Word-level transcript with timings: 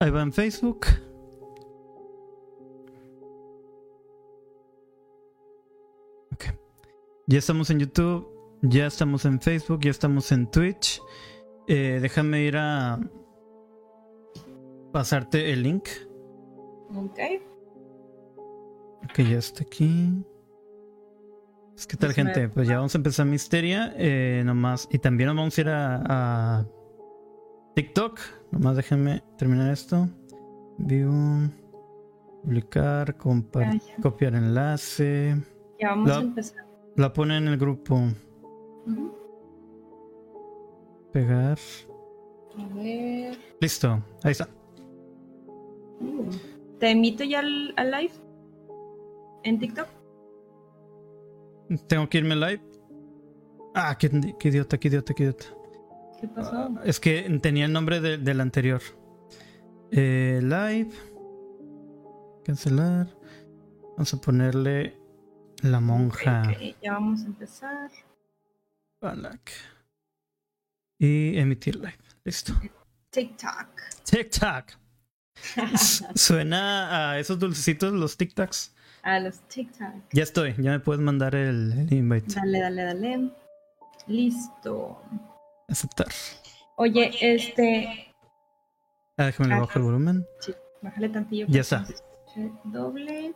Ahí 0.00 0.10
va 0.10 0.22
en 0.22 0.32
Facebook. 0.32 0.86
Ok. 6.32 6.44
Ya 7.26 7.38
estamos 7.38 7.68
en 7.70 7.80
YouTube, 7.80 8.28
ya 8.62 8.86
estamos 8.86 9.24
en 9.24 9.40
Facebook, 9.40 9.80
ya 9.80 9.90
estamos 9.90 10.30
en 10.30 10.48
Twitch. 10.52 11.02
Eh, 11.66 11.98
déjame 12.00 12.42
ir 12.42 12.56
a 12.56 13.00
pasarte 14.92 15.52
el 15.52 15.64
link. 15.64 15.88
Ok. 16.94 17.18
Ok, 19.02 19.18
ya 19.28 19.38
está 19.38 19.64
aquí. 19.64 20.24
Que 21.88 21.96
tal, 21.96 22.12
gente. 22.12 22.48
Pues 22.48 22.68
ya 22.68 22.76
vamos 22.76 22.94
a 22.94 22.98
empezar 22.98 23.26
Misteria. 23.26 23.92
Eh, 23.96 24.44
nomás. 24.46 24.88
Y 24.92 24.98
también 24.98 25.26
nos 25.26 25.36
vamos 25.36 25.58
a 25.58 25.60
ir 25.60 25.68
a, 25.68 26.02
a 26.60 26.66
TikTok. 27.82 28.18
Nomás 28.50 28.74
déjenme 28.76 29.22
terminar 29.36 29.70
esto. 29.70 30.08
View. 30.78 31.12
Publicar. 32.42 33.16
compa- 33.16 33.70
Ah, 33.72 34.00
copiar 34.02 34.34
enlace. 34.34 35.36
Ya 35.78 35.90
vamos 35.90 36.08
La- 36.08 36.16
a 36.18 36.20
empezar. 36.22 36.64
La 36.96 37.12
pone 37.12 37.36
en 37.36 37.46
el 37.46 37.56
grupo. 37.56 38.00
Pegar. 41.12 41.58
A 42.58 42.74
ver. 42.74 43.38
Listo. 43.60 44.02
Ahí 44.24 44.32
está. 44.32 44.48
Uh, 46.00 46.28
¿Te 46.80 46.90
invito 46.90 47.22
ya 47.22 47.38
al, 47.40 47.74
al 47.76 47.90
live? 47.92 48.12
¿En 49.44 49.58
TikTok? 49.60 49.86
Tengo 51.86 52.08
que 52.08 52.18
irme 52.18 52.34
live. 52.34 52.60
Ah, 53.74 53.96
qué, 53.96 54.10
qué 54.40 54.48
idiota, 54.48 54.78
qué 54.78 54.88
idiota, 54.88 55.14
qué 55.14 55.22
idiota. 55.22 55.46
¿Qué 56.20 56.28
pasó? 56.28 56.52
Ah, 56.76 56.80
es 56.84 56.98
que 57.00 57.22
tenía 57.42 57.66
el 57.66 57.72
nombre 57.72 58.00
de- 58.00 58.18
del 58.18 58.40
anterior. 58.40 58.82
Eh, 59.90 60.40
live. 60.42 60.90
Cancelar. 62.44 63.08
Vamos 63.96 64.14
a 64.14 64.20
ponerle 64.20 64.96
la 65.62 65.80
monja. 65.80 66.42
Ya 66.82 66.92
vamos 66.92 67.22
a 67.22 67.26
empezar. 67.26 67.90
Balak. 69.00 69.50
Y 70.98 71.38
emitir 71.38 71.76
live. 71.76 71.98
Listo. 72.24 72.52
TikTok. 73.10 73.68
TikTok. 74.04 74.64
Suena 76.16 77.10
a 77.12 77.18
esos 77.18 77.38
dulcecitos, 77.38 77.92
los 77.92 78.16
TikToks. 78.16 78.74
A 79.02 79.20
los 79.20 79.40
TikTok. 79.48 79.94
Ya 80.12 80.22
estoy, 80.24 80.54
ya 80.58 80.72
me 80.72 80.80
puedes 80.80 81.00
mandar 81.00 81.34
el, 81.36 81.72
el 81.72 81.92
invite. 81.92 82.34
Dale, 82.34 82.60
dale, 82.60 82.82
dale. 82.82 83.30
Listo. 84.08 85.00
Aceptar. 85.68 86.08
Oye, 86.76 87.10
este. 87.20 88.14
Ah, 89.16 89.26
déjame 89.26 89.48
le 89.54 89.60
bajo 89.60 89.78
el 89.78 89.84
volumen. 89.84 90.26
Sí, 90.40 90.54
bájale 90.80 91.08
tantillo. 91.08 91.46
Ya 91.48 91.60
está. 91.60 91.86
Doble. 92.64 93.34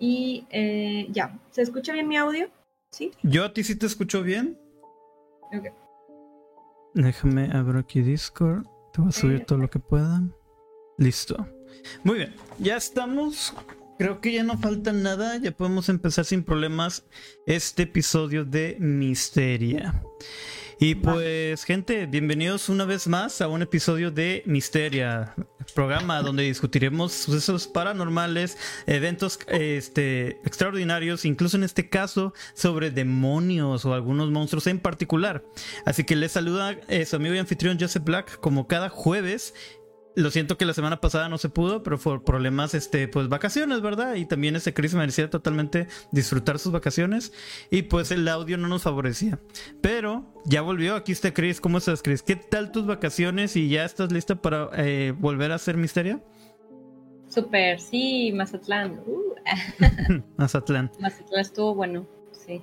Y 0.00 0.46
eh, 0.50 1.06
ya. 1.10 1.38
¿Se 1.50 1.62
escucha 1.62 1.92
bien 1.92 2.08
mi 2.08 2.16
audio? 2.16 2.48
Sí. 2.90 3.12
Yo 3.22 3.44
a 3.44 3.52
ti 3.52 3.62
sí 3.62 3.76
te 3.76 3.86
escucho 3.86 4.22
bien. 4.22 4.58
Ok. 5.52 5.66
Déjame 6.94 7.50
abrir 7.52 7.76
aquí 7.78 8.00
Discord. 8.00 8.64
Te 8.92 9.00
voy 9.00 9.08
a 9.10 9.12
subir 9.12 9.36
Eh. 9.40 9.44
todo 9.46 9.58
lo 9.58 9.70
que 9.70 9.78
pueda. 9.78 10.22
Listo. 10.98 11.46
Muy 12.04 12.16
bien. 12.18 12.34
Ya 12.58 12.76
estamos. 12.76 13.54
Creo 13.98 14.20
que 14.20 14.32
ya 14.32 14.42
no 14.42 14.58
falta 14.58 14.92
nada. 14.92 15.36
Ya 15.38 15.52
podemos 15.52 15.88
empezar 15.88 16.24
sin 16.24 16.42
problemas 16.42 17.04
este 17.46 17.84
episodio 17.84 18.44
de 18.44 18.76
Misteria. 18.80 20.02
Y 20.78 20.94
pues, 20.96 21.64
gente, 21.64 22.06
bienvenidos 22.06 22.68
una 22.68 22.84
vez 22.84 23.06
más 23.06 23.40
a 23.40 23.48
un 23.48 23.62
episodio 23.62 24.10
de 24.10 24.42
Misteria, 24.46 25.34
programa 25.74 26.22
donde 26.22 26.42
discutiremos 26.42 27.12
sucesos 27.12 27.66
paranormales, 27.66 28.58
eventos 28.86 29.38
este, 29.48 30.40
extraordinarios, 30.44 31.24
incluso 31.24 31.56
en 31.56 31.64
este 31.64 31.88
caso 31.88 32.34
sobre 32.54 32.90
demonios 32.90 33.84
o 33.84 33.94
algunos 33.94 34.30
monstruos 34.30 34.66
en 34.66 34.80
particular. 34.80 35.44
Así 35.84 36.04
que 36.04 36.16
les 36.16 36.32
saluda 36.32 36.76
eh, 36.88 37.06
su 37.06 37.16
amigo 37.16 37.34
y 37.34 37.38
anfitrión 37.38 37.78
Joseph 37.78 38.04
Black 38.04 38.40
como 38.40 38.66
cada 38.66 38.88
jueves. 38.88 39.54
Lo 40.14 40.30
siento 40.30 40.58
que 40.58 40.66
la 40.66 40.74
semana 40.74 41.00
pasada 41.00 41.30
no 41.30 41.38
se 41.38 41.48
pudo, 41.48 41.82
pero 41.82 41.98
por 41.98 42.22
problemas, 42.22 42.74
este, 42.74 43.08
pues 43.08 43.28
vacaciones, 43.28 43.80
¿verdad? 43.80 44.16
Y 44.16 44.26
también 44.26 44.56
este 44.56 44.74
Chris 44.74 44.94
merecía 44.94 45.30
totalmente 45.30 45.86
disfrutar 46.10 46.58
sus 46.58 46.70
vacaciones 46.70 47.32
y 47.70 47.82
pues 47.82 48.10
el 48.10 48.28
audio 48.28 48.58
no 48.58 48.68
nos 48.68 48.82
favorecía. 48.82 49.38
Pero 49.80 50.34
ya 50.44 50.60
volvió, 50.60 50.96
aquí 50.96 51.12
está 51.12 51.32
Chris. 51.32 51.62
¿Cómo 51.62 51.78
estás, 51.78 52.02
Chris? 52.02 52.22
¿Qué 52.22 52.36
tal 52.36 52.72
tus 52.72 52.84
vacaciones 52.84 53.56
y 53.56 53.70
ya 53.70 53.86
estás 53.86 54.12
lista 54.12 54.34
para 54.36 54.68
eh, 54.76 55.14
volver 55.18 55.50
a 55.50 55.54
hacer 55.54 55.78
Misteria? 55.78 56.22
Super, 57.28 57.80
sí, 57.80 58.32
Mazatlán. 58.34 59.00
Uh, 59.06 59.34
Mazatlán. 60.36 60.90
Mazatlán 61.00 61.40
estuvo 61.40 61.74
bueno. 61.74 62.06
Sí. 62.32 62.60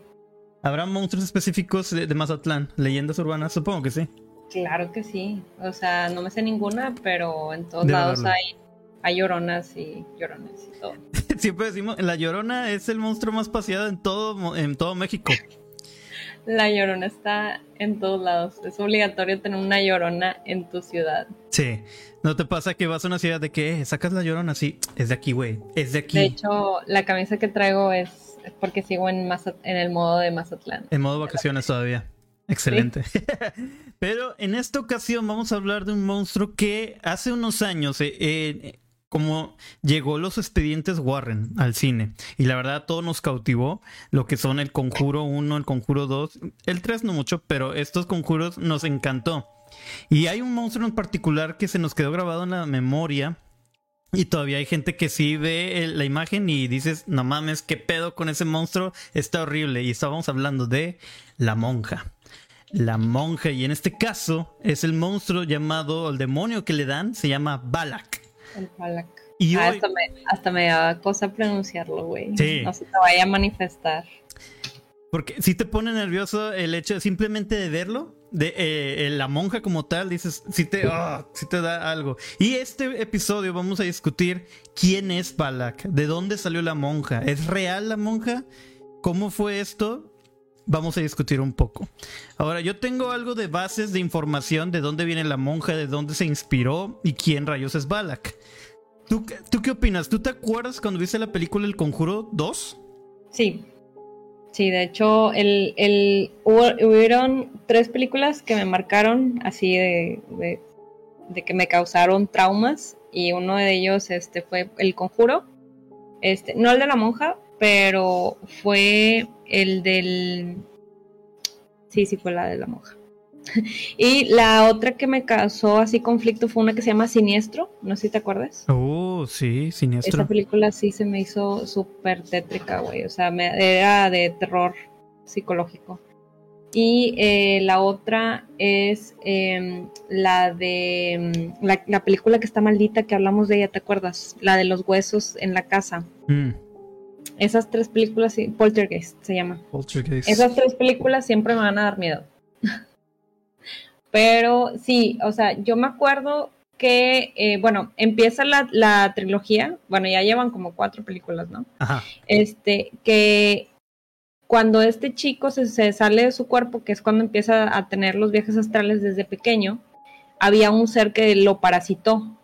¿Habrá 0.61 0.85
monstruos 0.85 1.25
específicos 1.25 1.89
de, 1.89 2.05
de 2.05 2.13
Mazatlán? 2.13 2.69
¿Leyendas 2.75 3.17
urbanas? 3.17 3.53
Supongo 3.53 3.81
que 3.81 3.89
sí. 3.89 4.07
Claro 4.51 4.91
que 4.91 5.03
sí. 5.03 5.41
O 5.61 5.71
sea, 5.73 6.09
no 6.09 6.21
me 6.21 6.29
sé 6.31 6.41
ninguna, 6.41 6.95
pero 7.03 7.53
en 7.53 7.65
todos 7.69 7.85
Debe 7.85 7.99
lados 7.99 8.25
hay, 8.25 8.55
hay 9.03 9.17
lloronas 9.17 9.75
y 9.77 10.05
llorones 10.19 10.69
y 10.75 10.79
todo. 10.79 10.93
Siempre 11.37 11.67
decimos, 11.67 12.01
la 12.01 12.15
Llorona 12.15 12.71
es 12.71 12.89
el 12.89 12.97
monstruo 12.97 13.31
más 13.33 13.47
paseado 13.49 13.87
en 13.87 13.97
todo, 14.01 14.55
en 14.55 14.75
todo 14.75 14.95
México. 14.95 15.31
La 16.45 16.69
llorona 16.69 17.05
está 17.05 17.61
en 17.77 17.99
todos 17.99 18.21
lados. 18.21 18.55
Es 18.65 18.79
obligatorio 18.79 19.39
tener 19.39 19.59
una 19.59 19.81
llorona 19.81 20.37
en 20.45 20.67
tu 20.67 20.81
ciudad. 20.81 21.27
Sí. 21.51 21.81
¿No 22.23 22.35
te 22.35 22.45
pasa 22.45 22.73
que 22.73 22.87
vas 22.87 23.03
a 23.05 23.07
una 23.07 23.19
ciudad 23.19 23.39
de 23.39 23.51
que 23.51 23.81
eh, 23.81 23.85
sacas 23.85 24.11
la 24.13 24.23
Llorona? 24.23 24.55
Sí, 24.55 24.79
es 24.95 25.09
de 25.09 25.15
aquí, 25.15 25.31
güey. 25.31 25.59
Es 25.75 25.93
de 25.93 25.99
aquí. 25.99 26.17
De 26.17 26.25
hecho, 26.25 26.79
la 26.87 27.05
camisa 27.05 27.37
que 27.37 27.47
traigo 27.47 27.91
es 27.93 28.09
es 28.43 28.53
porque 28.59 28.81
sigo 28.81 29.09
en, 29.09 29.29
Mazat- 29.29 29.57
en 29.63 29.75
el 29.77 29.91
modo 29.91 30.17
de 30.19 30.31
Mazatlán. 30.31 30.85
En 30.91 31.01
modo 31.01 31.19
vacaciones 31.19 31.65
todavía. 31.67 32.05
Excelente. 32.49 33.03
Pero 33.99 34.35
en 34.37 34.55
esta 34.55 34.79
ocasión 34.79 35.27
vamos 35.27 35.51
a 35.51 35.55
hablar 35.55 35.85
de 35.85 35.93
un 35.93 36.05
monstruo 36.05 36.55
que 36.55 36.97
hace 37.03 37.31
unos 37.31 37.61
años, 37.61 38.01
eh, 38.01 38.13
eh, 38.19 38.79
como 39.07 39.55
llegó 39.81 40.17
los 40.19 40.37
expedientes 40.37 40.99
Warren 40.99 41.51
al 41.57 41.73
cine, 41.75 42.13
y 42.37 42.45
la 42.45 42.55
verdad 42.55 42.85
todo 42.85 43.01
nos 43.01 43.21
cautivó, 43.21 43.81
lo 44.11 44.25
que 44.25 44.37
son 44.37 44.59
el 44.59 44.71
Conjuro 44.71 45.23
1, 45.23 45.57
el 45.57 45.65
Conjuro 45.65 46.07
2, 46.07 46.39
el 46.65 46.81
3 46.81 47.03
no 47.03 47.13
mucho, 47.13 47.41
pero 47.47 47.73
estos 47.73 48.05
conjuros 48.05 48.57
nos 48.57 48.83
encantó. 48.83 49.47
Y 50.09 50.27
hay 50.27 50.41
un 50.41 50.53
monstruo 50.53 50.87
en 50.87 50.93
particular 50.95 51.57
que 51.57 51.67
se 51.67 51.79
nos 51.79 51.93
quedó 51.95 52.11
grabado 52.11 52.43
en 52.43 52.51
la 52.51 52.65
memoria. 52.65 53.37
Y 54.11 54.25
todavía 54.25 54.57
hay 54.57 54.65
gente 54.65 54.95
que 54.95 55.07
sí 55.07 55.37
ve 55.37 55.83
el- 55.83 55.99
la 55.99 56.03
imagen 56.05 56.49
y 56.49 56.67
dices, 56.67 57.03
no 57.05 57.23
mames, 57.23 57.61
qué 57.61 57.77
pedo 57.77 58.15
con 58.15 58.27
ese 58.27 58.43
monstruo, 58.43 58.91
está 59.13 59.43
horrible. 59.43 59.83
Y 59.83 59.91
estábamos 59.91 60.27
hablando 60.29 60.65
de 60.65 60.97
la 61.37 61.53
monja. 61.53 62.11
La 62.71 62.97
monja, 62.97 63.49
y 63.49 63.65
en 63.65 63.71
este 63.71 63.91
caso 63.97 64.55
es 64.63 64.83
el 64.83 64.93
monstruo 64.93 65.43
llamado, 65.43 66.09
el 66.09 66.17
demonio 66.17 66.65
que 66.65 66.73
le 66.73 66.85
dan, 66.85 67.15
se 67.15 67.27
llama 67.27 67.61
Balak. 67.63 68.21
El 68.55 68.69
Balak. 68.77 69.07
Y 69.39 69.55
Ah, 69.55 69.69
hoy, 69.69 69.75
hasta, 69.75 69.87
me, 69.87 70.21
hasta 70.31 70.51
me 70.51 70.67
daba 70.67 70.99
cosa 71.01 71.31
pronunciarlo, 71.31 72.05
güey. 72.05 72.35
Sí. 72.37 72.61
No 72.63 72.73
se 72.73 72.85
te 72.85 72.91
vaya 73.01 73.23
a 73.23 73.25
manifestar. 73.25 74.03
porque 75.11 75.41
si 75.41 75.55
te 75.55 75.65
pone 75.65 75.91
nervioso 75.93 76.53
el 76.53 76.75
hecho 76.75 76.99
simplemente 76.99 77.55
de 77.55 77.69
verlo, 77.69 78.15
de 78.31 78.49
eh, 78.49 79.07
eh, 79.07 79.09
la 79.09 79.27
monja 79.27 79.61
como 79.61 79.85
tal, 79.85 80.09
dices, 80.09 80.43
si 80.51 80.65
te, 80.65 80.83
ah, 80.91 81.25
sí 81.33 81.47
te 81.49 81.61
da 81.61 81.89
algo. 81.91 82.17
Y 82.37 82.55
este 82.55 83.01
episodio 83.01 83.51
vamos 83.53 83.79
a 83.79 83.83
discutir 83.83 84.45
quién 84.75 85.09
es 85.09 85.35
Balak, 85.35 85.83
de 85.83 86.05
dónde 86.05 86.37
salió 86.37 86.61
la 86.61 86.75
monja, 86.75 87.21
¿es 87.25 87.47
real 87.47 87.89
la 87.89 87.97
monja? 87.97 88.43
¿Cómo 89.01 89.31
fue 89.31 89.59
esto? 89.61 90.08
Vamos 90.71 90.95
a 90.97 91.01
discutir 91.01 91.41
un 91.41 91.51
poco. 91.51 91.87
Ahora, 92.37 92.61
yo 92.61 92.77
tengo 92.77 93.09
algo 93.09 93.33
de 93.33 93.47
bases 93.47 93.91
de 93.91 93.99
información 93.99 94.69
de 94.69 94.81
dónde 94.81 95.03
viene 95.03 95.23
la 95.23 95.35
monja, 95.35 95.75
de 95.75 95.87
dónde 95.87 96.13
se 96.13 96.25
inspiró 96.25 97.01
y 97.03 97.13
quién 97.13 97.47
rayos 97.47 97.73
es 97.73 97.87
Balak. 97.87 98.35
¿Tú, 99.07 99.25
qué- 99.25 99.37
¿Tú 99.49 99.63
qué 99.63 99.71
opinas? 99.71 100.09
¿Tú 100.09 100.19
te 100.19 100.29
acuerdas 100.29 100.79
cuando 100.79 100.99
viste 100.99 101.17
la 101.17 101.31
película 101.31 101.65
El 101.65 101.75
Conjuro 101.75 102.29
2? 102.33 102.79
Sí. 103.31 103.65
Sí, 104.51 104.69
de 104.69 104.83
hecho, 104.83 105.33
el, 105.33 106.31
hubo- 106.43 106.75
hubieron 106.87 107.61
tres 107.67 107.89
películas 107.89 108.43
que 108.43 108.55
me 108.55 108.65
marcaron 108.65 109.39
así 109.43 109.75
de, 109.75 110.21
de, 110.37 110.61
de 111.29 111.45
que 111.45 111.53
me 111.55 111.67
causaron 111.67 112.27
traumas. 112.27 112.95
Y 113.11 113.31
uno 113.31 113.55
de 113.55 113.73
ellos 113.73 114.11
este, 114.11 114.43
fue 114.43 114.69
El 114.77 114.93
Conjuro. 114.93 115.45
Este, 116.21 116.53
no 116.53 116.69
el 116.69 116.77
de 116.77 116.85
la 116.85 116.95
monja, 116.95 117.37
pero 117.59 118.37
fue 118.61 119.27
el 119.47 119.81
del. 119.81 120.57
Sí, 121.89 122.05
sí, 122.05 122.17
fue 122.17 122.31
la 122.31 122.47
de 122.47 122.57
la 122.57 122.67
monja. 122.67 122.95
y 123.97 124.25
la 124.25 124.69
otra 124.69 124.93
que 124.93 125.07
me 125.07 125.25
causó 125.25 125.77
así 125.77 125.99
conflicto 125.99 126.47
fue 126.47 126.63
una 126.63 126.73
que 126.73 126.81
se 126.81 126.87
llama 126.87 127.07
Siniestro. 127.07 127.71
No 127.81 127.95
sé 127.95 128.03
si 128.03 128.09
te 128.09 128.19
acuerdas. 128.19 128.65
Oh, 128.67 129.25
sí, 129.27 129.71
siniestro. 129.71 130.21
Esa 130.21 130.27
película 130.27 130.71
sí 130.71 130.91
se 130.91 131.05
me 131.05 131.19
hizo 131.19 131.65
súper 131.65 132.23
tétrica, 132.23 132.79
güey. 132.81 133.03
O 133.03 133.09
sea, 133.09 133.31
me, 133.31 133.47
era 133.47 134.09
de 134.09 134.35
terror 134.39 134.75
psicológico. 135.25 135.99
Y 136.71 137.15
eh, 137.17 137.61
la 137.61 137.81
otra 137.81 138.47
es 138.59 139.15
em, 139.23 139.89
la 140.07 140.53
de 140.53 141.51
mm, 141.61 141.65
la, 141.65 142.03
película 142.03 142.39
que 142.39 142.45
está 142.45 142.61
maldita, 142.61 143.03
que 143.03 143.15
hablamos 143.15 143.47
de 143.47 143.57
ella, 143.57 143.69
¿te 143.69 143.79
acuerdas? 143.79 144.35
La 144.39 144.55
de 144.55 144.65
los 144.65 144.83
huesos 144.87 145.35
en 145.39 145.55
la 145.55 145.63
casa. 145.63 146.05
Mm. 146.27 146.51
Esas 147.37 147.69
tres 147.69 147.87
películas, 147.87 148.35
Poltergeist 148.57 149.17
se 149.21 149.35
llama. 149.35 149.61
Poltergeist. 149.71 150.27
Esas 150.27 150.55
tres 150.55 150.75
películas 150.75 151.25
siempre 151.25 151.55
me 151.55 151.61
van 151.61 151.77
a 151.77 151.83
dar 151.83 151.97
miedo. 151.97 152.23
Pero 154.11 154.73
sí, 154.77 155.17
o 155.23 155.31
sea, 155.31 155.57
yo 155.57 155.75
me 155.75 155.87
acuerdo 155.87 156.49
que, 156.77 157.33
eh, 157.35 157.57
bueno, 157.59 157.91
empieza 157.97 158.43
la, 158.45 159.13
trilogía, 159.13 159.77
bueno, 159.87 160.07
ya 160.07 160.21
llevan 160.23 160.49
como 160.49 160.73
cuatro 160.73 161.03
películas, 161.03 161.49
¿no? 161.49 161.65
Ajá. 161.77 162.03
Este, 162.27 162.91
que 163.03 163.67
cuando 164.47 164.81
este 164.81 165.13
chico 165.13 165.51
se, 165.51 165.67
se, 165.67 165.93
sale 165.93 166.23
de 166.23 166.31
su 166.31 166.47
cuerpo, 166.47 166.83
que 166.83 166.91
es 166.91 167.01
cuando 167.01 167.23
empieza 167.23 167.77
a 167.77 167.87
tener 167.89 168.15
los 168.15 168.31
viajes 168.31 168.57
astrales 168.57 169.01
desde 169.01 169.25
pequeño, 169.25 169.79
había 170.39 170.71
un 170.71 170.87
ser 170.87 171.13
que 171.13 171.35
lo 171.35 171.59
parasitó, 171.59 172.37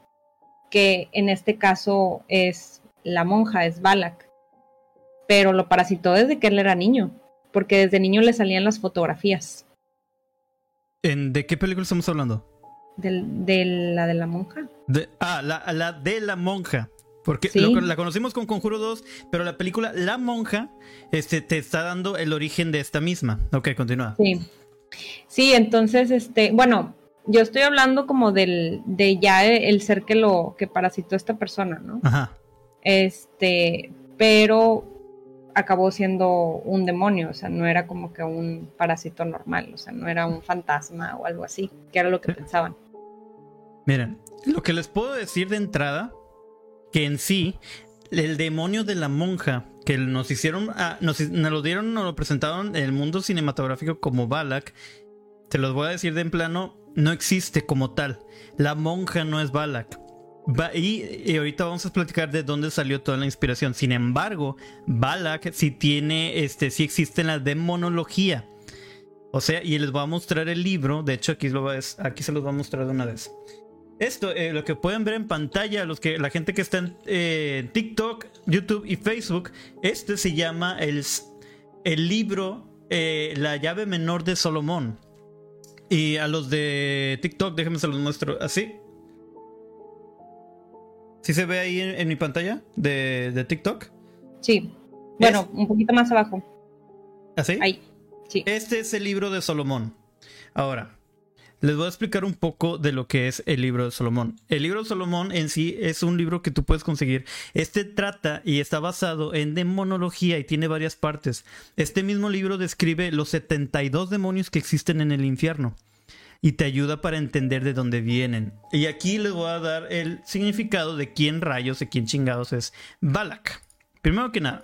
que 0.69 1.09
en 1.13 1.29
este 1.29 1.57
caso 1.57 2.23
es 2.27 2.81
la 3.03 3.23
monja, 3.23 3.65
es 3.65 3.81
Balak, 3.81 4.24
pero 5.27 5.53
lo 5.53 5.67
parasitó 5.67 6.13
desde 6.13 6.39
que 6.39 6.47
él 6.47 6.59
era 6.59 6.75
niño, 6.75 7.11
porque 7.51 7.77
desde 7.77 7.99
niño 7.99 8.21
le 8.21 8.33
salían 8.33 8.63
las 8.63 8.79
fotografías. 8.79 9.65
¿En, 11.03 11.33
¿De 11.33 11.45
qué 11.45 11.57
película 11.57 11.83
estamos 11.83 12.07
hablando? 12.09 12.45
de 12.97 13.65
la 13.65 14.07
de 14.07 14.13
la 14.13 14.25
monja. 14.25 14.69
ah, 15.19 15.41
la, 15.41 15.91
de 15.91 16.21
la 16.21 16.35
monja. 16.35 16.89
Porque 17.23 17.49
la 17.55 17.95
conocimos 17.95 18.33
con 18.33 18.45
Conjuro 18.45 18.77
2, 18.77 19.03
pero 19.31 19.43
la 19.43 19.57
película 19.57 19.91
La 19.93 20.19
Monja 20.19 20.69
este, 21.11 21.41
te 21.41 21.57
está 21.57 21.81
dando 21.81 22.17
el 22.17 22.31
origen 22.33 22.71
de 22.71 22.79
esta 22.79 23.01
misma. 23.01 23.39
Ok, 23.51 23.69
continúa. 23.75 24.13
Sí. 24.17 24.39
Sí, 25.27 25.53
entonces, 25.53 26.11
este, 26.11 26.51
bueno, 26.51 26.93
yo 27.25 27.41
estoy 27.41 27.63
hablando 27.63 28.05
como 28.05 28.31
del, 28.31 28.83
de 28.85 29.17
ya 29.17 29.43
el 29.43 29.81
ser 29.81 30.03
que 30.03 30.13
lo, 30.13 30.55
que 30.55 30.67
parasitó 30.67 31.15
a 31.15 31.17
esta 31.17 31.37
persona, 31.37 31.79
¿no? 31.83 31.99
Ajá. 32.03 32.37
Este, 32.83 33.91
pero 34.17 34.94
acabó 35.55 35.89
siendo 35.89 36.29
un 36.65 36.85
demonio, 36.85 37.29
o 37.29 37.33
sea, 37.33 37.49
no 37.49 37.65
era 37.65 37.87
como 37.87 38.13
que 38.13 38.23
un 38.23 38.69
parásito 38.77 39.23
normal, 39.23 39.71
o 39.73 39.77
sea, 39.77 39.93
no 39.93 40.07
era 40.07 40.27
un 40.27 40.41
fantasma 40.41 41.15
o 41.15 41.25
algo 41.25 41.45
así, 41.45 41.71
que 41.91 41.99
era 41.99 42.09
lo 42.09 42.19
que 42.19 42.33
pensaban. 42.33 42.75
Miren, 43.85 44.19
lo 44.45 44.61
que 44.61 44.73
les 44.73 44.89
puedo 44.89 45.13
decir 45.13 45.47
de 45.47 45.55
entrada, 45.55 46.11
que 46.91 47.05
en 47.05 47.17
sí, 47.17 47.55
el 48.11 48.35
demonio 48.35 48.83
de 48.83 48.95
la 48.95 49.07
monja, 49.07 49.65
que 49.85 49.97
nos 49.97 50.29
hicieron, 50.29 50.69
ah, 50.75 50.97
nos, 50.99 51.19
lo 51.21 51.61
dieron, 51.61 51.93
nos 51.93 52.03
lo 52.03 52.15
presentaron 52.15 52.75
en 52.75 52.83
el 52.83 52.91
mundo 52.91 53.21
cinematográfico 53.21 53.99
como 53.99 54.27
Balak, 54.27 54.73
te 55.49 55.57
los 55.57 55.73
voy 55.73 55.87
a 55.87 55.91
decir 55.91 56.13
de 56.13 56.21
en 56.21 56.31
plano, 56.31 56.75
no 56.95 57.11
existe 57.11 57.65
como 57.65 57.91
tal. 57.91 58.19
La 58.57 58.75
monja 58.75 59.23
no 59.23 59.39
es 59.39 59.51
Balak. 59.51 59.99
Y, 60.73 61.37
ahorita 61.37 61.65
vamos 61.65 61.85
a 61.85 61.93
platicar 61.93 62.31
de 62.31 62.43
dónde 62.43 62.71
salió 62.71 63.01
toda 63.01 63.17
la 63.17 63.25
inspiración. 63.25 63.73
Sin 63.73 63.91
embargo, 63.91 64.57
Balak 64.85 65.51
sí 65.51 65.71
tiene, 65.71 66.43
este, 66.43 66.69
sí 66.69 66.83
existe 66.83 67.21
en 67.21 67.27
la 67.27 67.39
demonología. 67.39 68.47
O 69.31 69.41
sea, 69.41 69.61
y 69.61 69.77
les 69.77 69.91
voy 69.91 70.01
a 70.01 70.05
mostrar 70.05 70.47
el 70.47 70.63
libro. 70.63 71.03
De 71.03 71.13
hecho, 71.13 71.33
aquí, 71.33 71.49
se 71.49 72.31
los 72.31 72.43
voy 72.43 72.49
a 72.49 72.55
mostrar 72.55 72.85
de 72.85 72.91
una 72.91 73.05
vez. 73.05 73.31
Esto, 73.99 74.31
eh, 74.31 74.53
lo 74.53 74.63
que 74.63 74.75
pueden 74.75 75.03
ver 75.03 75.15
en 75.15 75.27
pantalla, 75.27 75.85
los 75.85 75.99
que, 75.99 76.17
la 76.19 76.29
gente 76.29 76.53
que 76.53 76.61
está 76.61 76.79
en 76.79 76.97
eh, 77.05 77.69
TikTok, 77.73 78.25
YouTube 78.45 78.85
y 78.85 78.97
Facebook, 78.97 79.51
este 79.81 80.17
se 80.17 80.33
llama 80.33 80.77
el, 80.79 81.03
el 81.85 82.07
libro 82.09 82.67
eh, 82.89 83.33
La 83.37 83.55
llave 83.55 83.85
menor 83.85 84.23
de 84.23 84.35
Solomón. 84.35 84.99
Y 85.89 86.17
a 86.17 86.27
los 86.27 86.49
de 86.49 87.19
TikTok, 87.21 87.55
déjenme 87.55 87.79
se 87.79 87.87
los 87.87 87.99
muestro 87.99 88.37
así. 88.41 88.73
¿Sí 91.25 91.33
se 91.33 91.47
ve 91.47 91.57
ahí 91.57 91.81
en, 91.81 92.07
mi 92.07 92.15
pantalla 92.15 92.61
de, 92.75 93.31
de, 93.33 93.45
TikTok? 93.45 93.87
Sí. 94.41 94.71
Bueno, 95.19 95.49
un 95.53 95.67
poquito 95.67 95.91
más 95.91 96.11
abajo. 96.11 96.43
¿Así? 97.35 97.57
Ahí. 97.63 97.81
Sí. 98.29 98.43
Este 98.45 98.81
es 98.81 98.93
el 98.93 99.05
libro 99.05 99.31
de 99.31 99.41
Solomón. 99.41 99.95
Ahora, 100.53 100.99
les 101.61 101.75
voy 101.75 101.85
a 101.85 101.87
explicar 101.87 102.25
un 102.25 102.35
poco 102.35 102.77
de 102.77 102.91
lo 102.91 103.07
que 103.07 103.27
es 103.27 103.41
el 103.47 103.61
libro 103.61 103.85
de 103.85 103.91
Solomón. 103.91 104.39
El 104.49 104.61
libro 104.61 104.83
de 104.83 104.87
Solomón 104.87 105.31
en 105.31 105.49
sí 105.49 105.75
es 105.79 106.03
un 106.03 106.15
libro 106.15 106.43
que 106.43 106.51
tú 106.51 106.63
puedes 106.63 106.83
conseguir. 106.83 107.25
Este 107.55 107.85
trata 107.85 108.43
y 108.45 108.59
está 108.59 108.79
basado 108.79 109.33
en 109.33 109.55
demonología 109.55 110.37
y 110.37 110.43
tiene 110.43 110.67
varias 110.67 110.95
partes. 110.95 111.43
Este 111.75 112.03
mismo 112.03 112.29
libro 112.29 112.59
describe 112.59 113.11
los 113.11 113.29
72 113.29 114.11
demonios 114.11 114.51
que 114.51 114.59
existen 114.59 115.01
en 115.01 115.11
el 115.11 115.25
infierno 115.25 115.75
y 116.41 116.53
te 116.53 116.65
ayuda 116.65 117.01
para 117.01 117.17
entender 117.17 117.63
de 117.63 117.73
dónde 117.73 118.01
vienen. 118.01 118.53
Y 118.71 118.85
aquí 118.85 119.17
les 119.17 119.31
voy 119.31 119.49
a 119.49 119.59
dar 119.59 119.91
el 119.91 120.21
significado 120.25 120.95
de 120.97 121.13
quién 121.13 121.41
rayos, 121.41 121.81
y 121.81 121.87
quién 121.87 122.05
chingados 122.05 122.53
es 122.53 122.73
Balak. 123.01 123.61
Primero 124.01 124.31
que 124.31 124.41
nada, 124.41 124.63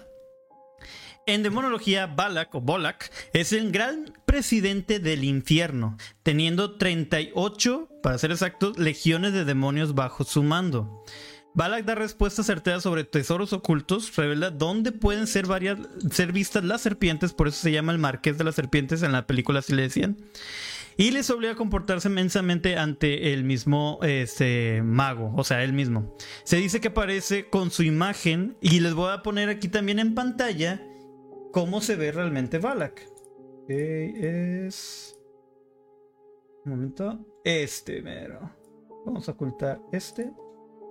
en 1.27 1.43
demonología, 1.43 2.07
Balak 2.07 2.55
o 2.55 2.61
Bolak 2.61 3.11
es 3.33 3.53
el 3.53 3.71
gran 3.71 4.11
presidente 4.25 4.99
del 4.99 5.23
infierno, 5.23 5.97
teniendo 6.23 6.77
38, 6.77 7.89
para 8.01 8.17
ser 8.17 8.31
exactos, 8.31 8.79
legiones 8.79 9.31
de 9.33 9.45
demonios 9.45 9.93
bajo 9.93 10.23
su 10.23 10.41
mando. 10.41 11.05
Balak 11.53 11.85
da 11.85 11.95
respuestas 11.95 12.47
certeras 12.47 12.81
sobre 12.81 13.03
tesoros 13.03 13.53
ocultos, 13.53 14.15
revela 14.15 14.49
dónde 14.49 14.91
pueden 14.91 15.27
ser, 15.27 15.45
varias, 15.45 15.77
ser 16.09 16.31
vistas 16.31 16.63
las 16.63 16.81
serpientes, 16.81 17.33
por 17.33 17.49
eso 17.49 17.59
se 17.59 17.71
llama 17.71 17.91
el 17.91 17.99
marqués 17.99 18.37
de 18.37 18.43
las 18.43 18.55
serpientes 18.55 19.03
en 19.03 19.11
la 19.11 19.27
película, 19.27 19.59
así 19.59 19.73
le 19.73 19.83
decían. 19.83 20.17
Y 21.01 21.09
les 21.09 21.31
obliga 21.31 21.53
a 21.53 21.55
comportarse 21.55 22.09
mensamente 22.09 22.77
ante 22.77 23.33
el 23.33 23.43
mismo 23.43 23.97
este, 24.03 24.83
mago, 24.83 25.33
o 25.35 25.43
sea, 25.43 25.63
él 25.63 25.73
mismo. 25.73 26.15
Se 26.43 26.57
dice 26.57 26.79
que 26.79 26.89
aparece 26.89 27.49
con 27.49 27.71
su 27.71 27.81
imagen, 27.81 28.55
y 28.61 28.81
les 28.81 28.93
voy 28.93 29.11
a 29.11 29.23
poner 29.23 29.49
aquí 29.49 29.67
también 29.67 29.97
en 29.97 30.13
pantalla 30.13 30.79
cómo 31.53 31.81
se 31.81 31.95
ve 31.95 32.11
realmente 32.11 32.59
Balak. 32.59 33.01
es. 33.67 35.19
Un 36.65 36.71
momento. 36.71 37.25
Este 37.43 38.03
mero. 38.03 38.51
Vamos 39.03 39.27
a 39.27 39.31
ocultar 39.31 39.81
este. 39.91 40.31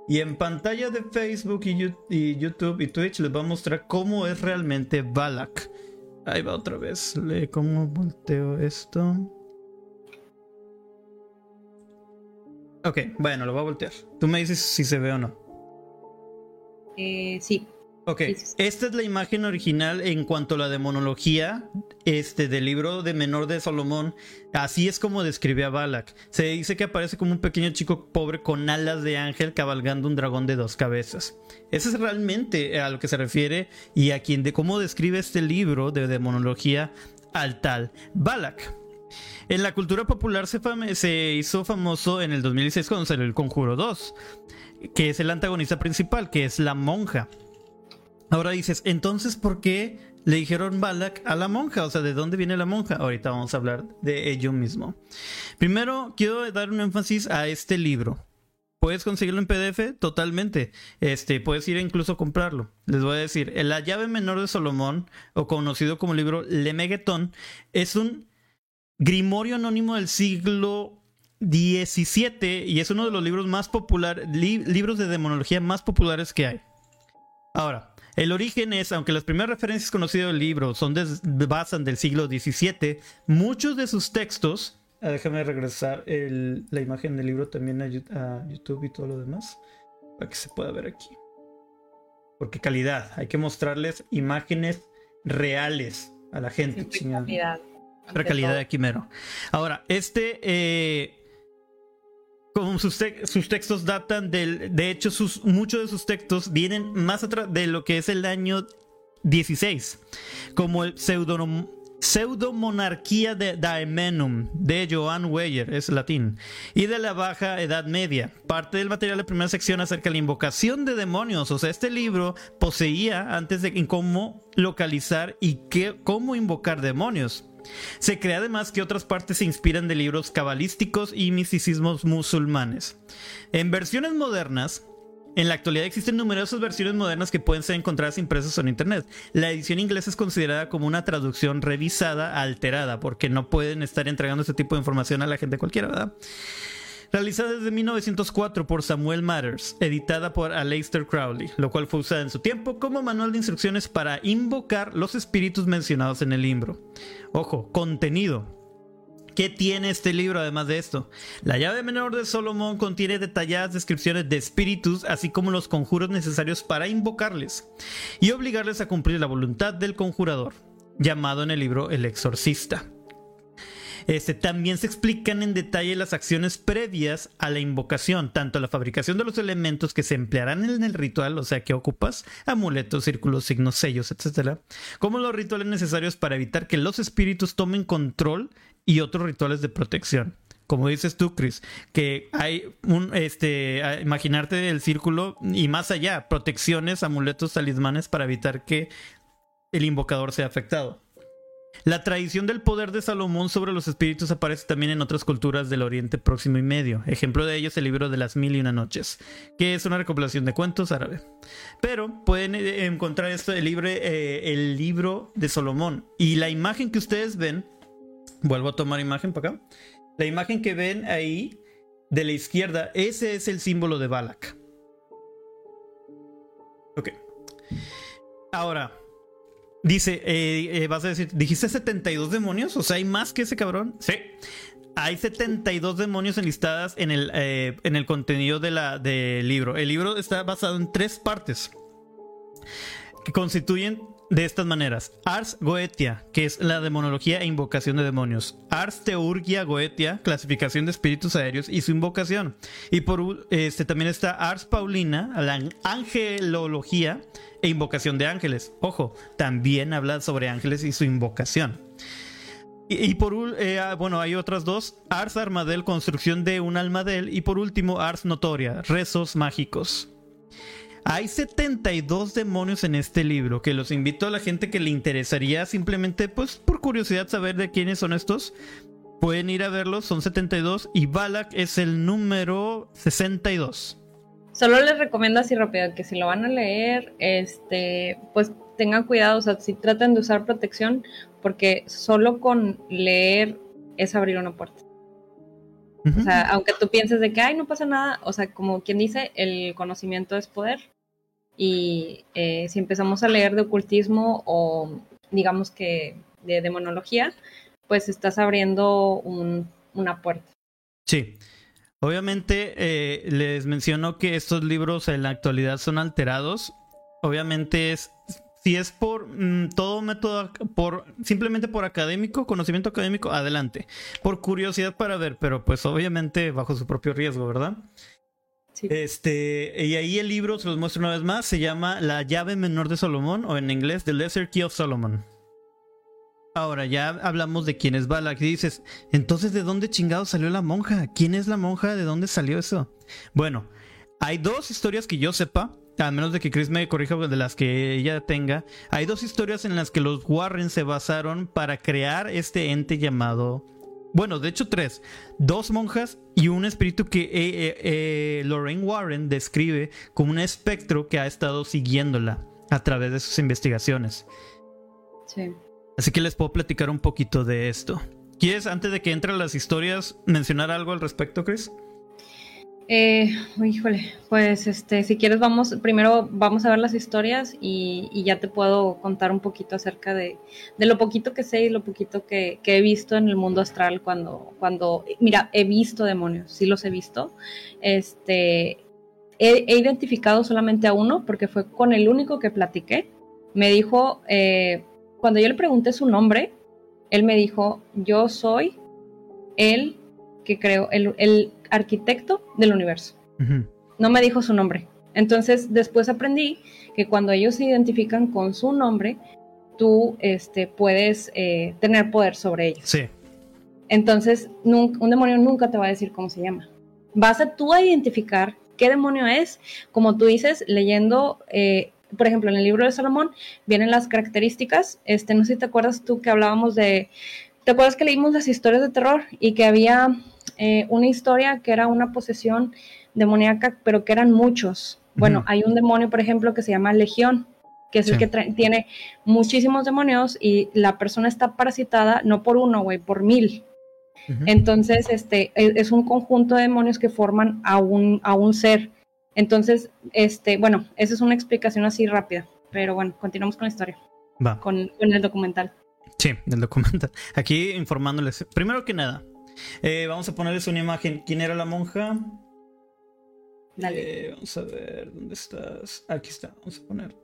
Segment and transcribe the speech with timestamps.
[0.09, 4.41] Y en pantalla de Facebook y, YouTube y Twitch les voy a mostrar cómo es
[4.41, 5.71] realmente Balak.
[6.27, 7.15] Ahí va otra vez.
[7.53, 9.37] Cómo volteo esto.
[12.85, 13.93] Ok, bueno, lo voy a voltear.
[14.19, 15.37] Tú me dices si se ve o no.
[16.97, 17.67] Eh, sí.
[18.07, 18.23] Ok,
[18.57, 21.69] esta es la imagen original en cuanto a la demonología
[22.07, 24.15] este, del libro de Menor de Salomón.
[24.55, 26.15] Así es como describe a Balak.
[26.31, 30.17] Se dice que aparece como un pequeño chico pobre con alas de ángel cabalgando un
[30.17, 31.37] dragón de dos cabezas.
[31.71, 35.43] Eso es realmente a lo que se refiere y a quien de cómo describe este
[35.43, 36.93] libro de demonología
[37.35, 38.80] al tal Balak.
[39.51, 44.15] En la cultura popular se, hizo famoso en el 2016 cuando salió el Conjuro 2,
[44.95, 47.29] que es el antagonista principal, que es la monja.
[48.31, 51.85] Ahora dices, entonces, ¿por qué le dijeron Balak a la monja?
[51.85, 52.95] O sea, ¿de dónde viene la monja?
[52.95, 54.95] Ahorita vamos a hablar de ello mismo.
[55.59, 58.25] Primero, quiero dar un énfasis a este libro.
[58.79, 59.99] ¿Puedes conseguirlo en PDF?
[59.99, 60.71] Totalmente.
[61.01, 62.71] Este, puedes ir incluso a comprarlo.
[62.87, 67.33] Les voy a decir, La llave menor de Solomón, o conocido como libro Lemegetón,
[67.73, 68.30] es un
[69.01, 71.03] grimorio anónimo del siglo
[71.41, 76.47] XVII y es uno de los libros más populares, libros de demonología más populares que
[76.47, 76.61] hay.
[77.55, 82.27] Ahora, el origen es, aunque las primeras referencias conocidas del libro son basan del siglo
[82.27, 88.85] XVII, muchos de sus textos, ah, déjame regresar la imagen del libro también a, YouTube
[88.85, 89.59] y todo lo demás,
[90.19, 91.09] para que se pueda ver aquí.
[92.39, 94.83] Porque calidad, hay que mostrarles imágenes
[95.25, 96.87] reales a la gente.
[98.11, 99.09] Otra calidad de quimero.
[99.53, 101.15] Ahora, este, eh,
[102.55, 102.99] como sus,
[103.49, 107.85] textos datan del, de hecho, sus, muchos de sus textos vienen más atrás de lo
[107.85, 108.67] que es el año
[109.23, 110.01] 16,
[110.55, 116.39] como el pseudónimo Pseudomonarquía de Daemenum de Joan Weyer, es latín,
[116.75, 118.33] y de la Baja Edad Media.
[118.47, 121.51] Parte del material de primera sección acerca de la invocación de demonios.
[121.51, 127.50] O sea, este libro poseía antes de cómo localizar y qué, cómo invocar demonios.
[127.99, 132.99] Se cree además que otras partes se inspiran de libros cabalísticos y misticismos musulmanes.
[133.53, 134.85] En versiones modernas,
[135.37, 139.07] en la actualidad existen numerosas versiones modernas que pueden ser encontradas impresas en internet.
[139.33, 144.43] La edición inglesa es considerada como una traducción revisada, alterada, porque no pueden estar entregando
[144.43, 146.15] este tipo de información a la gente cualquiera, ¿verdad?
[147.13, 152.31] Realizada desde 1904 por Samuel Matters, editada por Aleister Crowley, lo cual fue usada en
[152.31, 156.79] su tiempo como manual de instrucciones para invocar los espíritus mencionados en el libro.
[157.33, 158.57] Ojo, contenido.
[159.35, 161.11] ¿Qué tiene este libro además de esto?
[161.43, 166.63] La llave menor de Solomón contiene detalladas descripciones de espíritus, así como los conjuros necesarios
[166.63, 167.69] para invocarles
[168.21, 170.55] y obligarles a cumplir la voluntad del conjurador,
[170.99, 172.87] llamado en el libro El Exorcista.
[174.07, 179.19] Este, también se explican en detalle las acciones previas a la invocación, tanto la fabricación
[179.19, 183.45] de los elementos que se emplearán en el ritual, o sea que ocupas amuletos, círculos,
[183.45, 184.59] signos, sellos, etc.,
[184.99, 188.51] como los rituales necesarios para evitar que los espíritus tomen control
[188.87, 190.37] y otros rituales de protección.
[190.67, 197.03] Como dices tú, Chris, que hay un, este, imaginarte el círculo y más allá, protecciones,
[197.03, 198.89] amuletos, talismanes para evitar que
[199.73, 201.03] el invocador sea afectado.
[201.85, 205.83] La tradición del poder de Salomón sobre los espíritus aparece también en otras culturas del
[205.83, 207.03] Oriente Próximo y Medio.
[207.07, 209.19] Ejemplo de ello es el libro de las mil y una noches,
[209.59, 211.23] que es una recopilación de cuentos árabe.
[211.81, 216.07] Pero pueden eh, encontrar esto, el libro, eh, el libro de Salomón.
[216.19, 217.65] Y la imagen que ustedes ven
[218.43, 219.61] Vuelvo a tomar imagen para acá.
[220.19, 221.61] La imagen que ven ahí
[222.11, 224.57] de la izquierda, ese es el símbolo de Balak.
[226.97, 227.11] Ok.
[228.53, 228.93] Ahora,
[229.83, 232.77] dice, eh, eh, vas a decir, ¿dijiste 72 demonios?
[232.77, 233.97] O sea, ¿hay más que ese cabrón?
[234.01, 234.15] Sí.
[234.97, 238.71] Hay 72 demonios enlistadas en el, eh, en el contenido de
[239.03, 239.77] del libro.
[239.77, 241.71] El libro está basado en tres partes
[243.25, 245.13] que constituyen de estas maneras.
[245.25, 248.57] Ars Goetia, que es la demonología e invocación de demonios.
[248.71, 252.57] Ars Teurgia Goetia, clasificación de espíritus aéreos y su invocación.
[252.91, 257.21] Y por este también está Ars Paulina, la angelología
[257.61, 258.73] e invocación de ángeles.
[258.81, 261.81] Ojo, también habla sobre ángeles y su invocación.
[262.93, 264.97] Y, por eh, ah, bueno, hay otras dos.
[265.11, 267.33] Ars Armadel, construcción de un almadel.
[267.33, 270.09] Y por último, Ars Notoria, rezos mágicos.
[271.05, 275.67] Hay 72 demonios en este libro que los invito a la gente que le interesaría
[275.67, 278.55] simplemente, pues por curiosidad, saber de quiénes son estos.
[279.21, 283.99] Pueden ir a verlos, son 72 y Balak es el número 62.
[284.53, 289.39] Solo les recomiendo así rápido que si lo van a leer, este, pues tengan cuidado,
[289.39, 291.05] o sea, si tratan de usar protección,
[291.43, 293.59] porque solo con leer
[293.97, 294.83] es abrir una puerta.
[296.19, 298.97] O sea, aunque tú pienses de que, ay, no pasa nada, o sea, como quien
[298.97, 300.90] dice, el conocimiento es poder.
[301.63, 304.99] Y eh, si empezamos a leer de ocultismo o
[305.31, 307.35] digamos que de demonología,
[307.87, 309.21] pues estás abriendo
[309.93, 310.51] una puerta.
[311.07, 311.37] Sí.
[312.01, 316.73] Obviamente eh, les menciono que estos libros en la actualidad son alterados.
[317.21, 318.11] Obviamente es
[318.65, 323.87] si es por mm, todo método, por simplemente por académico, conocimiento académico, adelante.
[324.23, 327.77] Por curiosidad para ver, pero pues obviamente bajo su propio riesgo, ¿verdad?
[328.83, 332.57] Este, y ahí el libro, se los muestro una vez más, se llama La llave
[332.57, 335.25] menor de Salomón, o en inglés, The Lesser Key of Solomon.
[336.55, 338.41] Ahora ya hablamos de quién es Balak.
[338.41, 338.83] Y dices,
[339.13, 341.07] entonces, ¿de dónde chingado salió la monja?
[341.15, 341.95] ¿Quién es la monja?
[341.95, 342.93] ¿De dónde salió eso?
[343.35, 343.69] Bueno,
[344.19, 347.57] hay dos historias que yo sepa a menos de que Chris me corrija de las
[347.57, 352.29] que ella tenga, hay dos historias en las que los Warren se basaron para crear
[352.29, 353.67] este ente llamado...
[354.13, 355.03] Bueno, de hecho tres.
[355.39, 361.09] Dos monjas y un espíritu que eh, eh, eh, Lorraine Warren describe como un espectro
[361.09, 364.27] que ha estado siguiéndola a través de sus investigaciones.
[365.27, 365.53] Sí.
[365.97, 368.01] Así que les puedo platicar un poquito de esto.
[368.39, 371.71] ¿Quieres, antes de que entren las historias, mencionar algo al respecto, Chris?
[372.93, 373.31] Eh,
[373.65, 378.49] híjole, pues este, si quieres vamos, primero vamos a ver las historias y, ya te
[378.49, 380.39] puedo contar un poquito acerca de,
[380.77, 384.55] lo poquito que sé y lo poquito que, he visto en el mundo astral cuando,
[384.59, 387.33] cuando, mira, he visto demonios, sí los he visto.
[387.81, 388.79] Este,
[389.39, 393.09] he, identificado solamente a uno porque fue con el único que platiqué.
[393.55, 394.83] Me dijo, eh,
[395.21, 396.53] cuando yo le pregunté su nombre,
[397.11, 398.81] Él me dijo, yo soy
[399.57, 399.97] el
[400.45, 403.17] que creó, el, arquitecto del universo.
[403.99, 404.87] No me dijo su nombre.
[405.15, 406.59] Entonces después aprendí
[406.95, 409.17] que cuando ellos se identifican con su nombre,
[409.79, 412.83] tú este, puedes eh, tener poder sobre ellos.
[412.85, 413.09] Sí.
[413.89, 416.69] Entonces, un demonio nunca te va a decir cómo se llama.
[417.13, 419.59] Vas a tú a identificar qué demonio es,
[419.91, 423.31] como tú dices, leyendo, eh, por ejemplo, en el libro de Salomón
[423.67, 425.01] vienen las características.
[425.05, 427.11] Este, no sé si te acuerdas tú que hablábamos de,
[427.65, 430.17] ¿te acuerdas que leímos las historias de terror y que había
[430.61, 432.75] eh, una historia que era una posesión
[433.15, 435.01] demoníaca, pero que eran muchos?
[435.15, 437.47] Bueno, hay un demonio, por ejemplo, que se llama Legión,
[437.91, 438.87] que es el que tiene
[439.25, 443.65] muchísimos demonios y la persona está parasitada no por uno, güey, por mil.
[444.47, 448.91] Entonces, este, e, es, un conjunto de demonios que forman a un, a un ser.
[449.35, 453.99] Entonces, este, bueno, esa es una explicación así rápida, pero bueno, continuamos con la historia.
[454.45, 454.61] Va.
[454.61, 455.73] Con, el documental.
[456.19, 457.11] Sí, el documental.
[457.35, 458.47] Aquí informándoles.
[458.55, 459.25] Primero que nada,
[459.83, 461.23] eh, vamos a ponerles una imagen.
[461.27, 462.19] ¿Quién era la monja?
[463.77, 464.27] Dale.
[464.27, 466.05] Eh, vamos a ver, ¿dónde estás?
[466.09, 467.17] Aquí está, vamos a poner.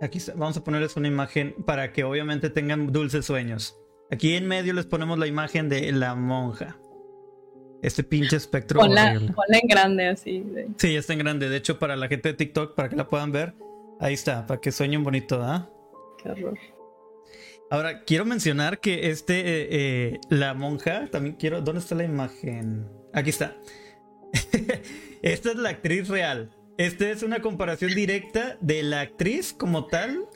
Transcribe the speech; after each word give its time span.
Aquí 0.00 0.18
está, 0.18 0.32
vamos 0.34 0.56
a 0.56 0.64
ponerles 0.64 0.96
una 0.96 1.08
imagen 1.08 1.54
para 1.64 1.92
que 1.92 2.04
obviamente 2.04 2.50
tengan 2.50 2.92
dulces 2.92 3.24
sueños. 3.24 3.78
Aquí 4.10 4.34
en 4.34 4.46
medio 4.46 4.74
les 4.74 4.86
ponemos 4.86 5.18
la 5.18 5.26
imagen 5.26 5.68
de 5.68 5.92
la 5.92 6.14
monja. 6.14 6.76
Este 7.82 8.04
pinche 8.04 8.36
espectro. 8.36 8.80
Ponla, 8.80 9.12
en 9.14 9.68
grande 9.68 10.08
así. 10.08 10.44
Sí, 10.76 10.94
está 10.94 11.14
en 11.14 11.18
grande. 11.18 11.48
De 11.48 11.56
hecho, 11.56 11.78
para 11.78 11.96
la 11.96 12.08
gente 12.08 12.28
de 12.28 12.34
TikTok, 12.34 12.74
para 12.74 12.88
que 12.88 12.96
la 12.96 13.08
puedan 13.08 13.32
ver, 13.32 13.54
ahí 14.00 14.14
está, 14.14 14.46
para 14.46 14.60
que 14.60 14.70
sueñen 14.70 15.02
bonito, 15.02 15.42
¿ah? 15.42 15.68
Qué 16.22 16.30
horror. 16.30 16.58
Ahora, 17.72 18.04
quiero 18.04 18.26
mencionar 18.26 18.80
que 18.80 19.08
este, 19.08 19.40
eh, 19.40 19.68
eh, 19.70 20.20
la 20.28 20.52
monja, 20.52 21.08
también 21.10 21.36
quiero, 21.36 21.62
¿dónde 21.62 21.80
está 21.80 21.94
la 21.94 22.04
imagen? 22.04 22.86
Aquí 23.14 23.30
está. 23.30 23.56
Esta 25.22 25.50
es 25.52 25.56
la 25.56 25.70
actriz 25.70 26.08
real. 26.08 26.54
Esta 26.76 27.08
es 27.08 27.22
una 27.22 27.40
comparación 27.40 27.94
directa 27.94 28.58
de 28.60 28.82
la 28.82 29.00
actriz 29.00 29.54
como 29.54 29.86
tal. 29.86 30.28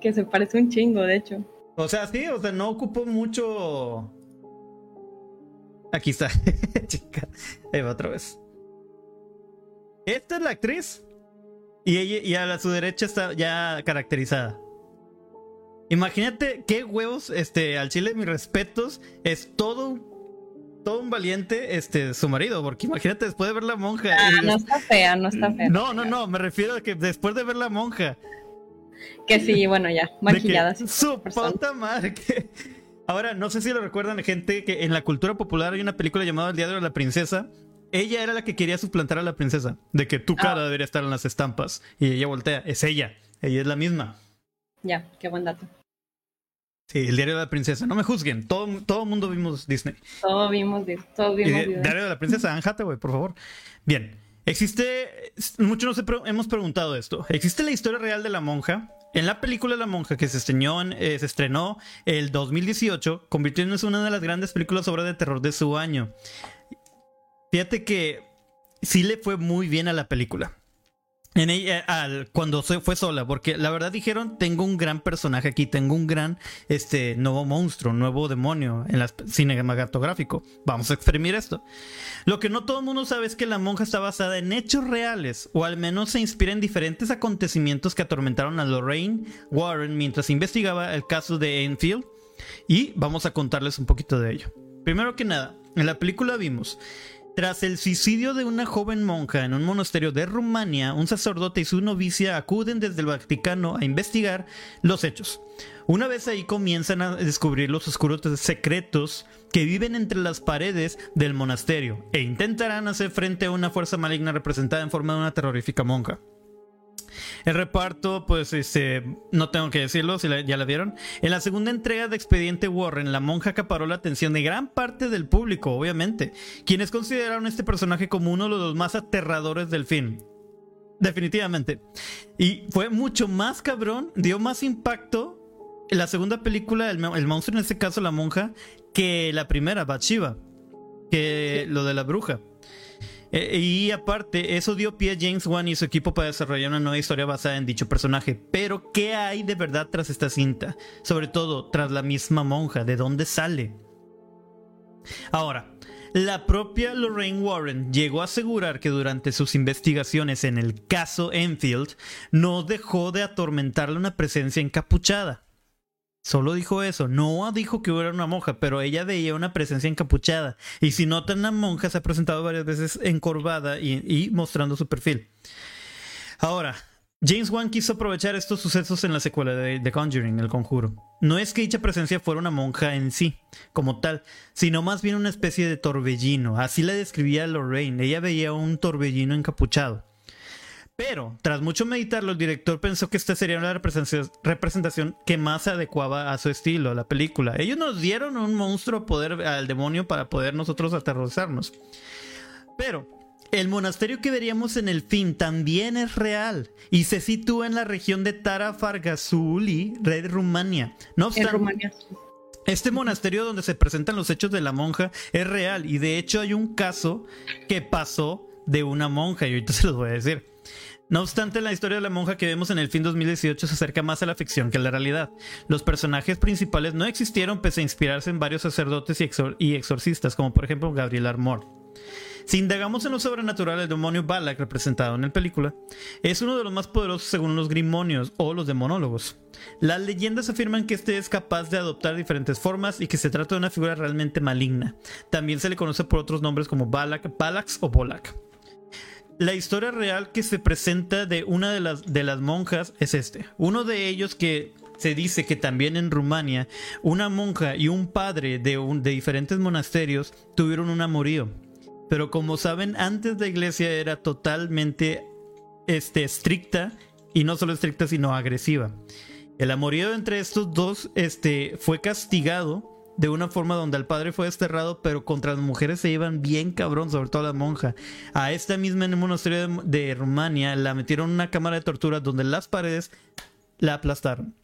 Que 0.00 0.14
se 0.14 0.24
parece 0.24 0.56
un 0.56 0.70
chingo, 0.70 1.02
de 1.02 1.16
hecho. 1.16 1.44
O 1.76 1.88
sea, 1.88 2.06
sí, 2.06 2.26
o 2.28 2.40
sea, 2.40 2.52
no 2.52 2.70
ocupó 2.70 3.04
mucho. 3.04 4.10
Aquí 5.92 6.08
está, 6.08 6.30
chica. 6.86 7.28
Ahí 7.70 7.82
va 7.82 7.90
otra 7.90 8.08
vez. 8.08 8.40
Esta 10.06 10.36
es 10.36 10.42
la 10.42 10.50
actriz. 10.50 11.04
Y, 11.84 11.98
ella, 11.98 12.18
y 12.22 12.34
a 12.34 12.58
su 12.58 12.70
derecha 12.70 13.04
está 13.04 13.34
ya 13.34 13.82
caracterizada. 13.84 14.58
Imagínate 15.90 16.64
qué 16.66 16.84
huevos, 16.84 17.30
este, 17.30 17.78
al 17.78 17.88
chile, 17.88 18.14
mis 18.14 18.26
respetos, 18.26 19.00
es 19.24 19.56
todo, 19.56 19.98
todo 20.84 21.00
un 21.00 21.10
valiente, 21.10 21.76
este, 21.76 22.12
su 22.14 22.28
marido, 22.28 22.62
porque 22.62 22.86
imagínate 22.86 23.24
después 23.24 23.48
de 23.48 23.54
ver 23.54 23.64
la 23.64 23.76
monja. 23.76 24.16
Ah, 24.18 24.42
no 24.42 24.56
está 24.56 24.78
fea, 24.80 25.16
no 25.16 25.28
está 25.28 25.52
fea. 25.52 25.68
No, 25.70 25.94
no, 25.94 26.04
no, 26.04 26.26
me 26.26 26.38
refiero 26.38 26.74
a 26.74 26.82
que 26.82 26.94
después 26.94 27.34
de 27.34 27.44
ver 27.44 27.56
la 27.56 27.70
monja 27.70 28.18
que 29.26 29.40
sí, 29.40 29.66
bueno, 29.66 29.90
ya, 29.90 30.10
maquillada. 30.20 30.74
Su 30.74 31.22
puta 31.22 31.72
madre. 31.72 32.14
Ahora, 33.06 33.34
no 33.34 33.50
sé 33.50 33.60
si 33.60 33.72
lo 33.72 33.80
recuerdan, 33.80 34.22
gente, 34.24 34.64
que 34.64 34.84
en 34.84 34.92
la 34.92 35.02
cultura 35.02 35.34
popular 35.34 35.74
hay 35.74 35.80
una 35.80 35.96
película 35.96 36.24
llamada 36.24 36.50
El 36.50 36.56
Diario 36.56 36.74
de 36.76 36.80
la 36.80 36.92
Princesa. 36.92 37.50
Ella 37.90 38.22
era 38.22 38.34
la 38.34 38.42
que 38.42 38.54
quería 38.54 38.76
suplantar 38.76 39.18
a 39.18 39.22
la 39.22 39.34
princesa, 39.34 39.78
de 39.92 40.06
que 40.06 40.18
tu 40.18 40.36
cara 40.36 40.60
ah. 40.60 40.64
debería 40.64 40.84
estar 40.84 41.02
en 41.02 41.10
las 41.10 41.24
estampas. 41.24 41.82
Y 41.98 42.12
ella 42.12 42.26
voltea, 42.26 42.58
es 42.66 42.84
ella, 42.84 43.14
ella 43.40 43.62
es 43.62 43.66
la 43.66 43.76
misma. 43.76 44.16
Ya, 44.82 45.10
qué 45.18 45.28
buen 45.28 45.44
dato. 45.44 45.66
Sí, 46.88 47.00
el 47.06 47.16
diario 47.16 47.34
de 47.34 47.40
la 47.42 47.50
princesa. 47.50 47.86
No 47.86 47.94
me 47.94 48.02
juzguen. 48.02 48.48
Todo, 48.48 48.66
todo 48.86 49.04
mundo 49.04 49.28
vimos 49.28 49.66
Disney. 49.66 49.94
Todo 50.22 50.48
vimos, 50.48 50.86
todo 51.14 51.34
vimos. 51.34 51.60
El 51.60 51.82
diario 51.82 52.04
de 52.04 52.08
la 52.08 52.18
princesa, 52.18 52.54
Anjate, 52.54 52.82
güey, 52.82 52.98
por 52.98 53.10
favor. 53.10 53.34
Bien. 53.84 54.18
Existe, 54.46 55.34
muchos 55.58 55.98
nos 55.98 56.26
hemos 56.26 56.48
preguntado 56.48 56.96
esto. 56.96 57.26
¿Existe 57.28 57.62
la 57.62 57.70
historia 57.70 57.98
real 57.98 58.22
de 58.22 58.30
la 58.30 58.40
monja? 58.40 58.94
En 59.14 59.26
la 59.26 59.40
película 59.40 59.76
La 59.76 59.86
Monja, 59.86 60.16
que 60.16 60.28
se 60.28 60.36
estrenó, 60.36 60.82
eh, 60.82 61.18
se 61.18 61.26
estrenó 61.26 61.78
el 62.04 62.30
2018, 62.30 63.26
convirtiéndose 63.28 63.86
en 63.86 63.94
una 63.94 64.04
de 64.04 64.10
las 64.10 64.20
grandes 64.20 64.52
películas 64.52 64.84
sobre 64.84 65.02
de 65.02 65.14
terror 65.14 65.40
de 65.40 65.52
su 65.52 65.78
año. 65.78 66.12
Fíjate 67.50 67.84
que 67.84 68.22
sí 68.82 69.02
le 69.02 69.16
fue 69.16 69.36
muy 69.38 69.66
bien 69.68 69.88
a 69.88 69.94
la 69.94 70.08
película. 70.08 70.57
En 71.38 71.50
ella, 71.50 71.84
cuando 72.32 72.62
se 72.62 72.80
fue 72.80 72.96
sola, 72.96 73.24
porque 73.24 73.56
la 73.56 73.70
verdad 73.70 73.92
dijeron, 73.92 74.38
tengo 74.38 74.64
un 74.64 74.76
gran 74.76 75.00
personaje 75.00 75.46
aquí, 75.46 75.66
tengo 75.66 75.94
un 75.94 76.08
gran 76.08 76.36
este, 76.68 77.14
nuevo 77.14 77.44
monstruo, 77.44 77.92
nuevo 77.92 78.26
demonio 78.26 78.84
en 78.88 79.00
el 79.00 79.08
cinematográfico. 79.24 80.42
Vamos 80.66 80.90
a 80.90 80.94
exprimir 80.94 81.36
esto. 81.36 81.62
Lo 82.24 82.40
que 82.40 82.48
no 82.48 82.64
todo 82.64 82.80
el 82.80 82.84
mundo 82.84 83.04
sabe 83.04 83.28
es 83.28 83.36
que 83.36 83.46
la 83.46 83.58
monja 83.58 83.84
está 83.84 84.00
basada 84.00 84.36
en 84.36 84.52
hechos 84.52 84.88
reales, 84.88 85.48
o 85.52 85.64
al 85.64 85.76
menos 85.76 86.10
se 86.10 86.18
inspira 86.18 86.50
en 86.50 86.60
diferentes 86.60 87.08
acontecimientos 87.12 87.94
que 87.94 88.02
atormentaron 88.02 88.58
a 88.58 88.64
Lorraine 88.64 89.24
Warren 89.52 89.96
mientras 89.96 90.30
investigaba 90.30 90.92
el 90.92 91.06
caso 91.06 91.38
de 91.38 91.62
Enfield. 91.62 92.04
Y 92.66 92.94
vamos 92.96 93.26
a 93.26 93.32
contarles 93.32 93.78
un 93.78 93.86
poquito 93.86 94.18
de 94.18 94.32
ello. 94.32 94.52
Primero 94.84 95.14
que 95.14 95.24
nada, 95.24 95.54
en 95.76 95.86
la 95.86 96.00
película 96.00 96.36
vimos 96.36 96.80
tras 97.38 97.62
el 97.62 97.78
suicidio 97.78 98.34
de 98.34 98.44
una 98.44 98.66
joven 98.66 99.04
monja 99.04 99.44
en 99.44 99.54
un 99.54 99.62
monasterio 99.62 100.10
de 100.10 100.26
Rumania, 100.26 100.92
un 100.92 101.06
sacerdote 101.06 101.60
y 101.60 101.64
su 101.64 101.80
novicia 101.80 102.36
acuden 102.36 102.80
desde 102.80 102.98
el 102.98 103.06
Vaticano 103.06 103.76
a 103.76 103.84
investigar 103.84 104.46
los 104.82 105.04
hechos. 105.04 105.40
Una 105.86 106.08
vez 106.08 106.26
ahí 106.26 106.42
comienzan 106.42 107.00
a 107.00 107.14
descubrir 107.14 107.70
los 107.70 107.86
oscuros 107.86 108.22
secretos 108.40 109.24
que 109.52 109.64
viven 109.64 109.94
entre 109.94 110.18
las 110.18 110.40
paredes 110.40 110.98
del 111.14 111.32
monasterio 111.32 112.04
e 112.12 112.22
intentarán 112.22 112.88
hacer 112.88 113.12
frente 113.12 113.46
a 113.46 113.52
una 113.52 113.70
fuerza 113.70 113.96
maligna 113.96 114.32
representada 114.32 114.82
en 114.82 114.90
forma 114.90 115.12
de 115.12 115.20
una 115.20 115.32
terrorífica 115.32 115.84
monja. 115.84 116.18
El 117.44 117.54
reparto, 117.54 118.26
pues, 118.26 118.52
este, 118.52 119.04
no 119.32 119.50
tengo 119.50 119.70
que 119.70 119.80
decirlo, 119.80 120.18
si 120.18 120.28
ya 120.46 120.56
la 120.56 120.64
vieron. 120.64 120.94
En 121.22 121.30
la 121.30 121.40
segunda 121.40 121.70
entrega 121.70 122.08
de 122.08 122.16
Expediente 122.16 122.68
Warren, 122.68 123.12
la 123.12 123.20
monja 123.20 123.50
acaparó 123.50 123.86
la 123.86 123.96
atención 123.96 124.32
de 124.32 124.42
gran 124.42 124.68
parte 124.68 125.08
del 125.08 125.28
público, 125.28 125.72
obviamente, 125.72 126.32
quienes 126.64 126.90
consideraron 126.90 127.46
este 127.46 127.64
personaje 127.64 128.08
como 128.08 128.32
uno 128.32 128.44
de 128.44 128.50
los 128.50 128.74
más 128.74 128.94
aterradores 128.94 129.70
del 129.70 129.86
film. 129.86 130.18
Definitivamente. 131.00 131.80
Y 132.38 132.66
fue 132.70 132.90
mucho 132.90 133.28
más 133.28 133.62
cabrón, 133.62 134.12
dio 134.16 134.38
más 134.38 134.62
impacto 134.62 135.38
en 135.90 135.98
la 135.98 136.06
segunda 136.06 136.42
película, 136.42 136.90
el, 136.90 136.98
monstruo, 136.98 137.56
en 137.56 137.62
este 137.62 137.78
caso 137.78 138.00
la 138.00 138.10
monja, 138.10 138.52
que 138.92 139.30
la 139.32 139.48
primera, 139.48 139.84
Bathsheba, 139.84 140.36
que 141.10 141.66
lo 141.68 141.84
de 141.84 141.94
la 141.94 142.02
bruja. 142.02 142.40
Eh, 143.32 143.58
y 143.58 143.90
aparte, 143.90 144.56
eso 144.56 144.74
dio 144.74 144.96
pie 144.96 145.12
a 145.12 145.16
James 145.18 145.46
Wan 145.46 145.68
y 145.68 145.76
su 145.76 145.84
equipo 145.84 146.14
para 146.14 146.28
desarrollar 146.28 146.70
una 146.70 146.80
nueva 146.80 146.98
historia 146.98 147.26
basada 147.26 147.56
en 147.56 147.66
dicho 147.66 147.88
personaje. 147.88 148.40
Pero, 148.50 148.90
¿qué 148.92 149.14
hay 149.14 149.42
de 149.42 149.54
verdad 149.54 149.88
tras 149.90 150.10
esta 150.10 150.30
cinta? 150.30 150.76
Sobre 151.02 151.28
todo, 151.28 151.70
tras 151.70 151.90
la 151.90 152.02
misma 152.02 152.44
monja, 152.44 152.84
¿de 152.84 152.96
dónde 152.96 153.26
sale? 153.26 153.74
Ahora, 155.30 155.74
la 156.14 156.46
propia 156.46 156.94
Lorraine 156.94 157.40
Warren 157.40 157.92
llegó 157.92 158.22
a 158.22 158.24
asegurar 158.24 158.80
que 158.80 158.88
durante 158.88 159.32
sus 159.32 159.54
investigaciones 159.54 160.44
en 160.44 160.56
el 160.56 160.86
caso 160.86 161.32
Enfield 161.32 161.96
no 162.30 162.62
dejó 162.62 163.12
de 163.12 163.22
atormentarle 163.22 163.98
una 163.98 164.16
presencia 164.16 164.62
encapuchada. 164.62 165.47
Solo 166.22 166.54
dijo 166.54 166.82
eso, 166.82 167.08
no 167.08 167.50
dijo 167.52 167.80
que 167.80 167.90
hubiera 167.90 168.10
una 168.10 168.26
monja, 168.26 168.58
pero 168.60 168.80
ella 168.80 169.04
veía 169.04 169.34
una 169.34 169.52
presencia 169.52 169.88
encapuchada. 169.88 170.56
Y 170.80 170.90
si 170.90 171.06
notan, 171.06 171.42
la 171.42 171.50
monja 171.50 171.88
se 171.88 171.98
ha 171.98 172.02
presentado 172.02 172.42
varias 172.42 172.64
veces 172.64 172.98
encorvada 173.02 173.80
y, 173.80 174.30
mostrando 174.32 174.76
su 174.76 174.86
perfil. 174.88 175.28
Ahora, 176.38 176.76
James 177.24 177.50
Wan 177.50 177.70
quiso 177.70 177.94
aprovechar 177.94 178.36
estos 178.36 178.60
sucesos 178.60 179.02
en 179.04 179.12
la 179.12 179.20
secuela 179.20 179.52
de 179.52 179.80
The 179.80 179.90
Conjuring, 179.90 180.38
El 180.38 180.48
Conjuro. 180.48 180.94
No 181.20 181.38
es 181.38 181.52
que 181.52 181.62
dicha 181.62 181.80
presencia 181.80 182.20
fuera 182.20 182.40
una 182.40 182.50
monja 182.50 182.94
en 182.94 183.10
sí, 183.10 183.38
como 183.72 184.00
tal, 184.00 184.22
sino 184.52 184.82
más 184.82 185.02
bien 185.02 185.16
una 185.16 185.28
especie 185.28 185.66
de 185.68 185.76
torbellino. 185.76 186.60
Así 186.60 186.82
la 186.82 186.92
describía 186.92 187.46
Lorraine. 187.46 188.04
Ella 188.04 188.20
veía 188.20 188.52
un 188.52 188.78
torbellino 188.78 189.34
encapuchado. 189.34 190.04
Pero, 190.98 191.38
tras 191.42 191.60
mucho 191.60 191.86
meditarlo, 191.86 192.32
el 192.32 192.38
director 192.38 192.80
pensó 192.80 193.08
que 193.08 193.18
esta 193.18 193.36
sería 193.36 193.56
una 193.56 193.72
representación 193.72 195.16
que 195.24 195.38
más 195.38 195.62
se 195.62 195.70
adecuaba 195.70 196.32
a 196.32 196.38
su 196.38 196.50
estilo, 196.50 196.90
a 196.90 196.94
la 196.96 197.06
película. 197.06 197.54
Ellos 197.56 197.78
nos 197.78 198.00
dieron 198.00 198.36
un 198.36 198.56
monstruo 198.56 199.06
poder 199.06 199.34
al 199.46 199.68
demonio 199.68 200.08
para 200.08 200.28
poder 200.28 200.54
nosotros 200.54 200.92
aterrorizarnos. 200.94 201.72
Pero, 202.76 203.08
el 203.52 203.68
monasterio 203.68 204.20
que 204.20 204.32
veríamos 204.32 204.76
en 204.76 204.88
el 204.88 205.02
fin 205.02 205.36
también 205.36 205.96
es 205.96 206.16
real 206.16 206.72
y 206.90 207.04
se 207.04 207.20
sitúa 207.20 207.68
en 207.68 207.76
la 207.76 207.84
región 207.84 208.24
de 208.24 208.32
Tara 208.32 208.74
Fargasuli, 208.74 209.94
de 210.00 210.22
Rumania. 210.22 210.96
No 211.14 211.28
obstante, 211.28 211.52
Rumania. 211.52 211.92
Este 212.66 212.90
monasterio 212.90 213.44
donde 213.44 213.62
se 213.62 213.76
presentan 213.76 214.16
los 214.16 214.30
hechos 214.30 214.50
de 214.50 214.60
la 214.60 214.72
monja 214.72 215.12
es 215.32 215.46
real 215.46 215.86
y 215.86 215.98
de 215.98 216.18
hecho 216.18 216.40
hay 216.40 216.54
un 216.54 216.74
caso 216.74 217.24
que 217.68 217.82
pasó 217.82 218.48
de 218.66 218.82
una 218.82 219.08
monja 219.08 219.46
y 219.46 219.52
ahorita 219.52 219.72
se 219.74 219.86
los 219.86 219.94
voy 219.94 220.10
a 220.10 220.14
decir. 220.14 220.47
No 221.10 221.22
obstante, 221.22 221.62
la 221.62 221.72
historia 221.72 221.96
de 221.96 222.02
la 222.02 222.10
monja 222.10 222.36
que 222.36 222.44
vemos 222.44 222.68
en 222.68 222.78
el 222.78 222.90
fin 222.90 223.02
2018 223.02 223.66
se 223.66 223.72
acerca 223.72 224.02
más 224.02 224.22
a 224.22 224.26
la 224.26 224.34
ficción 224.34 224.70
que 224.70 224.76
a 224.76 224.80
la 224.80 224.90
realidad. 224.90 225.30
Los 225.66 225.82
personajes 225.82 226.36
principales 226.36 226.92
no 226.92 227.06
existieron 227.06 227.62
pese 227.62 227.80
a 227.80 227.84
inspirarse 227.84 228.28
en 228.28 228.38
varios 228.38 228.60
sacerdotes 228.60 229.18
y, 229.58 229.74
exorcistas, 229.74 230.36
como 230.36 230.52
por 230.52 230.66
ejemplo 230.66 230.92
Gabriel 230.92 231.26
Armor. 231.26 231.66
Si 232.44 232.58
indagamos 232.58 233.06
en 233.06 233.12
lo 233.12 233.20
sobrenatural, 233.20 233.80
el 233.80 233.88
demonio 233.88 234.22
Balak, 234.22 234.58
representado 234.58 235.14
en 235.14 235.22
la 235.22 235.32
película, 235.32 235.74
es 236.22 236.42
uno 236.42 236.58
de 236.58 236.64
los 236.64 236.72
más 236.74 236.88
poderosos 236.88 237.28
según 237.28 237.56
los 237.56 237.68
grimonios 237.70 238.34
o 238.36 238.52
los 238.52 238.66
demonólogos. 238.66 239.38
Las 239.80 240.02
leyendas 240.02 240.50
afirman 240.50 240.86
que 240.86 240.94
este 240.94 241.16
es 241.16 241.30
capaz 241.30 241.70
de 241.70 241.78
adoptar 241.78 242.16
diferentes 242.16 242.58
formas 242.58 243.00
y 243.00 243.06
que 243.06 243.16
se 243.16 243.30
trata 243.30 243.54
de 243.54 243.60
una 243.60 243.70
figura 243.70 243.94
realmente 243.94 244.42
maligna. 244.42 244.94
También 245.30 245.58
se 245.58 245.70
le 245.70 245.76
conoce 245.76 246.04
por 246.04 246.20
otros 246.20 246.42
nombres 246.42 246.68
como 246.68 246.86
Balak, 246.86 247.36
Balax 247.38 247.78
o 247.80 247.88
Bolak. 247.88 248.34
La 249.38 249.54
historia 249.54 249.90
real 249.90 250.32
que 250.32 250.42
se 250.42 250.58
presenta 250.58 251.26
de 251.26 251.44
una 251.44 251.72
de 251.72 251.80
las, 251.80 252.02
de 252.02 252.24
las 252.24 252.40
monjas 252.40 252.92
es 252.98 253.14
este. 253.14 253.44
Uno 253.56 253.84
de 253.84 254.08
ellos 254.08 254.34
que 254.34 254.72
se 254.98 255.14
dice 255.14 255.46
que 255.46 255.54
también 255.54 255.96
en 255.96 256.10
Rumania 256.10 256.66
una 257.02 257.28
monja 257.28 257.76
y 257.76 257.88
un 257.88 258.08
padre 258.08 258.58
de, 258.58 258.76
de 258.76 259.10
diferentes 259.10 259.58
monasterios 259.58 260.34
tuvieron 260.56 260.90
un 260.90 261.00
amorío 261.00 261.48
pero 262.08 262.30
como 262.30 262.56
saben, 262.56 262.96
antes 262.96 263.38
la 263.38 263.46
iglesia 263.46 263.90
era 263.90 264.16
totalmente 264.16 265.26
este, 265.86 266.24
estricta, 266.24 266.92
y 267.34 267.44
no 267.44 267.56
solo 267.56 267.74
estricta, 267.74 268.06
sino 268.06 268.34
agresiva. 268.34 268.90
El 269.58 269.70
amorío 269.70 270.14
entre 270.14 270.38
estos 270.38 270.72
dos 270.72 271.10
este, 271.14 271.76
fue 271.78 272.00
castigado 272.00 272.97
de 273.18 273.28
una 273.28 273.48
forma 273.48 273.74
donde 273.74 273.98
el 273.98 274.06
padre 274.06 274.32
fue 274.32 274.46
desterrado, 274.46 275.02
pero 275.02 275.24
contra 275.24 275.52
las 275.52 275.60
mujeres 275.60 276.00
se 276.00 276.08
iban 276.08 276.40
bien 276.40 276.72
cabrón, 276.72 277.10
sobre 277.10 277.28
todo 277.28 277.42
la 277.42 277.52
monja. 277.52 277.94
A 278.32 278.52
esta 278.52 278.78
misma 278.78 279.04
en 279.04 279.12
el 279.12 279.18
monasterio 279.18 279.68
de, 279.68 279.82
de 279.84 280.14
Rumania 280.14 280.74
la 280.76 280.94
metieron 280.94 281.28
en 281.28 281.34
una 281.34 281.50
cámara 281.50 281.76
de 281.76 281.82
tortura 281.82 282.20
donde 282.20 282.44
las 282.44 282.68
paredes 282.68 283.10
la 283.78 283.94
aplastaron. 283.94 284.54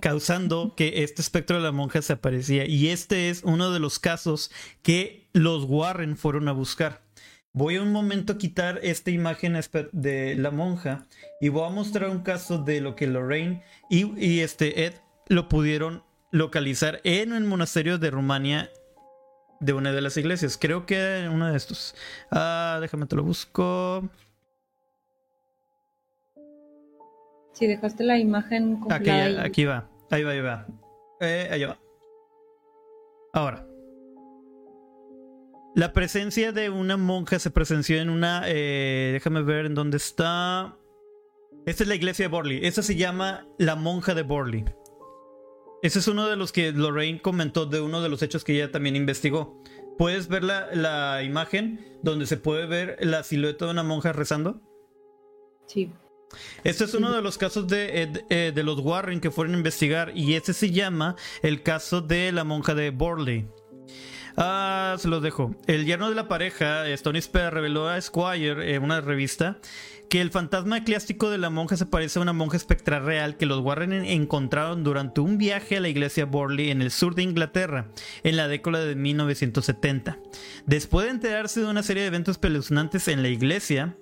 causando 0.00 0.74
que 0.76 1.04
este 1.04 1.22
espectro 1.22 1.56
de 1.56 1.62
la 1.62 1.72
monja 1.72 2.02
se 2.02 2.12
aparecía. 2.12 2.66
Y 2.66 2.88
este 2.88 3.30
es 3.30 3.42
uno 3.44 3.70
de 3.70 3.78
los 3.78 3.98
casos 3.98 4.50
que 4.82 5.28
los 5.32 5.64
Warren 5.64 6.16
fueron 6.16 6.48
a 6.48 6.52
buscar. 6.52 7.02
Voy 7.52 7.76
a 7.76 7.82
un 7.82 7.90
momento 7.90 8.34
a 8.34 8.38
quitar 8.38 8.78
esta 8.82 9.10
imagen 9.10 9.58
de 9.92 10.36
la 10.36 10.52
monja 10.52 11.06
y 11.40 11.48
voy 11.48 11.66
a 11.66 11.70
mostrar 11.70 12.08
un 12.08 12.20
caso 12.20 12.58
de 12.58 12.80
lo 12.80 12.94
que 12.94 13.08
Lorraine 13.08 13.64
y, 13.88 14.40
este 14.40 14.84
Ed 14.86 14.94
lo 15.26 15.48
pudieron 15.48 16.04
localizar 16.30 17.00
en 17.02 17.32
el 17.32 17.44
monasterio 17.44 17.98
de 17.98 18.10
Rumania 18.10 18.70
de 19.58 19.72
una 19.72 19.90
de 19.90 20.00
las 20.00 20.16
iglesias. 20.16 20.58
Creo 20.60 20.86
que 20.86 21.28
uno 21.30 21.50
de 21.50 21.56
estos. 21.56 21.96
Ah, 22.30 22.78
déjame 22.80 23.06
te 23.06 23.16
lo 23.16 23.24
busco. 23.24 24.08
Si 27.52 27.66
dejaste 27.66 28.04
la 28.04 28.16
imagen 28.16 28.78
aquí, 28.90 29.10
aquí 29.10 29.64
va. 29.64 29.90
Ahí 30.10 30.22
va, 30.22 30.30
ahí 30.30 30.40
va. 30.40 30.66
Eh, 31.20 31.48
ahí 31.50 31.64
va. 31.64 31.78
Ahora. 33.32 33.69
La 35.74 35.92
presencia 35.92 36.52
de 36.52 36.68
una 36.68 36.96
monja 36.96 37.38
se 37.38 37.50
presenció 37.50 38.00
en 38.00 38.10
una. 38.10 38.42
Eh, 38.46 39.10
déjame 39.12 39.42
ver 39.42 39.66
en 39.66 39.74
dónde 39.74 39.96
está. 39.96 40.76
Esta 41.66 41.84
es 41.84 41.88
la 41.88 41.94
iglesia 41.94 42.24
de 42.24 42.28
Borley. 42.28 42.60
Esta 42.62 42.82
se 42.82 42.96
llama 42.96 43.46
la 43.58 43.76
monja 43.76 44.14
de 44.14 44.22
Borley. 44.22 44.64
Ese 45.82 46.00
es 46.00 46.08
uno 46.08 46.26
de 46.28 46.36
los 46.36 46.52
que 46.52 46.72
Lorraine 46.72 47.22
comentó 47.22 47.66
de 47.66 47.80
uno 47.80 48.02
de 48.02 48.08
los 48.08 48.22
hechos 48.22 48.44
que 48.44 48.54
ella 48.54 48.70
también 48.70 48.96
investigó. 48.96 49.62
¿Puedes 49.96 50.28
ver 50.28 50.44
la, 50.44 50.68
la 50.74 51.22
imagen 51.22 51.98
donde 52.02 52.26
se 52.26 52.36
puede 52.36 52.66
ver 52.66 52.96
la 53.00 53.22
silueta 53.22 53.66
de 53.66 53.70
una 53.70 53.82
monja 53.82 54.12
rezando? 54.12 54.60
Sí. 55.66 55.92
Este 56.64 56.84
es 56.84 56.94
uno 56.94 57.12
de 57.12 57.22
los 57.22 57.38
casos 57.38 57.66
de, 57.68 58.08
eh, 58.28 58.52
de, 58.54 58.62
los 58.62 58.80
Warren 58.80 59.20
que 59.20 59.30
fueron 59.30 59.54
a 59.54 59.58
investigar 59.58 60.12
y 60.14 60.34
este 60.34 60.52
se 60.52 60.70
llama 60.70 61.16
el 61.42 61.62
caso 61.62 62.00
de 62.00 62.32
la 62.32 62.44
monja 62.44 62.74
de 62.74 62.90
Borley. 62.90 63.48
Ah, 64.42 64.96
se 64.98 65.08
los 65.08 65.22
dejo. 65.22 65.54
El 65.66 65.84
yerno 65.84 66.08
de 66.08 66.14
la 66.14 66.26
pareja, 66.26 66.88
Stony 66.88 67.20
Spear, 67.20 67.52
reveló 67.52 67.90
a 67.90 68.00
Squire 68.00 68.74
en 68.74 68.82
una 68.82 69.02
revista 69.02 69.58
que 70.08 70.22
el 70.22 70.30
fantasma 70.30 70.78
eclesiástico 70.78 71.28
de 71.28 71.36
la 71.36 71.50
monja 71.50 71.76
se 71.76 71.84
parece 71.84 72.18
a 72.18 72.22
una 72.22 72.32
monja 72.32 72.56
espectral 72.56 73.04
real 73.04 73.36
que 73.36 73.44
los 73.44 73.60
Warren 73.60 73.92
encontraron 73.92 74.82
durante 74.82 75.20
un 75.20 75.36
viaje 75.36 75.76
a 75.76 75.80
la 75.80 75.90
iglesia 75.90 76.24
Borley 76.24 76.70
en 76.70 76.80
el 76.80 76.90
sur 76.90 77.14
de 77.14 77.22
Inglaterra 77.22 77.88
en 78.22 78.38
la 78.38 78.48
década 78.48 78.82
de 78.82 78.94
1970. 78.94 80.18
Después 80.64 81.04
de 81.04 81.12
enterarse 81.12 81.60
de 81.60 81.66
una 81.66 81.82
serie 81.82 82.04
de 82.04 82.08
eventos 82.08 82.36
espeluznantes 82.36 83.08
en 83.08 83.22
la 83.22 83.28
iglesia, 83.28 83.94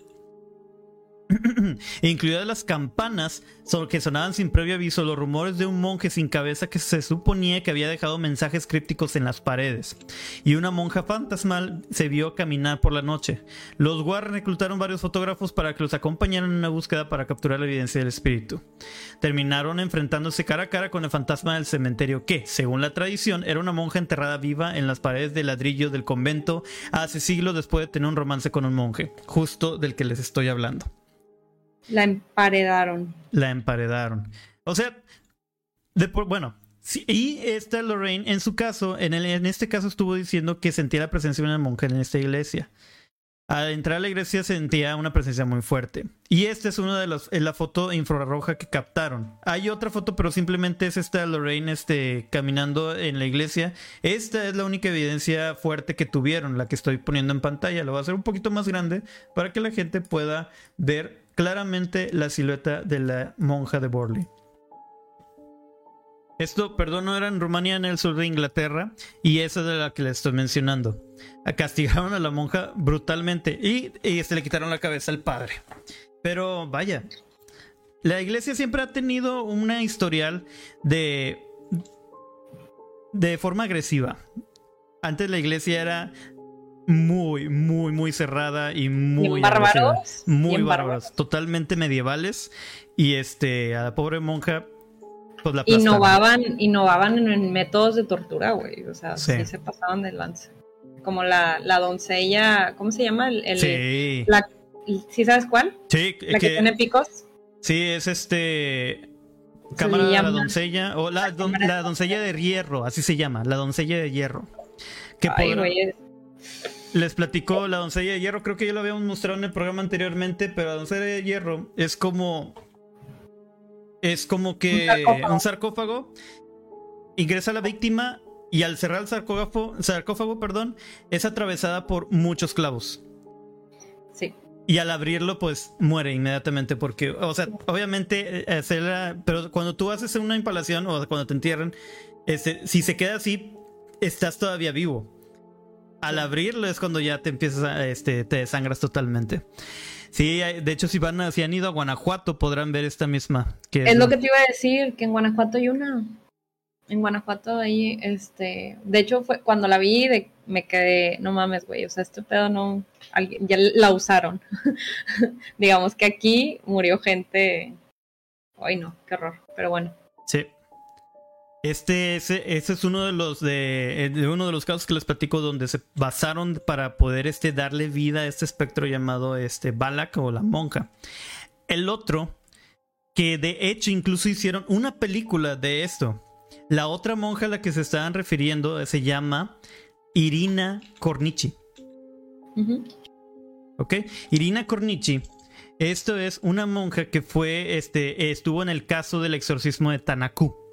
incluidas 2.02 2.46
las 2.46 2.64
campanas 2.64 3.42
que 3.90 4.00
sonaban 4.00 4.32
sin 4.32 4.48
previo 4.48 4.76
aviso, 4.76 5.04
los 5.04 5.18
rumores 5.18 5.58
de 5.58 5.66
un 5.66 5.80
monje 5.80 6.08
sin 6.08 6.28
cabeza 6.28 6.68
que 6.68 6.78
se 6.78 7.02
suponía 7.02 7.62
que 7.62 7.70
había 7.70 7.88
dejado 7.88 8.16
mensajes 8.16 8.66
crípticos 8.66 9.14
en 9.14 9.24
las 9.24 9.42
paredes, 9.42 9.96
y 10.42 10.54
una 10.54 10.70
monja 10.70 11.02
fantasmal 11.02 11.84
se 11.90 12.08
vio 12.08 12.34
caminar 12.34 12.80
por 12.80 12.94
la 12.94 13.02
noche. 13.02 13.42
Los 13.76 14.00
Warren 14.02 14.32
reclutaron 14.32 14.78
varios 14.78 15.02
fotógrafos 15.02 15.52
para 15.52 15.74
que 15.74 15.82
los 15.82 15.92
acompañaran 15.92 16.50
en 16.50 16.56
una 16.56 16.70
búsqueda 16.70 17.10
para 17.10 17.26
capturar 17.26 17.60
la 17.60 17.66
evidencia 17.66 17.98
del 17.98 18.08
espíritu. 18.08 18.62
Terminaron 19.20 19.80
enfrentándose 19.80 20.46
cara 20.46 20.64
a 20.64 20.70
cara 20.70 20.90
con 20.90 21.04
el 21.04 21.10
fantasma 21.10 21.54
del 21.54 21.66
cementerio 21.66 22.24
que, 22.24 22.44
según 22.46 22.80
la 22.80 22.94
tradición, 22.94 23.44
era 23.44 23.60
una 23.60 23.72
monja 23.72 23.98
enterrada 23.98 24.38
viva 24.38 24.78
en 24.78 24.86
las 24.86 25.00
paredes 25.00 25.34
de 25.34 25.44
ladrillo 25.44 25.90
del 25.90 26.04
convento 26.04 26.62
hace 26.90 27.20
siglos 27.20 27.54
después 27.54 27.86
de 27.86 27.92
tener 27.92 28.08
un 28.08 28.16
romance 28.16 28.50
con 28.50 28.64
un 28.64 28.74
monje, 28.74 29.12
justo 29.26 29.76
del 29.76 29.94
que 29.94 30.04
les 30.04 30.18
estoy 30.18 30.48
hablando. 30.48 30.86
La 31.88 32.04
emparedaron. 32.04 33.14
La 33.30 33.50
emparedaron. 33.50 34.30
O 34.64 34.74
sea, 34.74 34.96
de 35.94 36.06
bueno, 36.06 36.54
sí, 36.80 37.04
y 37.06 37.38
esta 37.42 37.82
Lorraine, 37.82 38.30
en 38.30 38.40
su 38.40 38.54
caso, 38.54 38.98
en, 38.98 39.14
en 39.14 39.46
este 39.46 39.68
caso 39.68 39.88
estuvo 39.88 40.14
diciendo 40.14 40.60
que 40.60 40.72
sentía 40.72 41.00
la 41.00 41.10
presencia 41.10 41.42
de 41.42 41.48
una 41.48 41.58
mujer 41.58 41.92
en 41.92 42.00
esta 42.00 42.18
iglesia. 42.18 42.70
Al 43.48 43.70
entrar 43.70 43.96
a 43.96 44.00
la 44.00 44.08
iglesia 44.08 44.44
sentía 44.44 44.94
una 44.96 45.14
presencia 45.14 45.46
muy 45.46 45.62
fuerte. 45.62 46.04
Y 46.28 46.44
esta 46.44 46.68
es 46.68 46.78
una 46.78 47.00
de 47.00 47.06
las, 47.06 47.30
la 47.32 47.54
foto 47.54 47.94
infrarroja 47.94 48.58
que 48.58 48.68
captaron. 48.68 49.32
Hay 49.42 49.70
otra 49.70 49.88
foto, 49.88 50.14
pero 50.16 50.30
simplemente 50.30 50.86
es 50.86 50.98
esta 50.98 51.24
Lorraine 51.24 51.72
este, 51.72 52.28
caminando 52.30 52.94
en 52.94 53.18
la 53.18 53.24
iglesia. 53.24 53.72
Esta 54.02 54.46
es 54.46 54.54
la 54.54 54.66
única 54.66 54.90
evidencia 54.90 55.54
fuerte 55.54 55.96
que 55.96 56.04
tuvieron, 56.04 56.58
la 56.58 56.68
que 56.68 56.74
estoy 56.74 56.98
poniendo 56.98 57.32
en 57.32 57.40
pantalla. 57.40 57.84
Lo 57.84 57.92
voy 57.92 58.00
a 58.00 58.02
hacer 58.02 58.12
un 58.12 58.22
poquito 58.22 58.50
más 58.50 58.68
grande 58.68 59.00
para 59.34 59.50
que 59.50 59.62
la 59.62 59.70
gente 59.70 60.02
pueda 60.02 60.50
ver 60.76 61.27
claramente 61.38 62.10
la 62.12 62.30
silueta 62.30 62.82
de 62.82 62.98
la 62.98 63.34
monja 63.38 63.78
de 63.78 63.86
Borley. 63.86 64.26
Esto, 66.40 66.76
perdón, 66.76 67.04
no 67.04 67.16
era 67.16 67.28
en 67.28 67.38
Rumania, 67.38 67.76
en 67.76 67.84
el 67.84 67.96
sur 67.96 68.16
de 68.16 68.26
Inglaterra, 68.26 68.92
y 69.22 69.38
esa 69.38 69.60
es 69.60 69.66
de 69.66 69.76
la 69.76 69.90
que 69.92 70.02
le 70.02 70.10
estoy 70.10 70.32
mencionando. 70.32 71.00
Castigaron 71.56 72.12
a 72.12 72.18
la 72.18 72.32
monja 72.32 72.72
brutalmente 72.74 73.52
y, 73.52 73.92
y 74.02 74.18
este, 74.18 74.34
le 74.34 74.42
quitaron 74.42 74.68
la 74.68 74.80
cabeza 74.80 75.12
al 75.12 75.20
padre. 75.20 75.52
Pero 76.24 76.68
vaya, 76.68 77.04
la 78.02 78.20
iglesia 78.20 78.56
siempre 78.56 78.82
ha 78.82 78.92
tenido 78.92 79.44
una 79.44 79.84
historial 79.84 80.44
de 80.82 81.38
de 83.12 83.38
forma 83.38 83.62
agresiva. 83.62 84.18
Antes 85.02 85.30
la 85.30 85.38
iglesia 85.38 85.82
era 85.82 86.12
muy, 86.88 87.50
muy, 87.50 87.92
muy 87.92 88.12
cerrada 88.12 88.72
y 88.72 88.88
muy 88.88 89.42
bárbaros. 89.42 90.22
Muy 90.24 90.62
bárbaros, 90.62 91.12
totalmente 91.12 91.76
medievales. 91.76 92.50
Y 92.96 93.14
este, 93.14 93.76
a 93.76 93.82
la 93.82 93.94
pobre 93.94 94.20
monja, 94.20 94.64
pues 95.42 95.54
la 95.54 95.64
innovaban, 95.66 96.40
innovaban 96.58 97.18
en 97.28 97.52
métodos 97.52 97.94
de 97.94 98.04
tortura, 98.04 98.52
güey. 98.52 98.84
O 98.84 98.94
sea, 98.94 99.18
sí. 99.18 99.44
se 99.44 99.58
pasaban 99.58 100.00
de 100.00 100.12
lanza. 100.12 100.50
Como 101.04 101.24
la, 101.24 101.58
la 101.58 101.78
doncella, 101.78 102.74
¿cómo 102.76 102.90
se 102.90 103.04
llama? 103.04 103.28
El, 103.28 103.58
sí. 103.58 104.24
La, 104.26 104.48
¿Sí 105.10 105.26
sabes 105.26 105.44
cuál? 105.44 105.76
Sí, 105.90 106.16
la 106.22 106.38
que, 106.38 106.48
tiene 106.48 106.72
picos. 106.72 107.26
Sí, 107.60 107.82
es 107.82 108.06
este. 108.06 109.10
Cámara 109.76 110.04
de 110.04 110.12
la 110.12 110.30
doncella, 110.30 110.96
o 110.96 111.10
la, 111.10 111.34
la, 111.60 111.82
doncella 111.82 112.18
de 112.18 112.32
hierro, 112.32 112.86
así 112.86 113.02
se 113.02 113.16
llama, 113.16 113.44
la 113.44 113.56
doncella 113.56 113.98
de 113.98 114.10
hierro. 114.10 114.46
Que 115.20 115.28
Ay, 115.36 115.54
les 116.92 117.14
platicó 117.14 117.68
la 117.68 117.78
doncella 117.78 118.12
de 118.12 118.20
hierro. 118.20 118.42
Creo 118.42 118.56
que 118.56 118.66
ya 118.66 118.72
lo 118.72 118.80
habíamos 118.80 119.02
mostrado 119.02 119.38
en 119.38 119.44
el 119.44 119.52
programa 119.52 119.82
anteriormente, 119.82 120.48
pero 120.48 120.68
la 120.68 120.74
doncella 120.76 121.04
de 121.04 121.22
hierro 121.22 121.72
es 121.76 121.96
como. 121.96 122.54
Es 124.00 124.26
como 124.26 124.58
que 124.58 125.04
un 125.28 125.40
sarcófago. 125.40 126.12
ingresa 127.16 127.52
la 127.52 127.60
víctima 127.60 128.22
y 128.50 128.62
al 128.62 128.78
cerrar 128.78 129.02
el 129.02 129.08
sarcófago, 129.08 129.82
sarcófago 129.82 130.38
perdón, 130.38 130.76
es 131.10 131.24
atravesada 131.24 131.86
por 131.86 132.10
muchos 132.12 132.54
clavos. 132.54 133.04
Sí. 134.12 134.34
Y 134.66 134.78
al 134.78 134.90
abrirlo, 134.90 135.38
pues 135.38 135.72
muere 135.80 136.12
inmediatamente 136.12 136.76
porque, 136.76 137.10
o 137.10 137.34
sea, 137.34 137.48
obviamente, 137.66 138.44
eh, 138.46 139.14
pero 139.24 139.50
cuando 139.50 139.74
tú 139.74 139.90
haces 139.90 140.14
una 140.14 140.36
impalación 140.36 140.86
o 140.86 141.06
cuando 141.08 141.26
te 141.26 141.34
entierran, 141.34 141.74
este, 142.26 142.66
si 142.66 142.82
se 142.82 142.96
queda 142.96 143.16
así, 143.16 143.52
estás 144.00 144.38
todavía 144.38 144.70
vivo. 144.70 145.17
Al 146.00 146.18
abrirlo 146.18 146.66
es 146.68 146.78
cuando 146.78 147.00
ya 147.00 147.18
te 147.18 147.30
empiezas 147.30 147.64
a, 147.64 147.86
este, 147.86 148.24
te 148.24 148.36
desangras 148.36 148.80
totalmente. 148.80 149.42
Sí, 150.10 150.38
de 150.38 150.72
hecho, 150.72 150.88
si 150.88 150.98
van 150.98 151.32
si 151.32 151.42
han 151.42 151.52
ido 151.52 151.68
a 151.68 151.72
Guanajuato, 151.72 152.38
podrán 152.38 152.72
ver 152.72 152.84
esta 152.84 153.06
misma. 153.06 153.58
Que 153.70 153.84
es, 153.84 153.96
lo 153.96 154.08
que 154.08 154.16
te 154.16 154.26
iba 154.26 154.36
a 154.36 154.46
decir, 154.48 154.94
que 154.94 155.04
en 155.04 155.12
Guanajuato 155.12 155.58
hay 155.58 155.68
una. 155.68 156.04
En 156.88 157.00
Guanajuato 157.00 157.58
ahí, 157.58 157.98
este, 158.02 158.78
de 158.82 158.98
hecho 158.98 159.22
fue 159.22 159.40
cuando 159.42 159.68
la 159.68 159.76
vi, 159.76 160.08
de, 160.08 160.30
me 160.46 160.66
quedé, 160.66 161.18
no 161.20 161.32
mames, 161.32 161.66
güey, 161.66 161.84
o 161.84 161.90
sea, 161.90 162.02
este 162.02 162.22
pedo 162.22 162.48
no, 162.48 162.82
ya 163.40 163.56
la 163.58 163.92
usaron. 163.92 164.40
Digamos 165.58 165.94
que 165.94 166.06
aquí 166.06 166.60
murió 166.64 166.98
gente, 166.98 167.74
ay 168.56 168.76
no, 168.76 168.96
qué 169.06 169.14
horror, 169.14 169.42
pero 169.54 169.68
bueno. 169.68 169.94
Sí. 170.26 170.46
Este, 171.62 172.16
ese, 172.16 172.56
es 172.56 172.84
uno 172.84 173.04
de 173.04 173.12
los 173.12 173.42
eh, 173.42 174.10
de, 174.14 174.28
uno 174.28 174.46
de 174.46 174.52
los 174.52 174.64
casos 174.64 174.86
que 174.86 174.94
les 174.94 175.04
platico 175.04 175.40
donde 175.40 175.66
se 175.66 175.80
basaron 175.96 176.62
para 176.64 176.96
poder 176.96 177.26
este, 177.26 177.52
darle 177.52 177.88
vida 177.88 178.20
a 178.20 178.26
este 178.26 178.44
espectro 178.44 178.86
llamado 178.86 179.36
este 179.36 179.72
Balak 179.72 180.16
o 180.18 180.30
la 180.30 180.42
monja. 180.42 180.92
El 181.66 181.88
otro, 181.88 182.38
que 183.14 183.38
de 183.38 183.58
hecho 183.60 183.90
incluso 183.90 184.28
hicieron 184.28 184.64
una 184.68 184.96
película 184.98 185.56
de 185.56 185.82
esto. 185.82 186.22
La 186.70 186.86
otra 186.86 187.16
monja 187.16 187.46
a 187.46 187.48
la 187.48 187.60
que 187.60 187.72
se 187.72 187.80
estaban 187.80 188.14
refiriendo 188.14 188.84
se 188.86 189.02
llama 189.02 189.58
Irina 190.14 190.80
Cornici. 191.00 191.54
¿Ok? 193.78 193.94
Irina 194.30 194.66
Cornici. 194.66 195.22
Esto 195.78 196.18
es 196.18 196.40
una 196.42 196.66
monja 196.66 197.06
que 197.10 197.22
fue, 197.22 197.78
este, 197.78 198.30
estuvo 198.30 198.62
en 198.62 198.68
el 198.68 198.86
caso 198.86 199.20
del 199.20 199.34
exorcismo 199.34 199.90
de 199.90 199.98
Tanaku. 199.98 200.67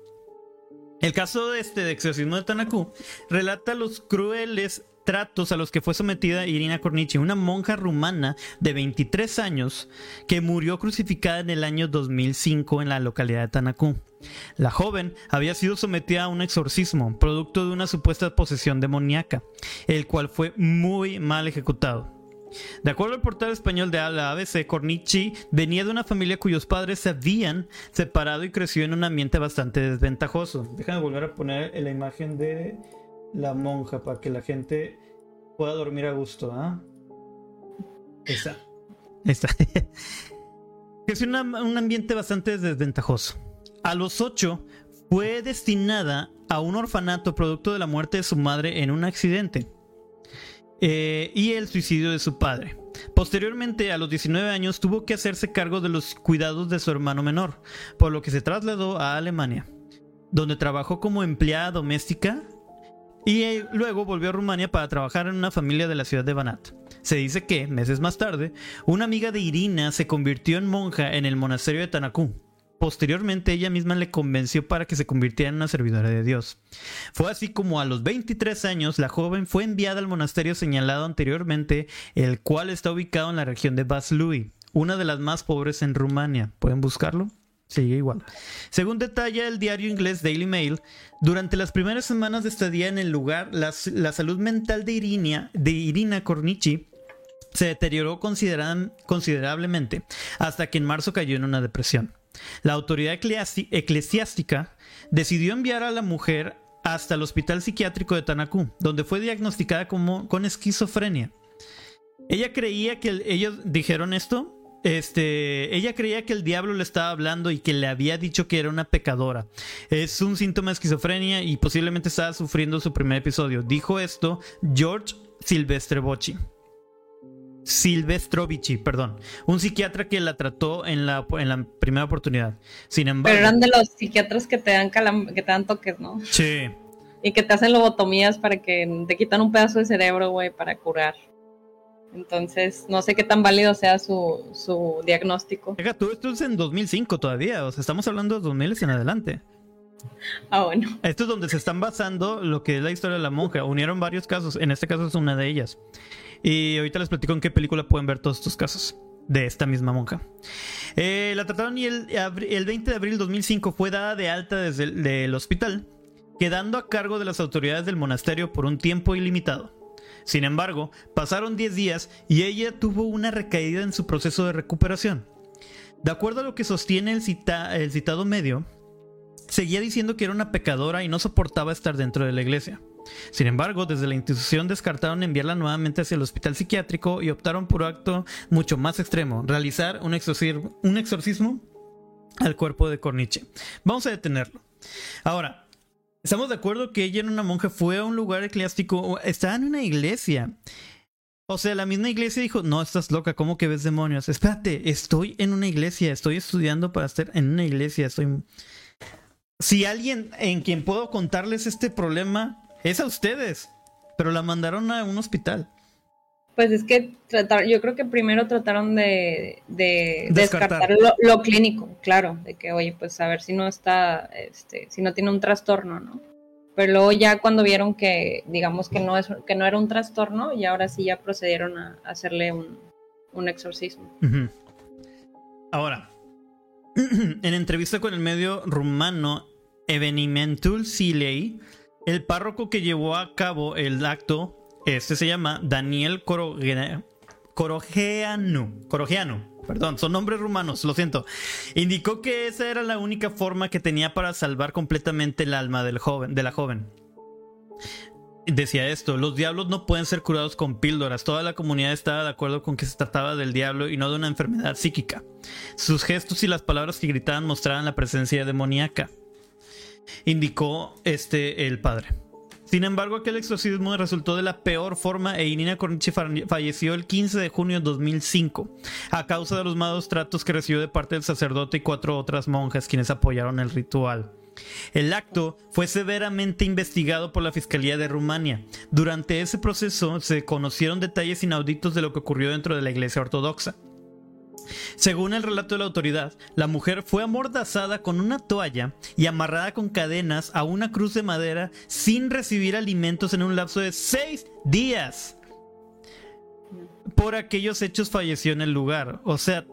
El 1.06 1.14
caso 1.14 1.52
de 1.52 1.60
este 1.60 1.82
de 1.82 1.92
exorcismo 1.92 2.36
de 2.36 2.42
Tanaku 2.42 2.92
relata 3.30 3.76
los 3.76 4.02
crueles 4.02 4.86
tratos 5.06 5.52
a 5.52 5.56
los 5.56 5.70
que 5.70 5.80
fue 5.80 5.94
sometida 5.94 6.48
Irina 6.48 6.82
Cornici, 6.82 7.20
una 7.20 7.36
monja 7.36 7.76
rumana 7.76 8.36
de 8.60 8.74
23 8.74 9.38
años 9.38 9.88
que 10.28 10.42
murió 10.42 10.80
crucificada 10.80 11.42
en 11.42 11.52
el 11.52 11.64
año 11.64 11.88
2005 11.88 12.82
en 12.82 12.90
la 12.90 13.00
localidad 13.00 13.42
de 13.42 13.48
Tanaku. 13.50 13.98
La 14.58 14.72
joven 14.72 15.14
había 15.30 15.54
sido 15.54 15.78
sometida 15.78 16.24
a 16.24 16.28
un 16.28 16.42
exorcismo, 16.42 17.20
producto 17.20 17.68
de 17.68 17.74
una 17.74 17.86
supuesta 17.86 18.36
posesión 18.36 18.80
demoníaca, 18.80 19.44
el 19.86 20.08
cual 20.08 20.28
fue 20.28 20.54
muy 20.58 21.20
mal 21.20 21.48
ejecutado. 21.48 22.15
De 22.84 22.92
acuerdo 22.92 23.16
al 23.16 23.22
portal 23.22 23.52
español 23.52 23.92
de 23.92 23.98
la 23.98 24.32
ABC, 24.32 24.66
Cornici 24.66 25.34
venía 25.52 25.84
de 25.84 25.92
una 25.92 26.04
familia 26.04 26.38
cuyos 26.38 26.66
padres 26.66 27.00
se 27.00 27.10
habían 27.10 27.68
separado 27.92 28.44
y 28.44 28.52
creció 28.52 28.84
en 28.84 28.94
un 28.94 29.04
ambiente 29.04 29.40
bastante 29.40 29.80
desventajoso. 29.80 30.68
Déjame 30.78 31.02
volver 31.02 31.24
a 31.24 31.36
poner 31.36 31.72
la 31.82 31.90
imagen 31.90 32.38
de 32.38 32.78
la 33.34 33.54
monja 33.54 34.04
para 34.04 34.20
que 34.20 34.30
la 34.30 34.42
gente 34.42 34.98
pueda 35.58 35.74
dormir 35.74 36.06
a 36.06 36.14
gusto. 36.14 36.52
¿ah? 36.54 36.82
Esa. 38.26 38.58
Esa. 39.26 39.48
es 41.08 41.22
un 41.22 41.36
ambiente 41.36 42.14
bastante 42.14 42.58
desventajoso. 42.58 43.36
A 43.84 43.94
los 43.96 44.22
ocho 44.22 44.66
fue 45.10 45.42
destinada 45.42 46.32
a 46.50 46.60
un 46.60 46.76
orfanato 46.76 47.36
producto 47.36 47.74
de 47.74 47.80
la 47.80 47.88
muerte 47.88 48.18
de 48.18 48.24
su 48.24 48.36
madre 48.36 48.82
en 48.84 48.92
un 48.92 49.04
accidente. 49.04 49.68
Eh, 50.82 51.32
y 51.34 51.54
el 51.54 51.68
suicidio 51.68 52.12
de 52.12 52.20
su 52.20 52.38
padre. 52.38 52.78
Posteriormente, 53.16 53.92
a 53.92 53.98
los 53.98 54.10
19 54.10 54.50
años, 54.50 54.80
tuvo 54.80 55.06
que 55.06 55.14
hacerse 55.14 55.52
cargo 55.52 55.82
de 55.82 55.90
los 55.90 56.16
cuidados 56.16 56.70
de 56.70 56.80
su 56.80 56.92
hermano 56.92 57.24
menor, 57.24 57.62
por 57.98 58.12
lo 58.12 58.22
que 58.22 58.32
se 58.32 58.42
trasladó 58.42 59.00
a 59.00 59.18
Alemania, 59.18 59.66
donde 60.32 60.56
trabajó 60.56 61.00
como 61.00 61.24
empleada 61.24 61.72
doméstica 61.72 62.44
y 63.26 63.42
eh, 63.42 63.66
luego 63.74 64.06
volvió 64.06 64.30
a 64.30 64.34
Rumania 64.34 64.72
para 64.72 64.88
trabajar 64.88 65.28
en 65.28 65.36
una 65.36 65.52
familia 65.52 65.88
de 65.88 65.96
la 65.96 66.06
ciudad 66.06 66.24
de 66.24 66.34
Banat. 66.34 66.70
Se 67.02 67.16
dice 67.16 67.46
que, 67.46 67.68
meses 67.68 68.00
más 68.00 68.18
tarde, 68.18 68.54
una 68.86 69.06
amiga 69.06 69.32
de 69.32 69.40
Irina 69.40 69.92
se 69.92 70.08
convirtió 70.08 70.58
en 70.58 70.68
monja 70.68 71.14
en 71.16 71.26
el 71.26 71.36
monasterio 71.36 71.82
de 71.82 71.88
Tanakú, 71.88 72.34
Posteriormente 72.80 73.54
ella 73.54 73.70
misma 73.70 73.96
le 73.96 74.12
convenció 74.12 74.68
para 74.68 74.86
que 74.86 74.96
se 74.96 75.06
convirtiera 75.06 75.50
en 75.50 75.56
una 75.56 75.68
servidora 75.68 76.10
de 76.10 76.24
Dios. 76.24 76.58
Fue 77.14 77.32
así 77.32 77.50
como 77.50 77.80
a 77.80 77.86
los 77.86 78.04
23 78.04 78.66
años 78.66 79.00
la 79.00 79.10
joven 79.10 79.48
fue 79.48 79.64
enviada 79.64 80.00
al 80.00 80.08
monasterio 80.08 80.56
señalado 80.56 81.06
anteriormente, 81.06 81.88
el 82.16 82.40
cual 82.42 82.70
está 82.70 82.92
ubicado 82.92 83.30
en 83.30 83.38
la 83.38 83.46
región 83.46 83.76
de 83.76 83.84
Vaslui, 83.84 84.52
una 84.74 84.98
de 84.98 85.06
las 85.06 85.20
más 85.20 85.44
pobres 85.44 85.82
en 85.82 85.96
Rumania. 85.96 86.52
¿Pueden 86.60 86.82
buscarlo? 86.82 87.30
Sigue 87.68 87.96
igual. 87.96 88.24
Según 88.70 89.00
detalla 89.00 89.48
el 89.48 89.58
diario 89.58 89.90
inglés 89.90 90.22
Daily 90.22 90.46
Mail, 90.46 90.82
durante 91.22 91.58
las 91.58 91.72
primeras 91.72 92.06
semanas 92.06 92.44
de 92.44 92.50
estadía 92.50 92.88
en 92.88 93.00
el 93.00 93.10
lugar, 93.10 93.50
la, 93.52 93.72
salud 93.72 94.38
mental 94.38 94.86
de 94.86 94.92
Irina, 94.92 95.50
de 95.54 95.72
Irina 95.72 96.24
Cornici 96.24 96.90
se 97.54 97.66
deterioró 97.66 98.20
considerablemente, 98.20 100.04
hasta 100.40 100.68
que 100.68 100.78
en 100.78 100.86
marzo 100.86 101.14
cayó 101.14 101.38
en 101.38 101.46
una 101.46 101.62
depresión. 101.62 102.14
La 102.64 102.74
autoridad 102.74 103.18
eclesiástica 103.72 104.76
decidió 105.12 105.54
enviar 105.54 105.84
a 105.84 105.92
la 105.92 106.02
mujer 106.02 106.58
hasta 106.84 107.16
el 107.16 107.24
hospital 107.24 107.62
psiquiátrico 107.62 108.16
de 108.16 108.22
Tanakú, 108.22 108.70
donde 108.80 109.04
fue 109.04 109.20
diagnosticada 109.20 109.88
como, 109.88 110.28
con 110.28 110.46
esquizofrenia. 110.46 111.32
Ella 112.30 112.54
creía 112.54 113.00
que 113.00 113.24
ellos 113.26 113.60
dijeron 113.66 114.14
esto. 114.14 114.52
Este, 114.84 115.76
ella 115.76 115.96
creía 115.96 116.26
que 116.26 116.34
el 116.34 116.44
diablo 116.44 116.74
le 116.76 116.84
estaba 116.84 117.10
hablando 117.10 117.50
y 117.50 117.58
que 117.58 117.74
le 117.74 117.88
había 117.88 118.20
dicho 118.20 118.48
que 118.48 118.60
era 118.60 118.70
una 118.70 118.84
pecadora. 118.86 119.48
Es 119.90 120.22
un 120.22 120.38
síntoma 120.38 120.70
de 120.70 120.74
esquizofrenia 120.74 121.42
y 121.42 121.58
posiblemente 121.58 122.10
estaba 122.10 122.34
sufriendo 122.34 122.80
su 122.80 122.94
primer 122.94 123.18
episodio. 123.18 123.64
Dijo 123.64 124.00
esto 124.00 124.40
George 124.76 125.16
Silvestre 125.40 126.00
Bocci. 126.00 126.38
Silvestrovici, 127.66 128.78
perdón, 128.78 129.18
un 129.48 129.60
psiquiatra 129.60 130.08
que 130.08 130.20
la 130.20 130.38
trató 130.38 130.86
en 130.86 131.06
la, 131.06 131.26
en 131.40 131.50
la 131.50 131.66
primera 131.80 132.06
oportunidad. 132.06 132.54
Sin 132.88 133.08
embargo. 133.08 133.36
Pero 133.36 133.48
eran 133.48 133.60
de 133.60 133.68
los 133.68 133.90
psiquiatras 133.90 134.46
que 134.46 134.58
te 134.58 134.72
dan 134.72 134.92
que 134.92 135.42
te 135.42 135.52
dan 135.52 135.66
toques, 135.66 136.00
¿no? 136.00 136.20
Sí. 136.24 136.70
Y 137.24 137.32
que 137.32 137.42
te 137.42 137.54
hacen 137.54 137.74
lobotomías 137.74 138.38
para 138.38 138.62
que 138.62 139.06
te 139.08 139.18
quitan 139.18 139.42
un 139.42 139.52
pedazo 139.52 139.80
de 139.80 139.86
cerebro, 139.86 140.30
güey, 140.30 140.52
para 140.52 140.78
curar. 140.78 141.16
Entonces, 142.14 142.86
no 142.88 143.02
sé 143.02 143.16
qué 143.16 143.24
tan 143.24 143.44
válido 143.44 143.74
sea 143.74 144.00
su, 144.00 144.46
su 144.54 145.02
diagnóstico. 145.06 145.76
Oiga, 145.78 145.94
tú 145.94 146.12
esto 146.12 146.30
es 146.30 146.42
en 146.42 146.56
2005 146.56 147.18
todavía, 147.18 147.66
o 147.66 147.72
sea, 147.72 147.82
estamos 147.82 148.08
hablando 148.08 148.36
de 148.36 148.42
2000 148.42 148.78
en 148.84 148.90
adelante. 148.92 149.42
Ah, 150.50 150.64
bueno. 150.64 151.00
Esto 151.04 151.24
es 151.24 151.30
donde 151.30 151.50
se 151.50 151.58
están 151.58 151.80
basando 151.80 152.42
lo 152.42 152.64
que 152.64 152.78
es 152.78 152.84
la 152.84 152.92
historia 152.92 153.18
de 153.18 153.24
la 153.24 153.30
monja. 153.30 153.64
Unieron 153.64 154.00
varios 154.00 154.28
casos, 154.28 154.56
en 154.56 154.72
este 154.72 154.88
caso 154.88 155.08
es 155.08 155.16
una 155.16 155.36
de 155.36 155.48
ellas. 155.48 155.78
Y 156.44 156.78
ahorita 156.78 157.00
les 157.00 157.10
platico 157.10 157.34
en 157.34 157.42
qué 157.42 157.52
película 157.52 157.88
pueden 157.88 158.06
ver 158.06 158.20
todos 158.20 158.38
estos 158.38 158.56
casos 158.56 158.96
de 159.28 159.46
esta 159.46 159.66
misma 159.66 159.94
monja. 159.94 160.22
Eh, 160.96 161.34
la 161.36 161.46
trataron 161.46 161.78
y 161.78 161.86
el, 161.86 162.08
el, 162.10 162.66
20 162.66 162.92
de 162.92 162.98
abril 162.98 163.14
de 163.14 163.18
2005 163.20 163.72
fue 163.72 163.92
dada 163.92 164.16
de 164.16 164.30
alta 164.30 164.58
desde 164.58 165.26
el 165.26 165.34
hospital, 165.34 165.88
quedando 166.40 166.78
a 166.78 166.88
cargo 166.88 167.20
de 167.20 167.26
las 167.26 167.40
autoridades 167.40 167.86
del 167.86 167.96
monasterio 167.96 168.54
por 168.54 168.66
un 168.66 168.78
tiempo 168.78 169.16
ilimitado. 169.16 169.74
Sin 170.24 170.44
embargo, 170.44 170.92
pasaron 171.14 171.56
10 171.56 171.76
días 171.76 172.10
y 172.28 172.44
ella 172.44 172.80
tuvo 172.80 173.04
una 173.04 173.32
recaída 173.32 173.84
en 173.84 173.94
su 173.94 174.08
proceso 174.08 174.46
de 174.46 174.54
recuperación. 174.54 175.28
De 176.04 176.12
acuerdo 176.12 176.42
a 176.42 176.44
lo 176.44 176.56
que 176.56 176.64
sostiene 176.64 177.12
el 177.12 177.22
citado 177.24 178.26
medio, 178.26 178.66
seguía 179.48 179.82
diciendo 179.82 180.18
que 180.18 180.26
era 180.26 180.34
una 180.34 180.52
pecadora 180.52 181.04
y 181.04 181.08
no 181.08 181.20
soportaba 181.20 181.72
estar 181.72 181.98
dentro 181.98 182.26
de 182.26 182.32
la 182.32 182.42
iglesia. 182.42 182.82
Sin 183.32 183.48
embargo, 183.48 183.86
desde 183.86 184.08
la 184.08 184.16
institución 184.16 184.68
descartaron 184.68 185.22
enviarla 185.22 185.56
nuevamente 185.56 186.02
hacia 186.02 186.16
el 186.16 186.22
hospital 186.22 186.56
psiquiátrico 186.56 187.22
y 187.22 187.30
optaron 187.30 187.68
por 187.68 187.82
un 187.82 187.88
acto 187.88 188.26
mucho 188.50 188.78
más 188.78 189.00
extremo, 189.00 189.44
realizar 189.46 190.00
un 190.02 190.14
exorcismo, 190.14 191.62
al 192.38 192.56
cuerpo 192.56 192.90
de 192.90 193.00
Corniche. 193.00 193.46
Vamos 193.84 194.06
a 194.06 194.10
detenerlo. 194.10 194.62
Ahora, 195.24 195.68
estamos 196.24 196.50
de 196.50 196.56
acuerdo 196.56 196.92
que 196.92 197.04
ella 197.04 197.22
en 197.22 197.30
una 197.30 197.44
monja 197.44 197.70
fue 197.70 197.98
a 197.98 198.04
un 198.04 198.16
lugar 198.16 198.44
eclesiástico, 198.44 199.20
estaba 199.20 199.56
en 199.56 199.66
una 199.66 199.84
iglesia. 199.84 200.52
O 201.48 201.60
sea, 201.60 201.76
la 201.76 201.86
misma 201.86 202.10
iglesia 202.10 202.42
dijo, 202.42 202.64
no, 202.64 202.82
estás 202.82 203.12
loca, 203.12 203.36
¿cómo 203.36 203.58
que 203.58 203.68
ves 203.68 203.84
demonios? 203.84 204.30
Espérate, 204.30 204.90
estoy 204.90 205.36
en 205.38 205.54
una 205.54 205.68
iglesia, 205.68 206.12
estoy 206.12 206.38
estudiando 206.38 206.92
para 206.92 207.06
estar 207.06 207.30
en 207.36 207.52
una 207.52 207.66
iglesia, 207.66 208.08
estoy... 208.08 208.44
Si 209.60 209.86
alguien 209.86 210.32
en 210.38 210.62
quien 210.62 210.84
puedo 210.84 211.10
contarles 211.10 211.66
este 211.66 211.90
problema 211.90 212.62
es 212.84 213.00
a 213.00 213.06
ustedes. 213.06 213.70
Pero 214.18 214.32
la 214.32 214.42
mandaron 214.42 214.92
a 214.92 215.04
un 215.04 215.18
hospital. 215.18 215.68
Pues 216.56 216.72
es 216.72 216.86
que 216.86 217.18
tratar, 217.28 217.66
yo 217.66 217.82
creo 217.82 217.96
que 217.96 218.06
primero 218.06 218.48
trataron 218.48 218.96
de, 218.96 219.62
descartar, 219.68 220.90
lo, 221.20 221.42
clínico, 221.42 221.90
claro, 222.02 222.38
de 222.46 222.54
que, 222.54 222.72
oye, 222.72 222.96
pues 222.98 223.20
a 223.20 223.28
ver 223.28 223.42
si 223.42 223.52
no 223.52 223.68
está, 223.68 224.30
este, 224.34 224.88
si 224.90 225.02
no 225.02 225.14
tiene 225.14 225.32
un 225.32 225.42
trastorno, 225.42 226.00
¿no? 226.00 226.22
Pero 226.74 226.94
luego 226.94 227.12
ya 227.12 227.40
cuando 227.40 227.62
vieron 227.62 227.94
que, 227.94 228.44
digamos 228.48 228.88
que 228.88 229.02
no 229.02 229.18
es, 229.18 229.28
que 229.46 229.56
no 229.56 229.66
era 229.66 229.78
un 229.78 229.90
trastorno, 229.90 230.54
y 230.54 230.64
ahora 230.64 230.88
sí 230.88 231.04
ya 231.04 231.18
procedieron 231.18 231.78
a, 231.78 232.00
hacerle 232.06 232.54
un, 232.54 232.80
un 233.34 233.50
exorcismo. 233.50 234.18
Ahora, 235.74 236.10
en 237.42 237.54
entrevista 237.54 238.00
con 238.00 238.14
el 238.14 238.22
medio 238.22 238.64
rumano 238.66 239.50
Evenimentul 239.88 240.86
Silei, 240.86 241.60
el 242.06 242.24
párroco 242.24 242.70
que 242.70 242.82
llevó 242.82 243.18
a 243.18 243.36
cabo 243.36 243.76
el 243.76 244.06
acto, 244.06 244.56
este 244.86 245.18
se 245.18 245.28
llama 245.28 245.60
Daniel 245.62 246.24
Corogeanu, 246.24 247.04
perdón, 249.68 250.00
son 250.00 250.14
nombres 250.14 250.40
rumanos, 250.40 250.86
lo 250.86 250.94
siento, 250.94 251.26
indicó 251.74 252.22
que 252.22 252.48
esa 252.48 252.70
era 252.70 252.82
la 252.82 252.98
única 252.98 253.30
forma 253.30 253.68
que 253.68 253.82
tenía 253.82 254.14
para 254.14 254.34
salvar 254.34 254.72
completamente 254.72 255.44
el 255.44 255.54
alma 255.54 255.84
del 255.84 256.00
joven, 256.00 256.34
de 256.34 256.44
la 256.44 256.54
joven. 256.54 256.90
Decía 258.48 258.88
esto, 258.90 259.18
los 259.18 259.36
diablos 259.36 259.70
no 259.70 259.88
pueden 259.88 260.06
ser 260.06 260.22
curados 260.22 260.56
con 260.56 260.80
píldoras, 260.80 261.24
toda 261.24 261.42
la 261.42 261.54
comunidad 261.54 261.94
estaba 261.94 262.24
de 262.24 262.30
acuerdo 262.30 262.62
con 262.62 262.78
que 262.78 262.86
se 262.86 262.96
trataba 262.96 263.36
del 263.36 263.54
diablo 263.54 263.90
y 263.90 263.98
no 263.98 264.10
de 264.10 264.18
una 264.18 264.28
enfermedad 264.28 264.76
psíquica. 264.76 265.24
Sus 265.78 266.04
gestos 266.04 266.44
y 266.44 266.48
las 266.48 266.62
palabras 266.62 267.00
que 267.00 267.08
gritaban 267.08 267.46
mostraban 267.46 267.86
la 267.86 267.96
presencia 267.96 268.46
demoníaca 268.46 269.10
indicó 270.26 270.94
este 271.04 271.66
el 271.66 271.80
padre. 271.82 272.10
Sin 272.66 272.84
embargo, 272.84 273.16
aquel 273.16 273.36
exorcismo 273.36 273.96
resultó 273.96 274.36
de 274.36 274.42
la 274.42 274.64
peor 274.64 274.96
forma 274.96 275.38
e 275.38 275.48
Inina 275.48 275.78
Cornici 275.78 276.12
falleció 276.12 276.94
el 276.96 277.06
15 277.06 277.40
de 277.40 277.50
junio 277.50 277.80
de 277.80 277.84
2005 277.84 278.70
a 279.12 279.28
causa 279.28 279.58
de 279.58 279.64
los 279.64 279.76
malos 279.76 280.10
tratos 280.10 280.44
que 280.44 280.54
recibió 280.54 280.82
de 280.82 280.88
parte 280.88 281.16
del 281.16 281.24
sacerdote 281.24 281.78
y 281.78 281.82
cuatro 281.82 282.18
otras 282.18 282.48
monjas 282.48 282.88
quienes 282.88 283.10
apoyaron 283.10 283.60
el 283.60 283.70
ritual. 283.70 284.32
El 284.94 285.14
acto 285.14 285.58
fue 285.72 285.88
severamente 285.88 286.66
investigado 286.66 287.32
por 287.32 287.44
la 287.44 287.52
Fiscalía 287.52 287.98
de 287.98 288.08
Rumania. 288.08 288.66
Durante 288.92 289.42
ese 289.42 289.58
proceso 289.58 290.20
se 290.22 290.46
conocieron 290.46 291.00
detalles 291.00 291.44
inauditos 291.44 291.94
de 291.94 292.02
lo 292.02 292.14
que 292.14 292.20
ocurrió 292.20 292.52
dentro 292.52 292.76
de 292.76 292.82
la 292.82 292.92
Iglesia 292.92 293.22
Ortodoxa. 293.22 293.76
Según 294.96 295.34
el 295.34 295.44
relato 295.44 295.76
de 295.76 295.80
la 295.80 295.86
autoridad, 295.86 296.34
la 296.56 296.68
mujer 296.68 297.04
fue 297.04 297.24
amordazada 297.24 298.02
con 298.02 298.20
una 298.20 298.40
toalla 298.40 298.96
y 299.16 299.28
amarrada 299.28 299.74
con 299.74 299.90
cadenas 299.90 300.52
a 300.54 300.64
una 300.64 300.92
cruz 300.92 301.14
de 301.14 301.24
madera 301.24 301.72
sin 301.88 302.30
recibir 302.30 302.76
alimentos 302.76 303.34
en 303.34 303.44
un 303.44 303.56
lapso 303.56 303.80
de 303.80 303.92
seis 303.92 304.48
días. 304.64 305.38
Por 307.16 307.36
aquellos 307.36 307.82
hechos 307.82 308.10
falleció 308.10 308.54
en 308.54 308.62
el 308.62 308.72
lugar. 308.72 309.22
O 309.24 309.38
sea, 309.38 309.66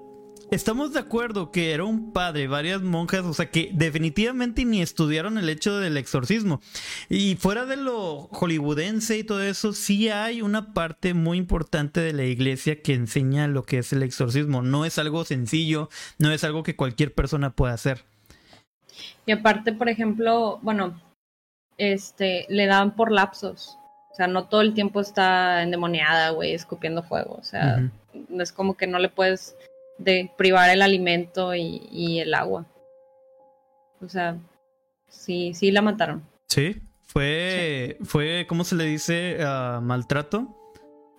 estamos 0.52 0.92
de 0.92 1.00
acuerdo 1.00 1.50
que 1.50 1.72
era 1.72 1.84
un 1.84 2.12
padre, 2.12 2.46
varias 2.46 2.82
monjas, 2.82 3.24
o 3.24 3.32
sea 3.32 3.50
que 3.50 3.70
definitivamente 3.72 4.66
ni 4.66 4.82
estudiaron 4.82 5.38
el 5.38 5.48
hecho 5.48 5.78
del 5.78 5.96
exorcismo. 5.96 6.60
Y 7.08 7.36
fuera 7.36 7.64
de 7.64 7.76
lo 7.76 8.28
hollywoodense 8.28 9.16
y 9.16 9.24
todo 9.24 9.42
eso, 9.42 9.72
sí 9.72 10.10
hay 10.10 10.42
una 10.42 10.74
parte 10.74 11.14
muy 11.14 11.38
importante 11.38 12.00
de 12.00 12.12
la 12.12 12.24
iglesia 12.24 12.82
que 12.82 12.92
enseña 12.92 13.48
lo 13.48 13.62
que 13.62 13.78
es 13.78 13.94
el 13.94 14.02
exorcismo. 14.02 14.60
No 14.60 14.84
es 14.84 14.98
algo 14.98 15.24
sencillo, 15.24 15.88
no 16.18 16.30
es 16.30 16.44
algo 16.44 16.62
que 16.62 16.76
cualquier 16.76 17.14
persona 17.14 17.50
pueda 17.50 17.72
hacer. 17.72 18.04
Y 19.24 19.32
aparte, 19.32 19.72
por 19.72 19.88
ejemplo, 19.88 20.58
bueno, 20.60 21.00
este, 21.78 22.44
le 22.50 22.66
dan 22.66 22.94
por 22.94 23.10
lapsos. 23.10 23.78
O 24.10 24.14
sea, 24.14 24.26
no 24.26 24.44
todo 24.48 24.60
el 24.60 24.74
tiempo 24.74 25.00
está 25.00 25.62
endemoniada, 25.62 26.30
güey, 26.30 26.52
escupiendo 26.52 27.02
fuego. 27.02 27.38
O 27.40 27.42
sea, 27.42 27.88
no 28.28 28.42
es 28.42 28.52
como 28.52 28.76
que 28.76 28.86
no 28.86 28.98
le 28.98 29.08
puedes 29.08 29.56
de 29.98 30.31
privar 30.37 30.70
el 30.70 30.83
alimento 30.83 31.55
y, 31.55 32.18
el 32.20 32.35
agua. 32.35 32.66
O 34.00 34.09
sea, 34.09 34.37
sí, 35.09 35.55
sí 35.55 35.70
la 35.70 35.83
mataron. 35.83 36.22
Sí, 36.48 36.76
fue, 37.07 37.98
fue, 38.02 38.46
¿cómo 38.48 38.64
se 38.64 38.74
le 38.74 38.85
dice? 38.85 39.38
Ah, 39.40 39.81
maltrato. 39.83 40.57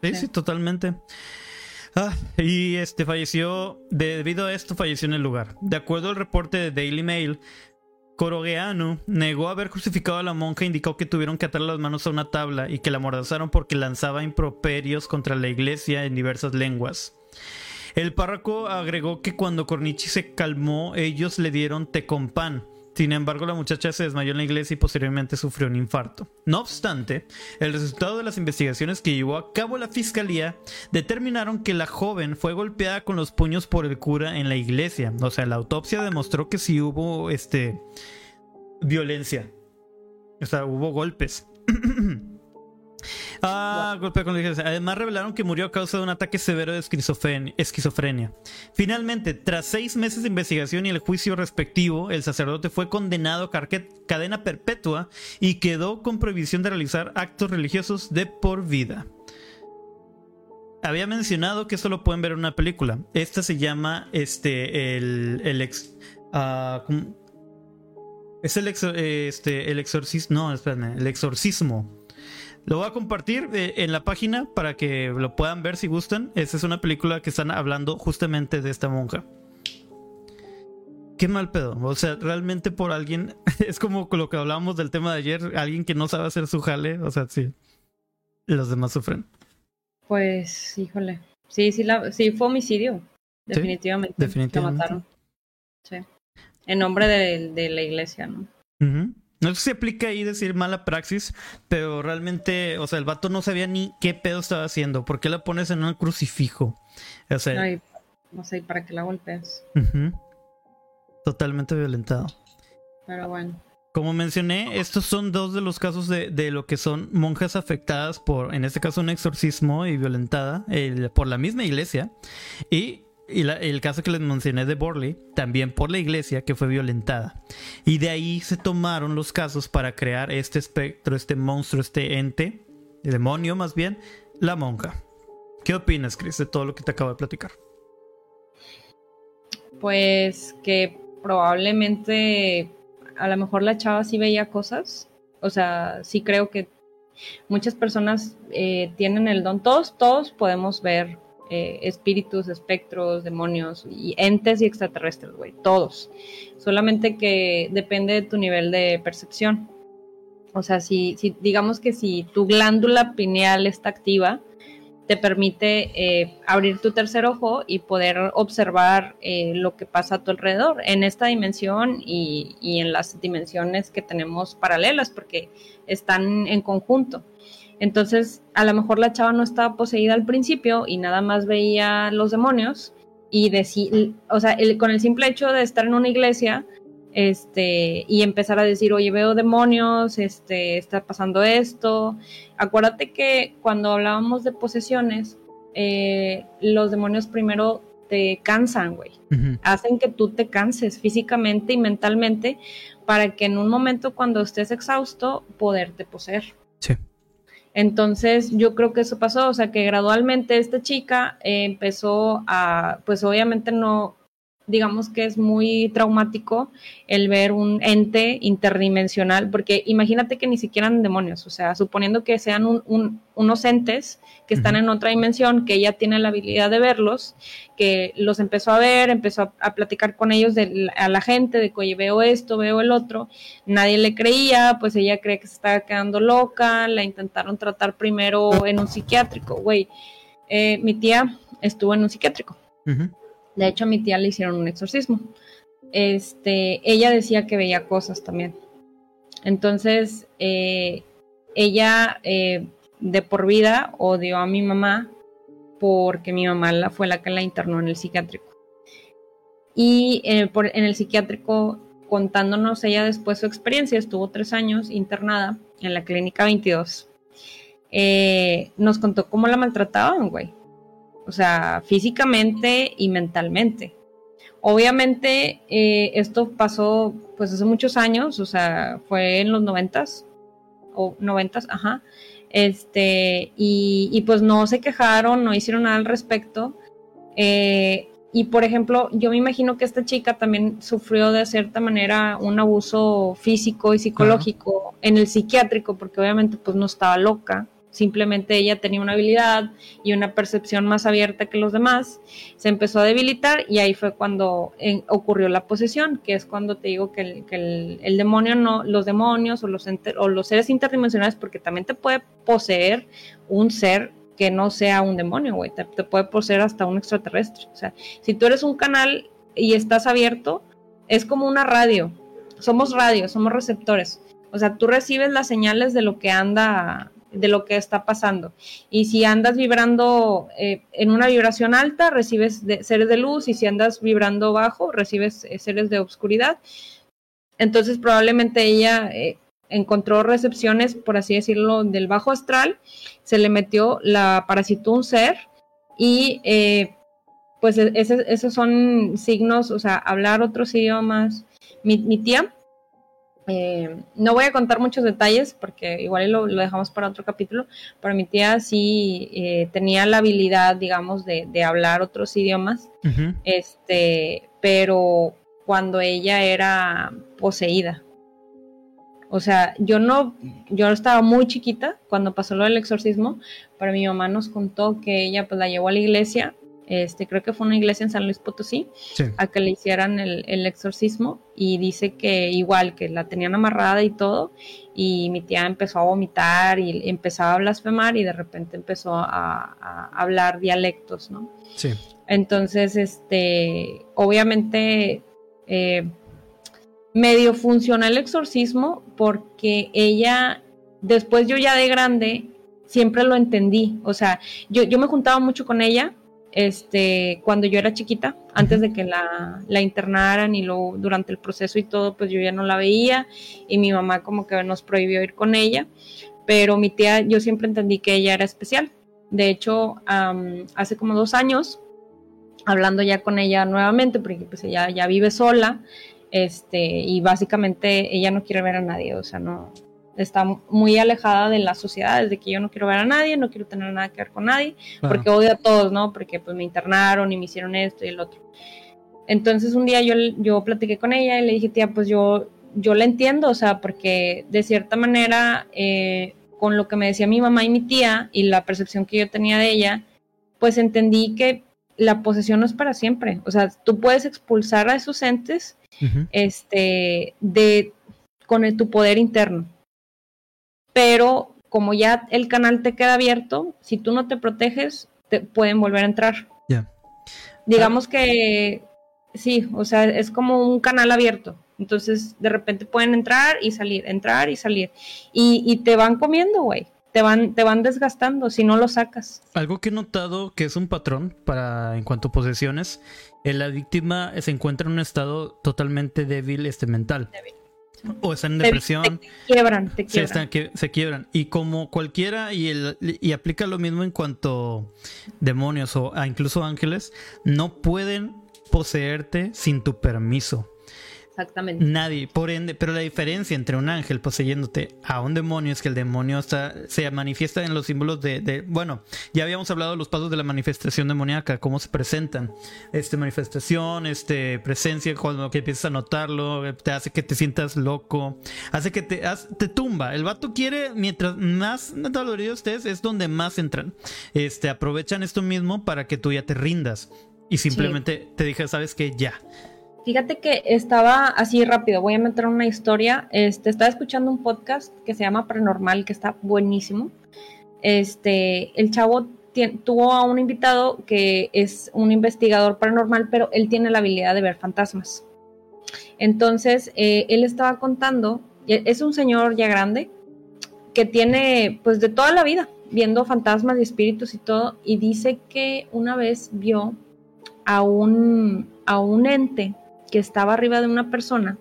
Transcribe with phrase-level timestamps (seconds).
[0.01, 0.93] Sí, sí, totalmente.
[1.95, 5.55] Ah, y este falleció, debido a esto falleció en el lugar.
[5.61, 7.39] De acuerdo al reporte de Daily Mail,
[8.15, 12.05] Corogeanu negó haber crucificado a la monja e indicó que tuvieron que atar las manos
[12.05, 16.53] a una tabla y que la amordazaron porque lanzaba improperios contra la iglesia en diversas
[16.53, 17.13] lenguas.
[17.95, 22.65] El párroco agregó que cuando Cornichi se calmó, ellos le dieron té con pan.
[22.95, 26.27] Sin embargo, la muchacha se desmayó en la iglesia y posteriormente sufrió un infarto.
[26.45, 27.25] No obstante,
[27.59, 30.55] el resultado de las investigaciones que llevó a cabo la fiscalía
[30.91, 35.11] determinaron que la joven fue golpeada con los puños por el cura en la iglesia.
[35.21, 37.79] O sea, la autopsia demostró que sí hubo este
[38.81, 39.51] violencia.
[40.39, 41.47] O sea, hubo golpes.
[43.45, 48.33] Ah, golpe con Además revelaron que murió a causa de un ataque severo de esquizofrenia.
[48.73, 53.67] Finalmente, tras seis meses de investigación y el juicio respectivo, el sacerdote fue condenado a
[54.07, 55.09] cadena perpetua
[55.41, 59.07] y quedó con prohibición de realizar actos religiosos de por vida.
[60.81, 62.99] Había mencionado que esto lo pueden ver en una película.
[63.13, 65.97] Esta se llama este el, el ex,
[66.31, 66.85] ah,
[68.41, 70.33] es el, este, el exorcismo.
[70.33, 72.02] No, espérame, el exorcismo
[72.65, 76.31] lo voy a compartir eh, en la página para que lo puedan ver si gustan.
[76.35, 79.25] Esta es una película que están hablando justamente de esta monja.
[81.17, 81.77] Qué mal pedo.
[81.81, 83.35] O sea, realmente por alguien.
[83.67, 85.57] Es como lo que hablábamos del tema de ayer.
[85.57, 86.99] Alguien que no sabe hacer su jale.
[86.99, 87.53] O sea, sí.
[88.45, 89.25] Los demás sufren.
[90.07, 91.19] Pues, híjole.
[91.47, 93.01] Sí, sí, la, sí fue homicidio.
[93.45, 94.15] Definitivamente.
[94.17, 94.59] definitivamente.
[94.59, 95.05] Lo mataron.
[95.83, 95.97] Sí.
[96.65, 98.47] En nombre de, la iglesia, ¿no?
[99.43, 101.33] No sé si aplica ahí decir mala praxis,
[101.67, 105.05] pero realmente, o sea, el vato no sabía ni qué pedo estaba haciendo.
[105.05, 106.79] ¿Por qué la pones en un crucifijo?
[107.29, 107.79] O sea,
[108.31, 109.63] no sé, ¿para qué la golpeas?
[111.23, 112.27] Totalmente violentado.
[113.05, 113.61] Pero bueno.
[113.93, 118.19] Como mencioné, estos son dos de los casos de, de, lo que son monjas afectadas
[118.19, 120.65] por, en este caso, un exorcismo y violentada
[121.13, 122.11] por la misma iglesia.
[122.71, 126.67] Y y el caso que les mencioné de Borley, también por la iglesia que fue
[126.67, 127.41] violentada.
[127.85, 132.65] Y de ahí se tomaron los casos para crear este espectro, este monstruo, este ente,
[133.03, 133.97] el demonio más bien,
[134.39, 135.03] la monja.
[135.63, 137.51] ¿Qué opinas, Chris, de todo lo que te acabo de platicar?
[139.79, 142.69] Pues que probablemente
[143.17, 145.09] a lo mejor la chava sí veía cosas.
[145.39, 146.67] O sea, sí creo que
[147.47, 149.61] muchas personas eh, tienen el don.
[149.61, 151.17] Todos, todos podemos ver
[151.53, 156.09] eh, espíritus, espectros, demonios y entes y extraterrestres, güey, todos.
[156.57, 159.69] Solamente que depende de tu nivel de percepción.
[160.55, 164.41] O sea, si, digamos que si tu glándula pineal está activa,
[165.07, 170.23] te permite eh, abrir tu tercer ojo y poder observar eh, lo que pasa a
[170.23, 175.49] tu alrededor en esta dimensión y, en las dimensiones que tenemos paralelas porque
[175.85, 177.23] están en conjunto.
[177.79, 182.11] Entonces, a lo mejor la chava no estaba poseída al principio y nada más veía
[182.11, 182.93] los demonios
[183.29, 186.65] y decir, o sea, con el simple hecho de estar en una iglesia,
[187.13, 192.17] este, y empezar a decir, oye, veo demonios, este, está pasando esto.
[192.57, 195.37] Acuérdate que cuando hablábamos de posesiones,
[195.75, 199.11] eh, los demonios primero te cansan, güey.
[199.63, 202.59] Hacen que tú te canses físicamente y mentalmente
[203.07, 206.53] para que en un momento cuando estés exhausto, poderte poseer.
[206.77, 206.95] Sí.
[207.73, 212.99] Entonces yo creo que eso pasó, o sea que gradualmente esta chica eh, empezó a,
[213.05, 214.15] pues obviamente no,
[214.65, 216.71] digamos que es muy traumático
[217.07, 222.23] el ver un ente interdimensional, porque imagínate que ni siquiera eran demonios, o sea, suponiendo
[222.23, 222.65] que sean
[223.35, 227.35] unos entes que están en otra dimensión, que ella tiene la habilidad de verlos,
[227.75, 231.69] que los empezó a ver, empezó a, platicar con ellos, de, a la gente, de
[231.69, 233.27] que, oye, veo esto, veo el otro,
[233.65, 238.65] nadie le creía, pues ella cree que se estaba quedando loca, la intentaron tratar primero
[238.65, 239.89] en un psiquiátrico, güey,
[240.49, 242.57] eh, mi tía estuvo en un psiquiátrico.
[243.55, 245.19] De hecho, a mi tía le hicieron un exorcismo.
[245.91, 248.55] Este, ella decía que veía cosas también.
[249.43, 251.03] Entonces, eh,
[251.55, 252.67] ella eh,
[252.99, 255.11] de por vida odió a mi mamá
[255.79, 258.45] porque mi mamá la, fue la que la internó en el psiquiátrico.
[259.75, 261.79] Y eh, en el psiquiátrico,
[262.09, 267.09] contándonos ella después su experiencia, estuvo tres años internada en la clínica 22.
[268.77, 270.53] nos contó cómo la maltrataban, güey
[271.25, 273.95] o sea, físicamente y mentalmente.
[274.61, 280.25] Obviamente eh, esto pasó pues hace muchos años, o sea, fue en los noventas,
[280.95, 282.01] o noventas, ajá,
[282.49, 286.77] este, y, pues no se quejaron, no hicieron nada al respecto.
[287.35, 292.37] Eh, y por ejemplo, yo me imagino que esta chica también sufrió de cierta manera
[292.39, 298.57] un abuso físico y psicológico en el psiquiátrico, porque obviamente pues no estaba loca simplemente
[298.57, 299.71] ella tenía una habilidad
[300.03, 302.19] y una percepción más abierta que los demás,
[302.57, 306.77] se empezó a debilitar y ahí fue cuando eh, ocurrió la posesión, que es cuando
[306.77, 309.87] te digo que el, demonio no, los demonios o los,
[310.17, 313.07] o los seres interdimensionales, porque también te puede poseer
[313.47, 317.67] un ser que no sea un demonio, güey, te, te puede poseer hasta un extraterrestre.
[317.71, 320.63] O sea, si tú eres un canal y estás abierto,
[321.07, 322.11] es como una radio,
[322.57, 324.19] somos radio, somos receptores.
[324.51, 328.53] O sea, tú recibes las señales de lo que anda de lo que está pasando.
[328.89, 333.65] Y si andas vibrando eh, en una vibración alta, recibes seres de luz y si
[333.65, 336.59] andas vibrando bajo, recibes eh, seres de oscuridad.
[337.57, 339.37] Entonces probablemente ella eh,
[339.69, 342.77] encontró recepciones, por así decirlo, del bajo astral,
[343.23, 345.37] se le metió la parasitó un ser
[345.97, 346.41] y
[347.61, 351.45] pues e-, esos son signos, o sea, hablar otros idiomas.
[351.83, 352.53] Mi, mi tía
[353.47, 357.67] eh, no voy a contar muchos detalles porque igual lo, dejamos para otro capítulo,
[358.01, 362.89] pero mi tía sí eh, tenía la habilidad, digamos, de, hablar otros idiomas,
[363.43, 365.35] este, pero
[365.65, 368.03] cuando ella era poseída.
[369.29, 370.35] O sea, yo no,
[370.69, 373.39] yo estaba muy chiquita cuando pasó lo del exorcismo,
[373.79, 376.53] pero mi mamá nos contó que ella pues la llevó a la iglesia
[376.87, 378.89] este, creo que fue una iglesia en San Luis Potosí,
[379.37, 384.09] a que le hicieran el, exorcismo y dice que igual, que la tenían amarrada y
[384.09, 384.51] todo,
[384.93, 390.09] y mi tía empezó a vomitar y empezaba a blasfemar y de repente empezó a,
[390.13, 391.49] hablar dialectos, ¿no?
[391.75, 391.93] Sí.
[392.27, 395.21] Entonces, este, obviamente,
[395.67, 396.09] eh,
[397.13, 400.63] medio funcionó el exorcismo porque ella,
[401.01, 402.45] después yo ya de grande,
[402.85, 406.13] siempre lo entendí, o sea, yo, yo me juntaba mucho con ella
[406.53, 411.39] este, cuando yo era chiquita, antes de que la, la, internaran y luego durante el
[411.39, 413.27] proceso y todo, pues yo ya no la veía
[413.67, 415.87] y mi mamá como que nos prohibió ir con ella,
[416.45, 418.91] pero mi tía, yo siempre entendí que ella era especial.
[419.31, 419.95] De hecho,
[420.75, 421.79] hace como dos años,
[422.65, 425.81] hablando ya con ella nuevamente, porque pues ella ya vive sola,
[426.29, 429.73] este, y básicamente ella no quiere ver a nadie, o sea, no,
[430.17, 433.49] está muy alejada de la sociedad, desde que yo no quiero ver a nadie, no
[433.49, 436.13] quiero tener nada que ver con nadie, porque odio a todos, ¿no?
[436.13, 438.41] Porque pues me internaron y me hicieron esto y el otro.
[439.27, 442.93] Entonces un día yo, yo platiqué con ella y le dije, tía, pues yo, yo
[442.93, 447.41] la entiendo, o sea, porque de cierta manera, eh, con lo que me decía mi
[447.41, 450.03] mamá y mi tía y la percepción que yo tenía de ella,
[450.59, 451.63] pues entendí que
[451.97, 453.41] la posesión no es para siempre.
[453.45, 455.77] O sea, tú puedes expulsar a esos entes
[456.31, 457.93] este, de,
[458.47, 459.67] con tu poder interno
[460.93, 465.81] pero como ya el canal te queda abierto, si tú no te proteges, te pueden
[465.81, 466.47] volver a entrar.
[466.69, 466.87] Ya.
[467.65, 468.83] Digamos que
[469.33, 471.57] sí, o sea, es como un canal abierto.
[471.79, 474.91] Entonces, de repente pueden entrar y salir, entrar y salir.
[475.33, 476.87] Y, y te van comiendo, güey.
[477.11, 479.43] Te van, te van desgastando si no lo sacas.
[479.53, 483.01] Algo que he notado que es un patrón para en cuanto a posesiones,
[483.43, 487.29] eh, la víctima se encuentra en un estado totalmente débil este mental.
[487.31, 487.62] Débil.
[488.21, 489.19] O está en depresión.
[489.19, 490.25] Te, quiebran, te Se, quiebran.
[490.25, 491.27] están que, se quiebran.
[491.31, 494.93] Y como cualquiera, y, el, y aplica lo mismo en cuanto
[495.39, 497.13] demonios o a incluso ángeles,
[497.45, 498.35] no pueden
[498.71, 500.72] poseerte sin tu permiso.
[501.33, 501.83] Exactamente.
[501.83, 505.89] Nadie, por ende, pero la diferencia entre un ángel poseyéndote a un demonio es que
[505.89, 509.03] el demonio está, se manifiesta en los símbolos de, de- bueno,
[509.33, 512.53] ya habíamos hablado de los pasos de la manifestación demoníaca, cómo se presentan,
[512.91, 518.39] este manifestación, este presencia, cuando que empiezas a notarlo, te hace que te sientas loco,
[518.71, 519.23] hace que te,
[519.57, 520.13] te tumba.
[520.13, 523.95] El vato quiere, mientras más dolorido estés, es donde más entran.
[524.35, 527.09] Este, aprovechan esto mismo para que tú ya te rindas
[527.49, 529.33] y simplemente te digas, sabes que ya.
[530.05, 533.29] Fíjate que estaba así rápido, voy a meter una historia.
[533.31, 537.09] Este, estaba escuchando un podcast que se llama Paranormal, que está buenísimo.
[537.81, 539.27] Este, el chavo
[539.85, 544.41] tuvo a un invitado que es un investigador paranormal, pero él tiene la habilidad de
[544.41, 545.23] ver fantasmas.
[546.17, 550.09] Entonces, eh, él estaba contando, e- es un señor ya grande,
[550.93, 555.39] que tiene pues de toda la vida viendo fantasmas y espíritus y todo, y dice
[555.47, 556.93] que una vez vio
[557.65, 559.75] a un, a un ente
[560.13, 561.57] que estaba arriba de una persona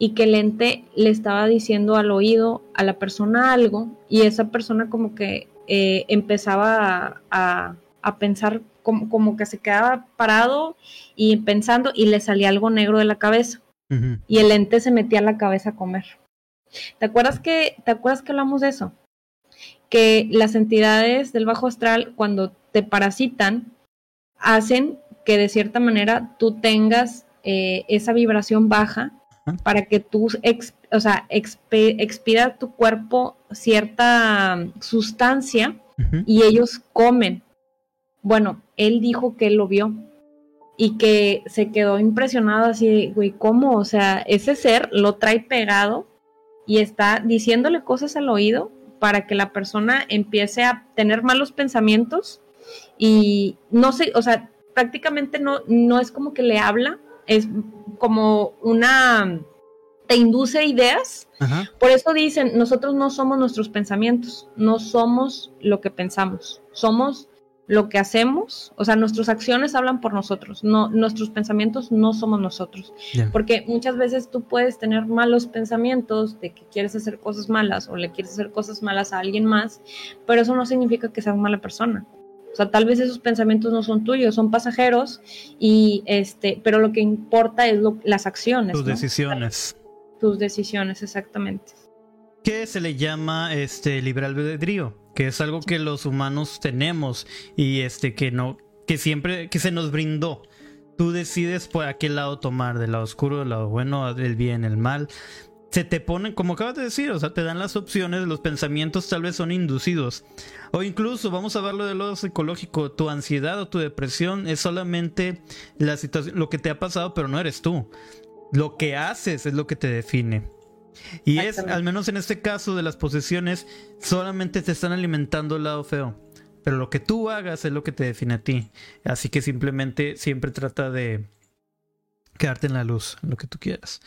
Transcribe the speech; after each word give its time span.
y 0.00 0.10
que 0.10 0.24
el 0.24 0.34
ente 0.34 0.84
le 0.96 1.10
estaba 1.10 1.46
diciendo 1.46 1.94
al 1.94 2.10
oído 2.10 2.62
a 2.74 2.82
la 2.82 2.98
persona 2.98 3.52
algo 3.52 3.86
y 4.08 4.22
esa 4.22 4.50
persona 4.50 4.90
como 4.90 5.14
que 5.14 5.46
eh, 5.68 6.04
empezaba 6.08 6.76
a, 7.06 7.20
a- 7.30 7.76
a 8.02 8.18
pensar 8.18 8.60
como, 8.82 9.08
como 9.08 9.36
que 9.36 9.46
se 9.46 9.58
quedaba 9.58 10.06
parado 10.16 10.76
y 11.14 11.36
pensando 11.36 11.92
y 11.94 12.06
le 12.06 12.18
salía 12.18 12.48
algo 12.48 12.68
negro 12.70 12.98
de 12.98 13.04
la 13.04 13.20
cabeza 13.20 13.60
y 14.26 14.38
el 14.38 14.50
ente 14.50 14.80
se 14.80 14.90
metía 14.90 15.20
a 15.20 15.22
la 15.30 15.36
cabeza 15.38 15.70
a 15.70 15.76
comer. 15.76 16.04
¿Te 16.98 17.06
acuerdas 17.06 17.38
que, 17.38 17.76
te 17.84 17.92
acuerdas 17.92 18.22
que 18.22 18.32
hablamos 18.32 18.62
de 18.62 18.68
eso? 18.70 18.92
Que 19.88 20.26
las 20.32 20.54
entidades 20.56 21.32
del 21.32 21.46
bajo 21.46 21.68
astral, 21.68 22.14
cuando 22.16 22.50
te 22.72 22.82
parasitan, 22.82 23.70
hacen 24.38 24.98
que 25.24 25.38
de 25.38 25.48
cierta 25.48 25.78
manera 25.78 26.34
tú 26.38 26.58
tengas 26.60 27.26
eh, 27.42 27.84
esa 27.88 28.12
vibración 28.12 28.68
baja 28.68 29.12
para 29.62 29.82
que 29.86 29.98
tú, 29.98 30.28
o 30.92 31.00
sea, 31.00 31.26
expida 31.28 32.56
tu 32.58 32.72
cuerpo 32.72 33.36
cierta 33.50 34.66
sustancia 34.80 35.76
y 36.26 36.42
ellos 36.42 36.80
comen. 36.92 37.42
Bueno, 38.22 38.62
él 38.76 39.00
dijo 39.00 39.36
que 39.36 39.48
él 39.48 39.54
lo 39.54 39.66
vio 39.66 39.92
y 40.76 40.96
que 40.96 41.42
se 41.46 41.70
quedó 41.70 41.98
impresionado 41.98 42.66
así, 42.66 42.86
de, 42.86 43.12
güey, 43.12 43.30
¿cómo? 43.32 43.76
O 43.76 43.84
sea, 43.84 44.18
ese 44.26 44.54
ser 44.54 44.88
lo 44.92 45.16
trae 45.16 45.40
pegado 45.40 46.06
y 46.66 46.78
está 46.78 47.20
diciéndole 47.24 47.82
cosas 47.82 48.16
al 48.16 48.28
oído 48.28 48.70
para 48.98 49.26
que 49.26 49.34
la 49.34 49.52
persona 49.52 50.04
empiece 50.08 50.62
a 50.62 50.86
tener 50.94 51.22
malos 51.22 51.50
pensamientos 51.50 52.40
y 52.96 53.56
no 53.70 53.92
sé, 53.92 54.12
o 54.14 54.22
sea, 54.22 54.50
prácticamente 54.74 55.40
no, 55.40 55.60
no 55.66 56.00
es 56.00 56.12
como 56.12 56.32
que 56.32 56.42
le 56.42 56.58
habla, 56.58 56.98
es 57.26 57.48
como 57.98 58.54
una, 58.62 59.40
te 60.06 60.16
induce 60.16 60.64
ideas 60.64 61.28
Ajá. 61.38 61.70
por 61.78 61.90
eso 61.90 62.12
dicen, 62.12 62.58
nosotros 62.58 62.94
no 62.94 63.10
somos 63.10 63.38
nuestros 63.38 63.68
pensamientos, 63.68 64.48
no 64.56 64.78
somos 64.78 65.52
lo 65.60 65.80
que 65.80 65.90
pensamos, 65.90 66.62
somos 66.72 67.28
lo 67.68 67.88
que 67.88 67.98
hacemos, 67.98 68.72
o 68.76 68.84
sea, 68.84 68.96
nuestras 68.96 69.28
acciones 69.28 69.74
hablan 69.74 70.00
por 70.00 70.12
nosotros, 70.12 70.64
no 70.64 70.90
nuestros 70.90 71.30
pensamientos 71.30 71.92
no 71.92 72.12
somos 72.12 72.40
nosotros, 72.40 72.92
porque 73.30 73.64
muchas 73.66 73.96
veces 73.96 74.30
tú 74.30 74.42
puedes 74.42 74.78
tener 74.78 75.06
malos 75.06 75.46
pensamientos 75.46 76.40
de 76.40 76.52
que 76.52 76.64
quieres 76.70 76.96
hacer 76.96 77.20
cosas 77.20 77.48
malas 77.48 77.88
o 77.88 77.96
le 77.96 78.10
quieres 78.10 78.32
hacer 78.32 78.50
cosas 78.50 78.82
malas 78.82 79.12
a 79.12 79.20
alguien 79.20 79.44
más, 79.44 79.80
pero 80.26 80.42
eso 80.42 80.56
no 80.56 80.66
significa 80.66 81.12
que 81.12 81.22
seas 81.22 81.36
mala 81.36 81.60
persona. 81.60 82.04
O 82.52 82.56
sea, 82.56 82.70
tal 82.70 82.84
vez 82.84 83.00
esos 83.00 83.18
pensamientos 83.18 83.72
no 83.72 83.82
son 83.82 84.04
tuyos, 84.04 84.34
son 84.34 84.50
pasajeros 84.50 85.20
y 85.58 86.02
este, 86.06 86.60
pero 86.62 86.78
lo 86.80 86.92
que 86.92 87.00
importa 87.00 87.66
es 87.66 87.78
lo- 87.80 87.98
las 88.04 88.26
acciones, 88.26 88.72
Tus 88.72 88.82
¿no? 88.84 88.88
decisiones. 88.90 89.76
tus 90.20 90.38
decisiones 90.38 91.02
exactamente. 91.02 91.72
que 92.44 92.66
se 92.66 92.80
le 92.80 92.96
llama 92.96 93.54
este 93.54 94.02
libre 94.02 94.26
albedrío, 94.26 94.98
que 95.14 95.28
es 95.28 95.40
algo 95.40 95.60
que 95.60 95.78
los 95.78 96.06
humanos 96.06 96.58
tenemos 96.60 97.26
y 97.56 97.80
este 97.80 98.14
que 98.14 98.30
no 98.32 98.58
que 98.86 98.98
siempre 98.98 99.48
que 99.48 99.58
se 99.60 99.70
nos 99.70 99.90
brindó. 99.92 100.42
Tú 100.98 101.10
decides 101.12 101.68
por 101.68 101.86
a 101.86 101.94
qué 101.98 102.08
lado 102.08 102.38
tomar, 102.38 102.78
del 102.78 102.92
lado 102.92 103.04
oscuro, 103.04 103.38
del 103.38 103.48
lado 103.48 103.68
bueno, 103.68 104.12
del 104.12 104.36
bien, 104.36 104.64
el 104.64 104.76
mal. 104.76 105.08
Se 105.72 105.84
te 105.84 106.00
ponen, 106.00 106.34
como 106.34 106.52
acabas 106.52 106.74
de 106.74 106.82
decir, 106.82 107.10
o 107.10 107.18
sea, 107.18 107.32
te 107.32 107.42
dan 107.42 107.58
las 107.58 107.76
opciones, 107.76 108.28
los 108.28 108.40
pensamientos 108.40 109.08
tal 109.08 109.22
vez 109.22 109.36
son 109.36 109.50
inducidos. 109.50 110.24
O 110.70 110.82
incluso, 110.82 111.30
vamos 111.30 111.56
a 111.56 111.62
verlo 111.62 111.86
de 111.86 111.94
lo 111.94 112.14
psicológico, 112.14 112.92
tu 112.92 113.08
ansiedad 113.08 113.58
o 113.58 113.68
tu 113.68 113.78
depresión 113.78 114.46
es 114.46 114.60
solamente 114.60 115.42
la 115.78 115.96
situación, 115.96 116.38
lo 116.38 116.50
que 116.50 116.58
te 116.58 116.68
ha 116.68 116.78
pasado, 116.78 117.14
pero 117.14 117.26
no 117.26 117.40
eres 117.40 117.62
tú. 117.62 117.90
Lo 118.52 118.76
que 118.76 118.96
haces 118.96 119.46
es 119.46 119.54
lo 119.54 119.66
que 119.66 119.76
te 119.76 119.88
define. 119.88 120.46
Y 121.24 121.38
es, 121.38 121.58
al 121.58 121.82
menos 121.82 122.08
en 122.08 122.18
este 122.18 122.42
caso 122.42 122.76
de 122.76 122.82
las 122.82 122.96
posesiones, 122.96 123.66
solamente 123.98 124.60
te 124.60 124.72
están 124.72 124.92
alimentando 124.92 125.56
el 125.56 125.64
lado 125.64 125.84
feo. 125.84 126.20
Pero 126.62 126.76
lo 126.76 126.90
que 126.90 127.00
tú 127.00 127.30
hagas 127.30 127.64
es 127.64 127.72
lo 127.72 127.82
que 127.82 127.92
te 127.92 128.04
define 128.04 128.34
a 128.34 128.42
ti. 128.42 128.70
Así 129.04 129.28
que 129.28 129.42
simplemente 129.42 130.16
siempre 130.16 130.50
trata 130.50 130.90
de 130.90 131.26
quedarte 132.38 132.66
en 132.66 132.74
la 132.74 132.84
luz, 132.84 133.16
lo 133.22 133.36
que 133.36 133.46
tú 133.46 133.58
quieras. 133.58 134.00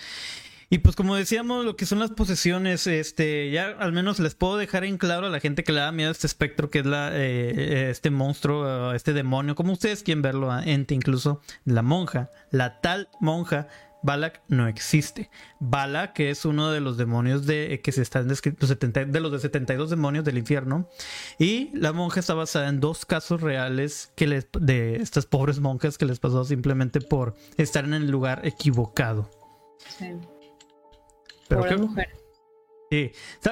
Y 0.70 0.80
pues 0.80 0.96
como 0.96 1.16
decíamos, 1.16 1.66
lo 1.66 1.76
que 1.76 1.86
son 1.86 2.00
las 2.00 2.12
posesiones, 2.12 2.88
este, 2.88 3.52
ya 3.52 3.68
al 3.80 3.92
menos 3.92 4.20
les 4.20 4.36
puedo 4.36 4.58
dejar 4.58 4.84
en 4.84 4.98
claro 4.98 5.28
a 5.28 5.30
la 5.30 5.40
gente 5.40 5.64
que 5.64 5.72
le 5.72 5.80
da 5.80 5.92
miedo 5.92 6.10
a 6.10 6.12
este 6.12 6.28
espectro, 6.28 6.70
que 6.70 6.80
es 6.80 6.86
la, 6.86 7.10
eh, 7.16 7.54
eh, 7.56 7.88
este 7.92 8.10
monstruo, 8.10 8.94
este 8.94 9.14
demonio, 9.14 9.56
como 9.56 9.74
ustedes 9.74 10.04
quieren 10.04 10.22
verlo, 10.22 10.52
a 10.52 10.64
ente 10.64 10.96
incluso, 10.96 11.42
la 11.66 11.82
monja, 11.82 12.32
la 12.52 12.82
tal 12.82 13.10
monja, 13.20 13.68
Balak 14.06 14.44
no 14.48 14.68
existe. 14.68 15.32
Balak, 15.60 16.14
que 16.14 16.30
es 16.30 16.46
uno 16.46 16.72
de 16.72 16.80
los 16.80 16.96
demonios 16.96 17.48
de 17.48 17.74
eh, 17.74 17.82
que 17.82 17.92
se 17.92 18.04
están 18.04 18.28
descritos, 18.28 18.70
de 18.70 19.20
los 19.20 19.32
de 19.32 19.40
72 19.40 19.90
demonios 19.90 20.24
del 20.24 20.38
infierno. 20.38 20.88
Y 21.40 21.72
la 21.74 21.92
monja 21.92 22.20
está 22.20 22.36
basada 22.36 22.70
en 22.70 22.80
dos 22.80 23.06
casos 23.06 23.42
reales 23.42 24.12
que 24.16 24.28
de 24.60 24.96
estas 24.98 25.26
pobres 25.26 25.60
monjas 25.60 25.98
que 25.98 26.06
les 26.06 26.20
pasó 26.20 26.46
simplemente 26.46 27.02
por 27.02 27.36
estar 27.58 27.84
en 27.84 27.96
el 27.96 28.12
lugar 28.12 28.42
equivocado. 28.46 29.30
Sí. 29.98 30.14
Pero 31.48 31.62
Pobre 31.62 31.76
qué- 31.76 31.82
mujer. 31.82 32.08
Sí. 32.92 33.12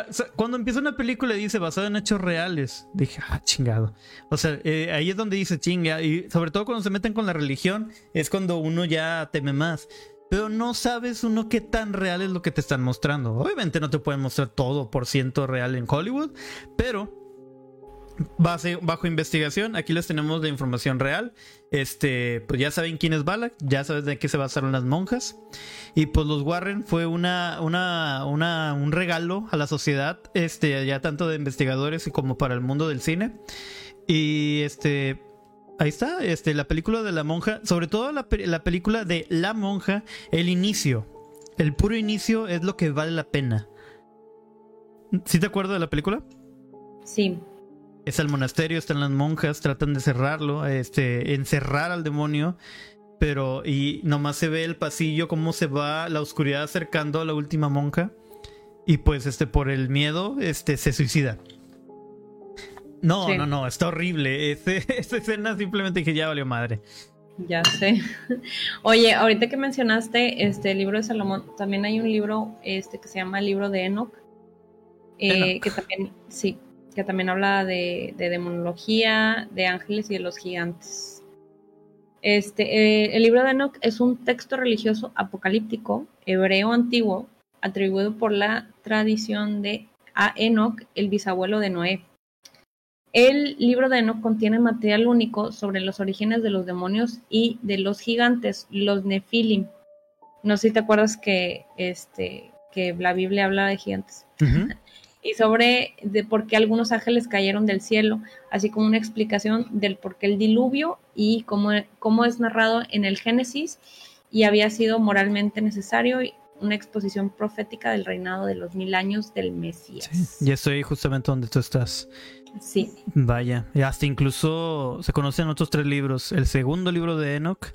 O 0.09 0.13
sea, 0.13 0.27
cuando 0.35 0.57
empieza 0.57 0.79
una 0.79 0.95
película 0.95 1.35
y 1.35 1.39
dice 1.39 1.57
basada 1.59 1.87
en 1.87 1.95
hechos 1.95 2.21
reales, 2.21 2.87
dije, 2.93 3.19
ah, 3.27 3.41
chingado. 3.43 3.93
O 4.29 4.37
sea, 4.37 4.59
eh, 4.63 4.91
ahí 4.93 5.09
es 5.09 5.15
donde 5.17 5.37
dice 5.37 5.59
chinga. 5.59 6.01
Y 6.01 6.29
sobre 6.29 6.51
todo 6.51 6.65
cuando 6.65 6.83
se 6.83 6.91
meten 6.91 7.13
con 7.13 7.25
la 7.25 7.33
religión, 7.33 7.91
es 8.13 8.29
cuando 8.29 8.57
uno 8.57 8.85
ya 8.85 9.29
teme 9.33 9.51
más. 9.51 9.87
Pero 10.29 10.49
no 10.49 10.73
sabes 10.73 11.23
uno 11.23 11.49
qué 11.49 11.61
tan 11.61 11.93
real 11.93 12.21
es 12.21 12.29
lo 12.29 12.41
que 12.41 12.51
te 12.51 12.61
están 12.61 12.81
mostrando. 12.81 13.33
Obviamente 13.35 13.79
no 13.79 13.89
te 13.89 13.99
pueden 13.99 14.21
mostrar 14.21 14.49
todo 14.49 14.89
por 14.91 15.05
ciento 15.07 15.45
real 15.47 15.75
en 15.75 15.85
Hollywood, 15.87 16.31
pero 16.77 17.22
bajo 18.37 19.07
investigación, 19.07 19.75
aquí 19.75 19.93
les 19.93 20.07
tenemos 20.07 20.41
la 20.41 20.47
información 20.47 20.99
real. 20.99 21.33
Este, 21.71 22.41
pues 22.47 22.59
ya 22.59 22.69
saben 22.71 22.97
quién 22.97 23.13
es 23.13 23.23
Balak, 23.23 23.53
ya 23.59 23.83
saben 23.83 24.05
de 24.05 24.19
qué 24.19 24.27
se 24.27 24.37
basaron 24.37 24.71
las 24.71 24.83
monjas. 24.83 25.37
Y 25.95 26.07
pues 26.07 26.27
los 26.27 26.43
Warren 26.43 26.83
fue 26.83 27.05
una, 27.05 27.59
una, 27.61 28.25
una, 28.25 28.73
un 28.73 28.91
regalo 28.91 29.47
a 29.51 29.57
la 29.57 29.67
sociedad, 29.67 30.19
este, 30.33 30.85
ya 30.85 31.01
tanto 31.01 31.27
de 31.27 31.35
investigadores 31.35 32.09
como 32.11 32.37
para 32.37 32.53
el 32.53 32.61
mundo 32.61 32.87
del 32.87 33.01
cine. 33.01 33.39
Y 34.07 34.61
este, 34.61 35.21
ahí 35.79 35.89
está, 35.89 36.23
este, 36.23 36.53
la 36.53 36.67
película 36.67 37.01
de 37.01 37.11
la 37.11 37.23
monja, 37.23 37.61
sobre 37.63 37.87
todo 37.87 38.11
la, 38.11 38.27
la 38.29 38.63
película 38.63 39.05
de 39.05 39.25
la 39.29 39.53
monja, 39.53 40.03
el 40.31 40.49
inicio, 40.49 41.07
el 41.57 41.73
puro 41.73 41.95
inicio 41.95 42.47
es 42.47 42.63
lo 42.63 42.77
que 42.77 42.91
vale 42.91 43.11
la 43.11 43.25
pena. 43.25 43.67
¿Sí 45.25 45.39
te 45.39 45.45
acuerdas 45.45 45.73
de 45.73 45.79
la 45.79 45.89
película? 45.89 46.23
Sí. 47.03 47.39
Es 48.05 48.19
el 48.19 48.27
monasterio, 48.27 48.77
están 48.77 48.99
las 48.99 49.09
monjas, 49.09 49.61
tratan 49.61 49.93
de 49.93 50.01
cerrarlo, 50.01 50.65
este, 50.65 51.35
encerrar 51.35 51.91
al 51.91 52.03
demonio, 52.03 52.57
pero 53.19 53.63
y 53.65 54.01
nomás 54.03 54.35
se 54.35 54.49
ve 54.49 54.65
el 54.65 54.75
pasillo, 54.75 55.27
cómo 55.27 55.53
se 55.53 55.67
va 55.67 56.09
la 56.09 56.21
oscuridad 56.21 56.63
acercando 56.63 57.21
a 57.21 57.25
la 57.25 57.33
última 57.33 57.69
monja, 57.69 58.11
y 58.85 58.97
pues 58.97 59.25
este, 59.25 59.47
por 59.47 59.69
el 59.69 59.89
miedo, 59.89 60.37
este, 60.41 60.75
se 60.75 60.91
suicida. 60.91 61.37
No, 63.01 63.33
no, 63.35 63.45
no, 63.45 63.67
está 63.67 63.89
horrible. 63.89 64.51
esa 64.65 65.17
escena 65.17 65.57
simplemente 65.57 65.99
dije, 65.99 66.13
ya 66.13 66.27
valió 66.27 66.45
madre. 66.45 66.81
Ya 67.37 67.63
sé. 67.63 68.01
Oye, 68.83 69.13
ahorita 69.13 69.49
que 69.49 69.57
mencionaste 69.57 70.45
este 70.45 70.71
el 70.71 70.77
libro 70.77 70.97
de 70.97 71.03
Salomón, 71.03 71.45
también 71.57 71.83
hay 71.85 71.99
un 71.99 72.09
libro 72.09 72.55
este 72.63 72.99
que 72.99 73.07
se 73.07 73.19
llama 73.19 73.39
el 73.39 73.47
libro 73.47 73.69
de 73.69 73.85
Enoch, 73.85 74.13
eh, 75.17 75.59
que 75.59 75.71
también, 75.71 76.11
sí, 76.29 76.57
que 76.93 77.03
también 77.03 77.29
habla 77.29 77.65
de, 77.65 78.13
demonología, 78.17 79.47
de 79.51 79.67
ángeles 79.67 80.09
y 80.09 80.15
de 80.15 80.19
los 80.19 80.37
gigantes. 80.37 81.23
Este, 82.21 82.63
eh, 82.63 83.17
el 83.17 83.23
libro 83.23 83.43
de 83.43 83.51
Enoch 83.51 83.77
es 83.81 83.99
un 83.99 84.23
texto 84.23 84.55
religioso 84.55 85.11
apocalíptico 85.15 86.07
hebreo 86.25 86.71
antiguo 86.71 87.27
atribuido 87.61 88.17
por 88.17 88.31
la 88.31 88.69
tradición 88.81 89.61
de 89.61 89.87
a 90.15 90.33
Enoch, 90.37 90.81
el 90.95 91.09
bisabuelo 91.09 91.59
de 91.59 91.69
Noé. 91.69 92.05
El 93.11 93.55
libro 93.57 93.89
de 93.89 93.99
Enoch 93.99 94.21
contiene 94.21 94.59
material 94.59 95.07
único 95.07 95.51
sobre 95.51 95.81
los 95.81 95.99
orígenes 95.99 96.43
de 96.43 96.49
los 96.49 96.65
demonios 96.65 97.19
y 97.29 97.59
de 97.61 97.77
los 97.77 97.99
gigantes, 97.99 98.67
los 98.71 99.05
Nefilim. 99.05 99.67
No 100.43 100.57
sé 100.57 100.69
si 100.69 100.73
te 100.73 100.79
acuerdas 100.79 101.17
que, 101.17 101.65
este, 101.77 102.51
que 102.71 102.93
la 102.93 103.13
Biblia 103.13 103.45
habla 103.45 103.67
de 103.67 103.77
gigantes 103.77 104.25
y 105.23 105.33
sobre 105.35 105.95
de 106.03 106.23
por 106.23 106.47
qué 106.47 106.57
algunos 106.57 106.91
ángeles 106.91 107.27
cayeron 107.27 107.65
del 107.65 107.81
cielo, 107.81 108.19
así 108.51 108.69
como 108.69 108.85
una 108.85 108.97
explicación 108.97 109.67
del 109.71 109.95
por 109.95 110.17
qué 110.17 110.27
el 110.27 110.37
diluvio 110.37 110.99
y 111.15 111.43
cómo, 111.43 111.71
cómo 111.99 112.25
es 112.25 112.39
narrado 112.39 112.83
en 112.89 113.05
el 113.05 113.17
Génesis 113.17 113.79
y 114.29 114.43
había 114.43 114.69
sido 114.69 114.99
moralmente 114.99 115.61
necesario 115.61 116.19
una 116.59 116.75
exposición 116.75 117.29
profética 117.29 117.91
del 117.91 118.05
reinado 118.05 118.45
de 118.45 118.55
los 118.55 118.75
mil 118.75 118.95
años 118.95 119.33
del 119.33 119.51
Mesías. 119.51 120.09
Sí, 120.11 120.45
ya 120.45 120.53
estoy 120.53 120.81
justamente 120.83 121.31
donde 121.31 121.47
tú 121.47 121.59
estás. 121.59 122.09
Sí. 122.59 122.91
Vaya, 123.13 123.65
y 123.73 123.81
hasta 123.81 124.05
incluso 124.05 124.99
se 125.01 125.13
conocen 125.13 125.47
otros 125.47 125.69
tres 125.69 125.85
libros. 125.85 126.31
El 126.31 126.45
segundo 126.45 126.91
libro 126.91 127.17
de 127.17 127.35
Enoch. 127.35 127.73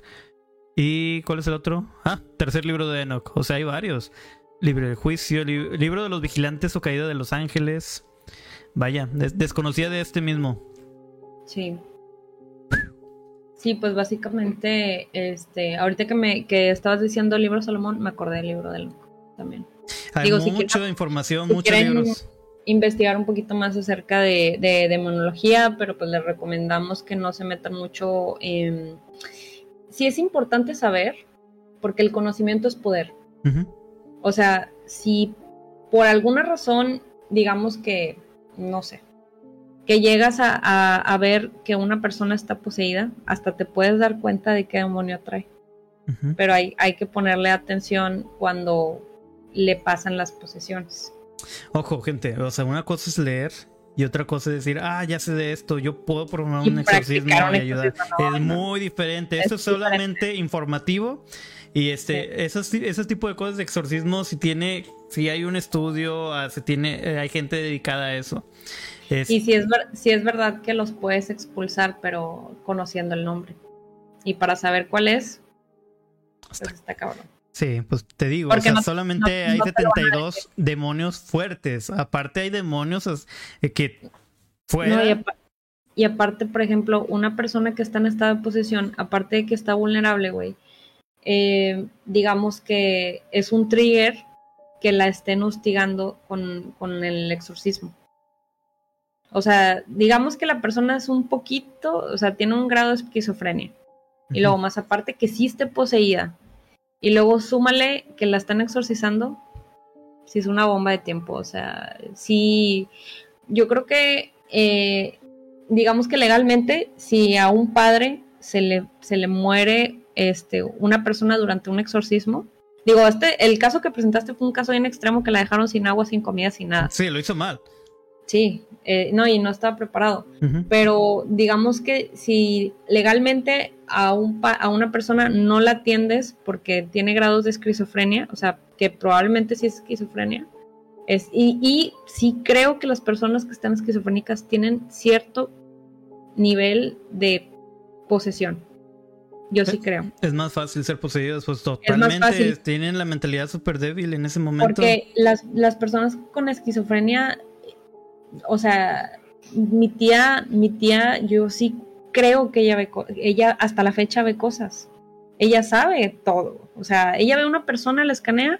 ¿Y 0.75 1.23
cuál 1.23 1.39
es 1.39 1.47
el 1.47 1.53
otro? 1.53 1.85
Ah, 2.05 2.21
tercer 2.37 2.65
libro 2.65 2.87
de 2.87 3.01
Enoch. 3.01 3.31
O 3.35 3.43
sea, 3.43 3.57
hay 3.57 3.63
varios. 3.63 4.11
Libro 4.61 4.87
del 4.87 4.95
juicio, 4.95 5.45
libro 5.45 6.03
de 6.03 6.09
los 6.09 6.21
vigilantes 6.21 6.75
o 6.75 6.81
caída 6.81 7.07
de 7.07 7.13
los 7.13 7.31
ángeles. 7.31 8.05
Vaya, 8.75 9.07
desconocía 9.11 9.89
de 9.89 10.01
este 10.01 10.21
mismo. 10.21 10.61
Sí. 11.45 11.77
Sí, 13.55 13.75
pues 13.75 13.93
básicamente, 13.93 15.09
este, 15.11 15.75
ahorita 15.75 16.07
que 16.07 16.15
me 16.15 16.47
que 16.47 16.71
estabas 16.71 17.01
diciendo 17.01 17.35
el 17.35 17.41
libro 17.41 17.61
Salomón, 17.61 17.99
me 17.99 18.09
acordé 18.09 18.37
del 18.37 18.47
libro 18.47 18.71
del 18.71 18.91
también. 19.35 19.65
Hay 20.13 20.31
mucha 20.31 20.87
información, 20.87 21.49
muchos 21.49 21.77
libros. 21.77 22.29
Investigar 22.65 23.17
un 23.17 23.25
poquito 23.25 23.55
más 23.55 23.75
acerca 23.75 24.21
de, 24.21 24.57
de, 24.61 24.87
demonología, 24.87 25.75
pero 25.77 25.97
pues 25.97 26.09
les 26.09 26.23
recomendamos 26.23 27.03
que 27.03 27.15
no 27.15 27.33
se 27.33 27.43
metan 27.43 27.73
mucho 27.73 28.35
en... 28.39 28.99
Sí 29.89 30.05
es 30.05 30.19
importante 30.19 30.75
saber, 30.75 31.15
porque 31.81 32.03
el 32.03 32.11
conocimiento 32.11 32.67
es 32.67 32.75
poder. 32.75 33.13
O 34.21 34.31
sea, 34.31 34.71
si 34.85 35.33
por 35.91 36.05
alguna 36.05 36.43
razón, 36.43 37.01
digamos 37.29 37.77
que, 37.77 38.17
no 38.57 38.81
sé, 38.81 39.01
que 39.85 40.01
llegas 40.01 40.37
a, 40.39 41.17
ver 41.19 41.51
que 41.63 41.75
una 41.75 42.01
persona 42.01 42.35
está 42.35 42.59
poseída, 42.59 43.11
hasta 43.25 43.57
te 43.57 43.65
puedes 43.65 43.97
dar 43.97 44.19
cuenta 44.19 44.53
de 44.53 44.67
qué 44.67 44.77
demonio 44.79 45.19
trae. 45.19 45.47
Pero 46.37 46.53
hay, 46.53 46.75
hay 46.79 46.95
que 46.95 47.05
ponerle 47.05 47.51
atención 47.51 48.27
cuando 48.39 48.99
le 49.53 49.75
pasan 49.75 50.17
las 50.17 50.31
posesiones. 50.31 51.13
Ojo, 51.71 52.01
gente, 52.01 52.35
o 52.39 52.51
sea, 52.51 52.65
una 52.65 52.83
cosa 52.83 53.09
es 53.09 53.17
leer 53.19 53.51
y 53.95 54.05
otra 54.05 54.25
cosa 54.25 54.49
es 54.51 54.57
decir, 54.57 54.79
ah, 54.81 55.03
ya 55.03 55.19
sé 55.19 55.33
de 55.33 55.51
esto, 55.51 55.77
yo 55.77 56.05
puedo 56.05 56.25
promover 56.25 56.71
un 56.71 56.79
exorcismo 56.79 57.29
y 57.29 57.57
ayudar. 57.57 57.93
es 58.17 58.41
muy 58.41 58.79
diferente. 58.79 59.39
Esto 59.39 59.55
es 59.55 59.61
solamente 59.61 60.35
informativo 60.35 61.25
y 61.73 61.89
este, 61.89 62.45
esos, 62.45 62.73
ese 62.73 63.05
tipo 63.05 63.27
de 63.27 63.35
cosas 63.35 63.57
de 63.57 63.63
exorcismo, 63.63 64.23
si 64.23 64.37
tiene, 64.37 64.85
si 65.09 65.29
hay 65.29 65.43
un 65.43 65.55
estudio, 65.55 66.33
ah, 66.33 66.49
si 66.49 66.61
tiene, 66.61 66.99
eh, 67.03 67.19
hay 67.19 67.29
gente 67.29 67.55
dedicada 67.57 68.05
a 68.05 68.15
eso. 68.15 68.45
Y 69.09 69.41
si 69.41 69.53
es, 69.53 69.65
si 69.93 70.11
es 70.11 70.23
verdad 70.23 70.61
que 70.61 70.73
los 70.73 70.91
puedes 70.91 71.29
expulsar, 71.29 71.97
pero 72.01 72.55
conociendo 72.63 73.15
el 73.15 73.25
nombre. 73.25 73.55
Y 74.23 74.35
para 74.35 74.55
saber 74.55 74.87
cuál 74.87 75.07
es, 75.07 75.41
pues 76.47 76.61
está 76.61 76.93
cabrón. 76.93 77.25
Sí, 77.51 77.81
pues 77.87 78.05
te 78.05 78.29
digo, 78.29 78.51
solamente 78.83 79.45
hay 79.45 79.59
72 79.59 80.49
demonios 80.55 81.19
fuertes. 81.19 81.89
Aparte 81.89 82.41
hay 82.41 82.49
demonios 82.49 83.27
eh, 83.61 83.73
que 83.73 84.09
fuera... 84.67 85.23
y, 85.95 86.03
aparte, 86.03 86.45
por 86.45 86.61
ejemplo, 86.61 87.05
una 87.05 87.35
persona 87.35 87.73
que 87.75 87.81
está 87.81 87.97
en 87.97 88.05
estado 88.05 88.35
de 88.35 88.41
posesión, 88.41 88.93
aparte 88.97 89.37
de 89.37 89.45
que 89.45 89.55
está 89.55 89.73
vulnerable, 89.73 90.29
güey, 90.31 90.55
eh, 91.31 91.85
digamos 92.05 92.59
que 92.59 93.21
es 93.29 93.51
un 93.51 93.69
trigger 93.69 94.25
que 94.81 94.91
la 94.91 95.07
estén 95.07 95.43
hostigando 95.43 96.17
con, 96.27 96.73
con, 96.79 97.03
el 97.03 97.31
exorcismo. 97.31 97.93
O 99.31 99.43
sea, 99.43 99.83
digamos 99.85 100.37
que 100.37 100.47
la 100.47 100.59
persona 100.59 100.97
es 100.97 101.07
un 101.07 101.27
poquito, 101.27 101.97
o 101.97 102.17
sea, 102.17 102.35
tiene 102.35 102.55
un 102.55 102.67
grado 102.67 102.89
de 102.89 102.95
esquizofrenia. 102.95 103.71
Y 104.31 104.39
luego 104.39 104.57
más 104.57 104.79
aparte 104.79 105.13
que 105.13 105.27
sí 105.27 105.45
esté 105.45 105.67
poseída. 105.67 106.35
Y 106.99 107.11
luego 107.11 107.39
súmale 107.39 108.05
que 108.17 108.25
la 108.25 108.37
están 108.37 108.59
exorcizando. 108.59 109.37
Si 110.25 110.39
es 110.39 110.47
una 110.47 110.65
bomba 110.65 110.89
de 110.89 110.97
tiempo. 110.97 111.33
O 111.33 111.43
sea, 111.43 111.95
sí. 112.15 112.87
Yo 113.47 113.67
creo 113.67 113.85
que, 113.85 114.33
eh, 114.51 115.19
digamos 115.69 116.07
que 116.07 116.17
legalmente, 116.17 116.89
si 116.95 117.37
a 117.37 117.49
un 117.49 117.71
padre 117.71 118.23
se 118.39 118.61
le, 118.61 118.87
se 118.99 119.15
le 119.15 119.27
muere 119.27 119.98
este, 120.19 120.63
una 120.63 121.03
persona 121.05 121.37
durante 121.37 121.69
un 121.69 121.79
exorcismo. 121.79 122.45
Digo, 122.85 123.07
este, 123.07 123.45
el 123.45 123.57
caso 123.57 123.79
que 123.79 123.89
presentaste 123.89 124.33
fue 124.33 124.47
un 124.47 124.53
caso 124.53 124.73
bien 124.73 124.85
extremo 124.85 125.23
que 125.23 125.31
la 125.31 125.39
dejaron 125.39 125.69
sin 125.69 125.87
agua, 125.87 126.05
sin 126.05 126.21
comida, 126.21 126.51
sin 126.51 126.69
nada. 126.69 126.89
Sí, 126.89 127.09
lo 127.09 127.19
hizo 127.19 127.35
mal. 127.35 127.61
Sí, 128.25 128.65
eh, 128.83 129.11
no, 129.13 129.25
y 129.27 129.39
no 129.39 129.49
estaba 129.49 129.77
preparado. 129.77 130.27
Pero 130.67 131.25
digamos 131.27 131.81
que 131.81 132.11
si 132.13 132.73
legalmente 132.87 133.73
a, 133.87 134.13
un 134.13 134.39
a 134.43 134.69
una 134.69 134.91
persona 134.91 135.29
no 135.29 135.61
la 135.61 135.71
atiendes 135.71 136.37
porque 136.43 136.87
tiene 136.91 137.13
grados 137.13 137.45
de 137.45 137.51
esquizofrenia, 137.51 138.27
o 138.31 138.35
sea, 138.35 138.59
que 138.77 138.89
probablemente 138.89 139.55
sí 139.55 139.67
es 139.67 139.75
esquizofrenia, 139.75 140.45
es, 141.07 141.29
y, 141.31 141.57
y 141.61 141.93
sí 142.05 142.37
creo 142.43 142.77
que 142.77 142.87
las 142.87 143.01
personas 143.01 143.45
que 143.45 143.51
están 143.51 143.73
esquizofrénicas 143.73 144.47
tienen 144.47 144.81
cierto 144.91 145.49
nivel 146.35 146.97
de 147.09 147.49
posesión. 148.07 148.68
Yo 149.51 149.65
sí 149.65 149.79
creo. 149.79 150.11
Es 150.21 150.33
más 150.33 150.53
fácil 150.53 150.83
ser 150.83 150.99
poseídos, 150.99 151.45
pues 151.45 151.63
totalmente 151.63 152.55
tienen 152.57 152.97
la 152.97 153.05
mentalidad 153.05 153.47
súper 153.47 153.79
débil 153.79 154.13
en 154.13 154.25
ese 154.25 154.39
momento. 154.39 154.75
Porque 154.75 155.11
las, 155.15 155.43
las 155.53 155.75
personas 155.75 156.17
con 156.31 156.49
esquizofrenia, 156.49 157.39
o 158.47 158.57
sea, 158.57 159.11
mi 159.53 159.89
tía, 159.89 160.45
mi 160.49 160.69
tía, 160.69 161.17
yo 161.19 161.49
sí 161.49 161.75
creo 162.11 162.51
que 162.51 162.61
ella 162.61 162.75
ve, 162.75 162.89
ella 163.17 163.57
hasta 163.59 163.83
la 163.83 163.91
fecha 163.91 164.21
ve 164.21 164.37
cosas. 164.37 164.89
Ella 165.39 165.63
sabe 165.63 166.19
todo. 166.23 166.69
O 166.75 166.83
sea, 166.83 167.17
ella 167.17 167.37
ve 167.37 167.43
a 167.43 167.47
una 167.47 167.65
persona, 167.65 168.05
la 168.05 168.13
escanea 168.13 168.59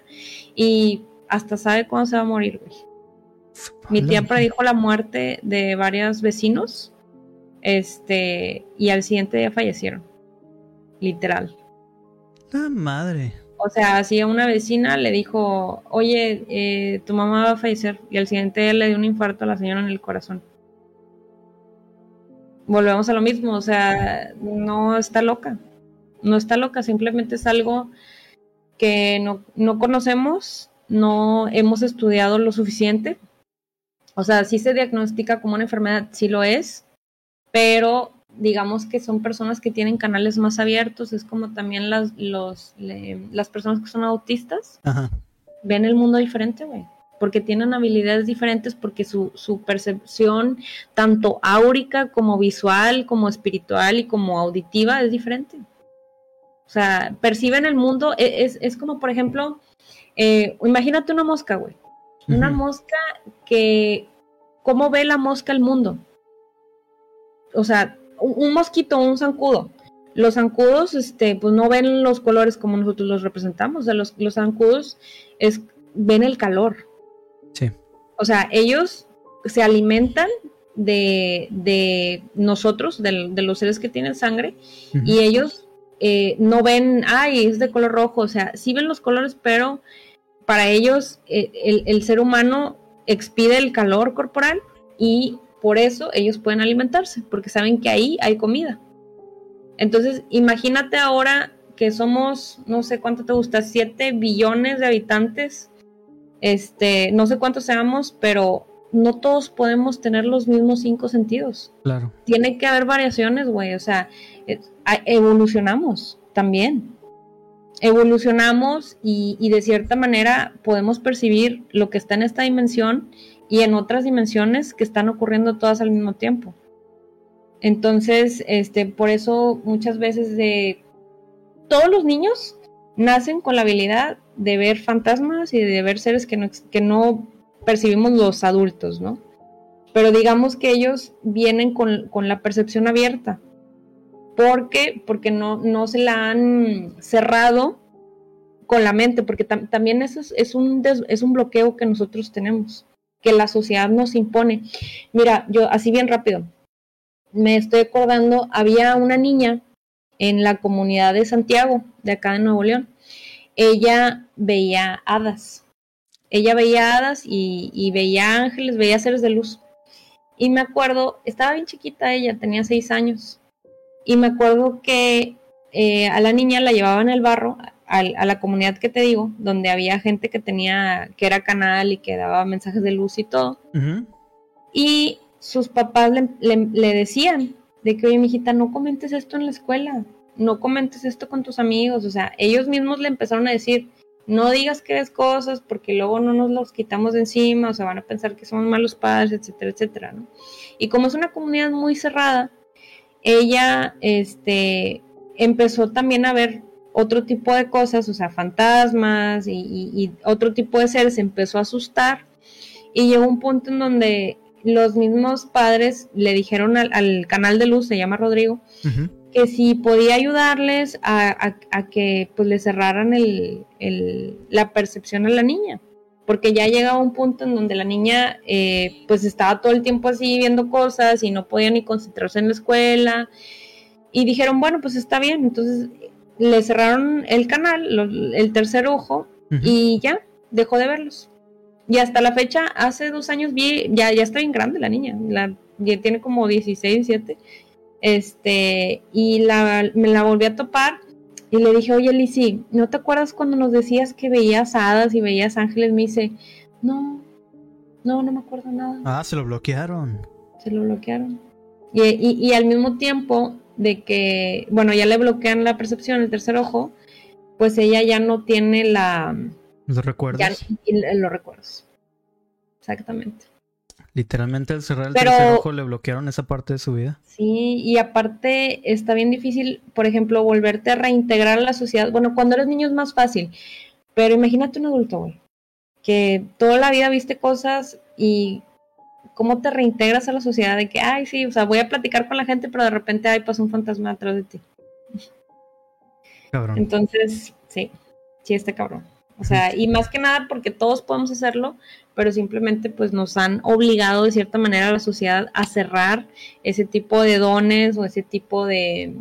y 0.56 1.02
hasta 1.28 1.56
sabe 1.56 1.86
cuándo 1.86 2.06
se 2.06 2.16
va 2.16 2.22
a 2.22 2.24
morir, 2.24 2.60
güey. 2.64 2.76
Mi 3.90 4.02
tía 4.02 4.22
predijo 4.22 4.62
la 4.62 4.72
muerte 4.72 5.38
de 5.42 5.76
varios 5.76 6.22
vecinos. 6.22 6.92
Este, 7.62 8.64
y 8.78 8.88
al 8.88 9.02
siguiente 9.02 9.36
día 9.36 9.50
fallecieron 9.50 10.09
literal. 11.00 11.56
La 12.52 12.68
madre. 12.68 13.32
O 13.56 13.68
sea, 13.68 13.98
así 13.98 14.20
a 14.20 14.26
una 14.26 14.46
vecina 14.46 14.96
le 14.96 15.10
dijo, 15.10 15.82
oye, 15.90 16.44
eh, 16.48 17.00
tu 17.04 17.14
mamá 17.14 17.44
va 17.44 17.50
a 17.52 17.56
fallecer. 17.56 18.00
Y 18.10 18.16
al 18.16 18.26
siguiente 18.26 18.62
día 18.62 18.72
le 18.72 18.88
dio 18.88 18.96
un 18.96 19.04
infarto 19.04 19.44
a 19.44 19.46
la 19.46 19.58
señora 19.58 19.80
en 19.80 19.88
el 19.88 20.00
corazón. 20.00 20.42
volvemos 22.66 23.08
a 23.08 23.12
lo 23.12 23.20
mismo, 23.20 23.52
o 23.52 23.60
sea, 23.60 24.32
no 24.40 24.96
está 24.96 25.22
loca, 25.22 25.58
no 26.22 26.36
está 26.36 26.56
loca, 26.56 26.82
simplemente 26.82 27.34
es 27.34 27.46
algo 27.46 27.90
que 28.78 29.18
no, 29.20 29.44
no 29.56 29.78
conocemos, 29.78 30.70
no 30.88 31.48
hemos 31.48 31.82
estudiado 31.82 32.38
lo 32.38 32.52
suficiente. 32.52 33.18
O 34.14 34.24
sea, 34.24 34.44
sí 34.44 34.58
se 34.58 34.72
diagnostica 34.74 35.40
como 35.40 35.54
una 35.54 35.64
enfermedad, 35.64 36.08
sí 36.12 36.28
lo 36.28 36.42
es, 36.42 36.86
pero 37.52 38.12
digamos 38.38 38.86
que 38.86 39.00
son 39.00 39.22
personas 39.22 39.60
que 39.60 39.70
tienen 39.70 39.96
canales 39.96 40.38
más 40.38 40.58
abiertos, 40.58 41.12
es 41.12 41.24
como 41.24 41.52
también 41.52 41.90
las, 41.90 42.12
los, 42.16 42.74
las 42.78 43.48
personas 43.48 43.80
que 43.80 43.88
son 43.88 44.04
autistas, 44.04 44.80
ven 45.62 45.84
el 45.84 45.94
mundo 45.94 46.18
diferente, 46.18 46.64
güey, 46.64 46.86
porque 47.18 47.40
tienen 47.40 47.74
habilidades 47.74 48.26
diferentes, 48.26 48.74
porque 48.74 49.04
su, 49.04 49.32
su 49.34 49.62
percepción, 49.62 50.58
tanto 50.94 51.38
áurica 51.42 52.10
como 52.10 52.38
visual, 52.38 53.06
como 53.06 53.28
espiritual 53.28 53.98
y 53.98 54.06
como 54.06 54.38
auditiva, 54.38 55.02
es 55.02 55.10
diferente. 55.10 55.58
O 56.66 56.72
sea, 56.72 57.16
perciben 57.20 57.66
el 57.66 57.74
mundo, 57.74 58.14
e, 58.16 58.44
es, 58.44 58.56
es 58.62 58.76
como, 58.76 59.00
por 59.00 59.10
ejemplo, 59.10 59.60
eh, 60.16 60.56
imagínate 60.64 61.12
una 61.12 61.24
mosca, 61.24 61.56
güey. 61.56 61.76
Una 62.28 62.48
mosca 62.48 62.96
que, 63.44 64.08
¿cómo 64.62 64.88
ve 64.88 65.04
la 65.04 65.16
mosca 65.16 65.52
el 65.52 65.58
mundo? 65.58 65.98
O 67.54 67.64
sea, 67.64 67.98
un, 68.20 68.52
mosquito, 68.52 68.98
un 68.98 69.18
zancudo. 69.18 69.70
Los 70.14 70.34
zancudos, 70.34 70.94
este, 70.94 71.36
pues 71.36 71.54
no 71.54 71.68
ven 71.68 72.02
los 72.02 72.20
colores 72.20 72.56
como 72.56 72.76
nosotros 72.76 73.08
los 73.08 73.22
representamos. 73.22 73.82
O 73.82 73.84
sea, 73.84 73.94
los, 73.94 74.14
los 74.18 74.34
zancudos 74.34 74.98
es, 75.38 75.60
ven 75.94 76.22
el 76.22 76.36
calor. 76.36 76.88
Sí. 77.52 77.70
O 78.16 78.24
sea, 78.24 78.48
ellos 78.50 79.06
se 79.44 79.62
alimentan 79.62 80.28
de, 80.74 81.48
de 81.50 82.22
nosotros, 82.34 83.02
de, 83.02 83.12
los 83.12 83.58
seres 83.58 83.78
que 83.78 83.88
tienen 83.88 84.14
sangre, 84.14 84.54
y 84.92 85.20
ellos 85.20 85.68
eh, 86.00 86.36
no 86.38 86.62
ven, 86.62 87.04
ay, 87.06 87.46
es 87.46 87.58
de 87.58 87.70
color 87.70 87.92
rojo. 87.92 88.22
O 88.22 88.28
sea, 88.28 88.52
sí 88.54 88.72
ven 88.72 88.88
los 88.88 89.00
colores, 89.00 89.36
pero 89.40 89.80
para 90.46 90.68
ellos 90.68 91.20
eh, 91.26 91.50
el, 91.64 91.84
el 91.86 92.02
ser 92.02 92.20
humano 92.20 92.76
expide 93.06 93.58
el 93.58 93.72
calor 93.72 94.14
corporal 94.14 94.60
y 94.98 95.38
por 95.60 95.78
eso 95.78 96.10
ellos 96.12 96.38
pueden 96.38 96.60
alimentarse, 96.60 97.22
porque 97.30 97.50
saben 97.50 97.80
que 97.80 97.90
ahí 97.90 98.16
hay 98.20 98.36
comida. 98.36 98.80
Entonces, 99.76 100.24
imagínate 100.30 100.96
ahora 100.96 101.52
que 101.76 101.90
somos, 101.90 102.60
no 102.66 102.82
sé 102.82 103.00
cuánto 103.00 103.24
te 103.24 103.32
gusta, 103.32 103.62
7 103.62 104.12
billones 104.12 104.78
de 104.78 104.86
habitantes. 104.86 105.70
Este, 106.42 107.12
no 107.12 107.26
sé 107.26 107.38
cuántos 107.38 107.64
seamos, 107.64 108.16
pero 108.20 108.66
no 108.92 109.14
todos 109.20 109.50
podemos 109.50 110.00
tener 110.00 110.24
los 110.24 110.48
mismos 110.48 110.82
cinco 110.82 111.08
sentidos. 111.08 111.72
Claro. 111.82 112.12
Tiene 112.24 112.58
que 112.58 112.66
haber 112.66 112.84
variaciones, 112.84 113.48
güey. 113.48 113.74
O 113.74 113.80
sea, 113.80 114.08
evolucionamos 115.04 116.18
también. 116.32 116.96
Evolucionamos 117.80 118.98
y, 119.02 119.38
y, 119.40 119.48
de 119.48 119.62
cierta 119.62 119.96
manera 119.96 120.52
podemos 120.62 120.98
percibir 120.98 121.64
lo 121.70 121.88
que 121.88 121.96
está 121.96 122.14
en 122.14 122.22
esta 122.22 122.42
dimensión 122.42 123.08
y 123.50 123.62
en 123.62 123.74
otras 123.74 124.04
dimensiones 124.04 124.72
que 124.72 124.84
están 124.84 125.08
ocurriendo 125.08 125.58
todas 125.58 125.80
al 125.80 125.90
mismo 125.90 126.14
tiempo. 126.14 126.54
Entonces, 127.60 128.42
este, 128.46 128.86
por 128.86 129.10
eso 129.10 129.60
muchas 129.64 129.98
veces 129.98 130.36
de 130.36 130.82
todos 131.68 131.88
los 131.88 132.04
niños 132.04 132.56
nacen 132.96 133.40
con 133.40 133.56
la 133.56 133.62
habilidad 133.62 134.18
de 134.36 134.56
ver 134.56 134.78
fantasmas 134.78 135.52
y 135.52 135.60
de 135.60 135.82
ver 135.82 135.98
seres 135.98 136.26
que 136.26 136.36
no, 136.36 136.48
que 136.70 136.80
no 136.80 137.28
percibimos 137.66 138.12
los 138.12 138.44
adultos, 138.44 139.00
¿no? 139.00 139.18
Pero 139.92 140.12
digamos 140.12 140.54
que 140.54 140.70
ellos 140.70 141.12
vienen 141.22 141.74
con, 141.74 142.08
la 142.14 142.42
percepción 142.42 142.86
abierta. 142.86 143.40
¿Por 144.36 144.68
qué? 144.68 145.02
Porque 145.04 145.32
no, 145.32 145.56
no 145.56 145.88
se 145.88 145.98
la 145.98 146.30
han 146.30 146.94
cerrado 147.00 147.80
con 148.66 148.84
la 148.84 148.92
mente, 148.92 149.24
porque 149.24 149.42
también 149.42 150.02
eso 150.02 150.20
es, 150.20 150.54
un 150.54 150.82
es 151.08 151.22
un 151.22 151.32
bloqueo 151.32 151.76
que 151.76 151.86
nosotros 151.86 152.30
tenemos 152.30 152.86
que 153.20 153.32
la 153.32 153.46
sociedad 153.46 153.88
nos 153.88 154.14
impone. 154.14 154.62
Mira, 155.12 155.46
yo 155.48 155.70
así 155.70 155.90
bien 155.90 156.08
rápido, 156.08 156.44
me 157.32 157.56
estoy 157.56 157.80
acordando, 157.80 158.48
había 158.52 158.96
una 158.96 159.16
niña 159.16 159.60
en 160.18 160.42
la 160.42 160.56
comunidad 160.56 161.14
de 161.14 161.24
Santiago, 161.24 161.82
de 162.02 162.12
acá 162.12 162.32
de 162.32 162.40
Nuevo 162.40 162.62
León. 162.62 162.88
Ella 163.56 164.26
veía 164.36 165.02
hadas. 165.06 165.64
Ella 166.28 166.54
veía 166.54 166.96
hadas 166.96 167.22
y, 167.24 167.90
veía 167.92 168.36
ángeles, 168.36 168.76
veía 168.76 168.98
seres 168.98 169.22
de 169.22 169.30
luz. 169.30 169.60
Y 170.36 170.50
me 170.50 170.60
acuerdo, 170.60 171.20
estaba 171.24 171.54
bien 171.54 171.66
chiquita 171.66 172.14
ella, 172.14 172.38
tenía 172.38 172.64
seis 172.64 172.90
años. 172.90 173.40
Y 174.04 174.16
me 174.16 174.28
acuerdo 174.28 174.80
que 174.82 175.36
eh, 175.72 176.08
a 176.08 176.20
la 176.20 176.32
niña 176.32 176.60
la 176.60 176.72
llevaban 176.72 177.08
al 177.08 177.20
barro 177.20 177.58
a 177.90 178.24
la 178.24 178.38
comunidad 178.38 178.78
que 178.78 178.88
te 178.88 179.00
digo, 179.00 179.32
donde 179.38 179.68
había 179.68 179.98
gente 179.98 180.30
que 180.30 180.38
tenía, 180.38 181.10
que 181.16 181.26
era 181.26 181.40
canal 181.40 181.90
y 181.90 181.96
que 181.96 182.16
daba 182.16 182.44
mensajes 182.44 182.82
de 182.82 182.92
luz 182.92 183.18
y 183.18 183.24
todo. 183.24 183.58
Y 184.72 185.18
sus 185.40 185.68
papás 185.68 186.12
le, 186.12 186.94
decían 186.94 187.56
de 187.82 187.96
que, 187.96 188.06
oye, 188.06 188.18
mijita, 188.18 188.52
no 188.52 188.70
comentes 188.70 189.10
esto 189.10 189.36
en 189.36 189.46
la 189.46 189.50
escuela, 189.50 190.04
no 190.36 190.60
comentes 190.60 191.04
esto 191.04 191.28
con 191.28 191.42
tus 191.42 191.58
amigos. 191.58 192.04
O 192.04 192.10
sea, 192.12 192.32
ellos 192.38 192.68
mismos 192.68 193.00
le 193.00 193.08
empezaron 193.08 193.48
a 193.48 193.52
decir, 193.52 193.88
no 194.28 194.50
digas 194.50 194.82
que 194.82 194.94
ves 194.94 195.10
cosas 195.10 195.60
porque 195.60 195.94
luego 195.94 196.20
no 196.20 196.32
nos 196.32 196.48
los 196.48 196.70
quitamos 196.70 197.14
de 197.14 197.20
encima, 197.20 197.70
o 197.70 197.74
sea, 197.74 197.86
van 197.86 197.98
a 197.98 198.06
pensar 198.06 198.36
que 198.36 198.46
somos 198.46 198.66
malos 198.66 198.94
padres, 198.94 199.32
etcétera, 199.32 199.72
etcétera, 199.72 200.12
¿no? 200.12 200.28
Y 200.78 200.88
como 200.90 201.08
es 201.08 201.14
una 201.14 201.32
comunidad 201.32 201.72
muy 201.72 201.96
cerrada, 201.96 202.52
ella, 203.22 203.96
este, 204.00 205.02
empezó 205.34 205.90
también 205.90 206.24
a 206.24 206.32
ver 206.32 206.62
otro 206.92 207.24
tipo 207.24 207.54
de 207.54 207.70
cosas, 207.70 208.08
o 208.08 208.14
sea, 208.14 208.30
fantasmas 208.30 209.46
y, 209.46 210.12
otro 210.24 210.52
tipo 210.54 210.78
de 210.78 210.88
seres, 210.88 211.18
empezó 211.18 211.58
a 211.58 211.62
asustar 211.62 212.26
y 212.92 213.08
llegó 213.08 213.26
un 213.26 213.38
punto 213.38 213.70
en 213.70 213.78
donde 213.78 214.38
los 214.62 214.96
mismos 214.96 215.46
padres 215.46 216.08
le 216.14 216.32
dijeron 216.34 216.76
al, 216.76 217.26
canal 217.26 217.58
de 217.58 217.66
luz, 217.66 217.86
se 217.86 217.96
llama 217.96 218.16
Rodrigo, 218.16 218.60
que 219.32 219.46
si 219.46 219.74
podía 219.74 220.16
ayudarles 220.16 220.98
a, 221.02 221.56
que 221.90 222.30
pues 222.34 222.48
le 222.48 222.58
cerraran 222.58 223.14
el, 223.14 223.66
la 224.50 224.72
percepción 224.72 225.26
a 225.26 225.30
la 225.30 225.42
niña, 225.42 225.80
porque 226.26 226.52
ya 226.52 226.66
llegaba 226.66 226.98
un 226.98 227.12
punto 227.12 227.44
en 227.44 227.54
donde 227.54 227.74
la 227.74 227.84
niña 227.84 228.38
eh, 228.46 229.04
pues 229.08 229.24
estaba 229.24 229.60
todo 229.60 229.72
el 229.72 229.82
tiempo 229.82 230.08
así 230.08 230.38
viendo 230.38 230.68
cosas 230.68 231.22
y 231.22 231.30
no 231.30 231.48
podía 231.48 231.70
ni 231.70 231.82
concentrarse 231.82 232.38
en 232.38 232.46
la 232.46 232.52
escuela. 232.52 233.28
Y 234.12 234.24
dijeron, 234.24 234.60
bueno, 234.60 234.80
pues 234.80 234.94
está 234.94 235.18
bien. 235.18 235.44
Entonces 235.44 235.88
le 236.40 236.62
cerraron 236.62 237.24
el 237.28 237.46
canal, 237.46 238.32
el 238.34 238.52
tercer 238.52 238.86
ojo, 238.86 239.26
y 239.62 240.00
ya, 240.02 240.20
dejó 240.50 240.78
de 240.78 240.86
verlos. 240.86 241.28
Y 241.86 241.98
hasta 241.98 242.20
la 242.20 242.32
fecha, 242.32 242.66
hace 242.66 243.10
dos 243.10 243.28
años 243.28 243.52
vi, 243.52 243.90
ya, 243.90 244.12
ya 244.12 244.22
está 244.22 244.38
bien 244.38 244.52
grande 244.52 244.78
la 244.78 244.88
niña, 244.88 245.18
la, 245.28 245.54
ya 245.78 246.00
tiene 246.00 246.20
como 246.20 246.48
16, 246.48 247.06
17, 247.06 247.38
este, 248.00 249.02
y 249.12 249.40
la, 249.40 249.90
me 249.94 250.08
la 250.08 250.22
volví 250.22 250.46
a 250.46 250.56
topar 250.56 251.00
y 251.50 251.58
le 251.58 251.74
dije, 251.74 251.92
oye 251.92 252.12
Lizzy, 252.12 252.64
¿no 252.70 252.88
te 252.88 252.96
acuerdas 252.96 253.34
cuando 253.34 253.56
nos 253.58 253.72
decías 253.72 254.14
que 254.14 254.30
veías 254.30 254.74
hadas 254.74 255.14
y 255.14 255.20
veías 255.20 255.58
ángeles? 255.58 255.92
Me 255.92 256.02
dice, 256.02 256.32
no, 256.80 257.20
no, 258.02 258.22
no 258.22 258.32
me 258.32 258.38
acuerdo 258.38 258.70
nada. 258.70 259.00
Ah, 259.04 259.24
se 259.24 259.36
lo 259.36 259.44
bloquearon. 259.44 260.26
Se 260.62 260.70
lo 260.70 260.82
bloquearon. 260.84 261.38
Y, 261.92 262.48
y 262.48 262.52
al 262.54 262.64
mismo 262.64 262.96
tiempo 262.96 263.56
de 263.80 264.02
que, 264.02 264.66
bueno, 264.70 264.92
ya 264.92 265.06
le 265.06 265.16
bloquean 265.16 265.64
la 265.64 265.78
percepción, 265.78 266.20
el 266.20 266.28
tercer 266.28 266.54
ojo, 266.58 266.92
pues 267.56 267.78
ella 267.78 268.02
ya 268.02 268.20
no 268.20 268.44
tiene 268.44 268.84
la... 268.84 269.34
Los 269.86 270.04
recuerdos. 270.04 270.38
Ya, 270.38 270.50
los 271.14 271.32
recuerdos. 271.32 271.86
Exactamente. 272.78 273.46
Literalmente 274.12 274.74
al 274.74 274.82
cerrar 274.82 275.08
el 275.08 275.14
tercer 275.14 275.54
ojo 275.54 275.72
le 275.72 275.82
bloquearon 275.82 276.28
esa 276.28 276.42
parte 276.42 276.74
de 276.74 276.78
su 276.78 276.92
vida. 276.92 277.20
Sí, 277.24 277.80
y 277.82 277.96
aparte 277.96 278.92
está 278.92 279.14
bien 279.14 279.30
difícil, 279.30 279.80
por 279.94 280.04
ejemplo, 280.04 280.44
volverte 280.44 280.90
a 280.90 280.96
reintegrar 280.96 281.58
a 281.58 281.62
la 281.62 281.72
sociedad. 281.72 282.12
Bueno, 282.12 282.34
cuando 282.34 282.56
eres 282.56 282.66
niño 282.66 282.86
es 282.86 282.92
más 282.92 283.14
fácil, 283.14 283.50
pero 284.12 284.34
imagínate 284.34 284.78
un 284.78 284.86
adulto, 284.86 285.20
güey, 285.20 285.40
que 286.02 286.44
toda 286.58 286.76
la 286.76 286.90
vida 286.90 287.08
viste 287.08 287.38
cosas 287.38 287.98
y 288.18 288.62
cómo 289.40 289.62
te 289.62 289.70
reintegras 289.70 290.28
a 290.28 290.34
la 290.34 290.42
sociedad 290.42 290.76
de 290.76 290.90
que, 290.90 291.00
ay, 291.00 291.24
sí, 291.24 291.46
o 291.46 291.50
sea, 291.50 291.64
voy 291.64 291.78
a 291.78 291.88
platicar 291.88 292.28
con 292.28 292.36
la 292.36 292.44
gente, 292.44 292.68
pero 292.68 292.84
de 292.84 292.90
repente, 292.90 293.26
ay, 293.26 293.40
pasa 293.40 293.62
un 293.62 293.70
fantasma 293.70 294.10
atrás 294.10 294.34
de 294.34 294.42
ti. 294.42 294.60
Cabrón. 296.50 296.76
Entonces, 296.76 297.54
sí, 297.66 297.90
sí, 298.42 298.52
este 298.52 298.74
cabrón. 298.74 299.02
O 299.38 299.44
sea, 299.44 299.74
y 299.74 299.88
más 299.88 300.10
que 300.10 300.18
nada 300.18 300.44
porque 300.46 300.70
todos 300.70 301.00
podemos 301.00 301.30
hacerlo, 301.30 301.78
pero 302.14 302.32
simplemente 302.32 302.90
pues 302.90 303.14
nos 303.14 303.38
han 303.38 303.60
obligado 303.62 304.24
de 304.24 304.32
cierta 304.32 304.58
manera 304.58 304.88
a 304.88 304.92
la 304.92 304.98
sociedad 304.98 305.46
a 305.54 305.64
cerrar 305.64 306.26
ese 306.62 306.84
tipo 306.84 307.22
de 307.22 307.38
dones 307.38 307.96
o 307.96 308.04
ese 308.04 308.22
tipo 308.22 308.66
de, 308.66 309.14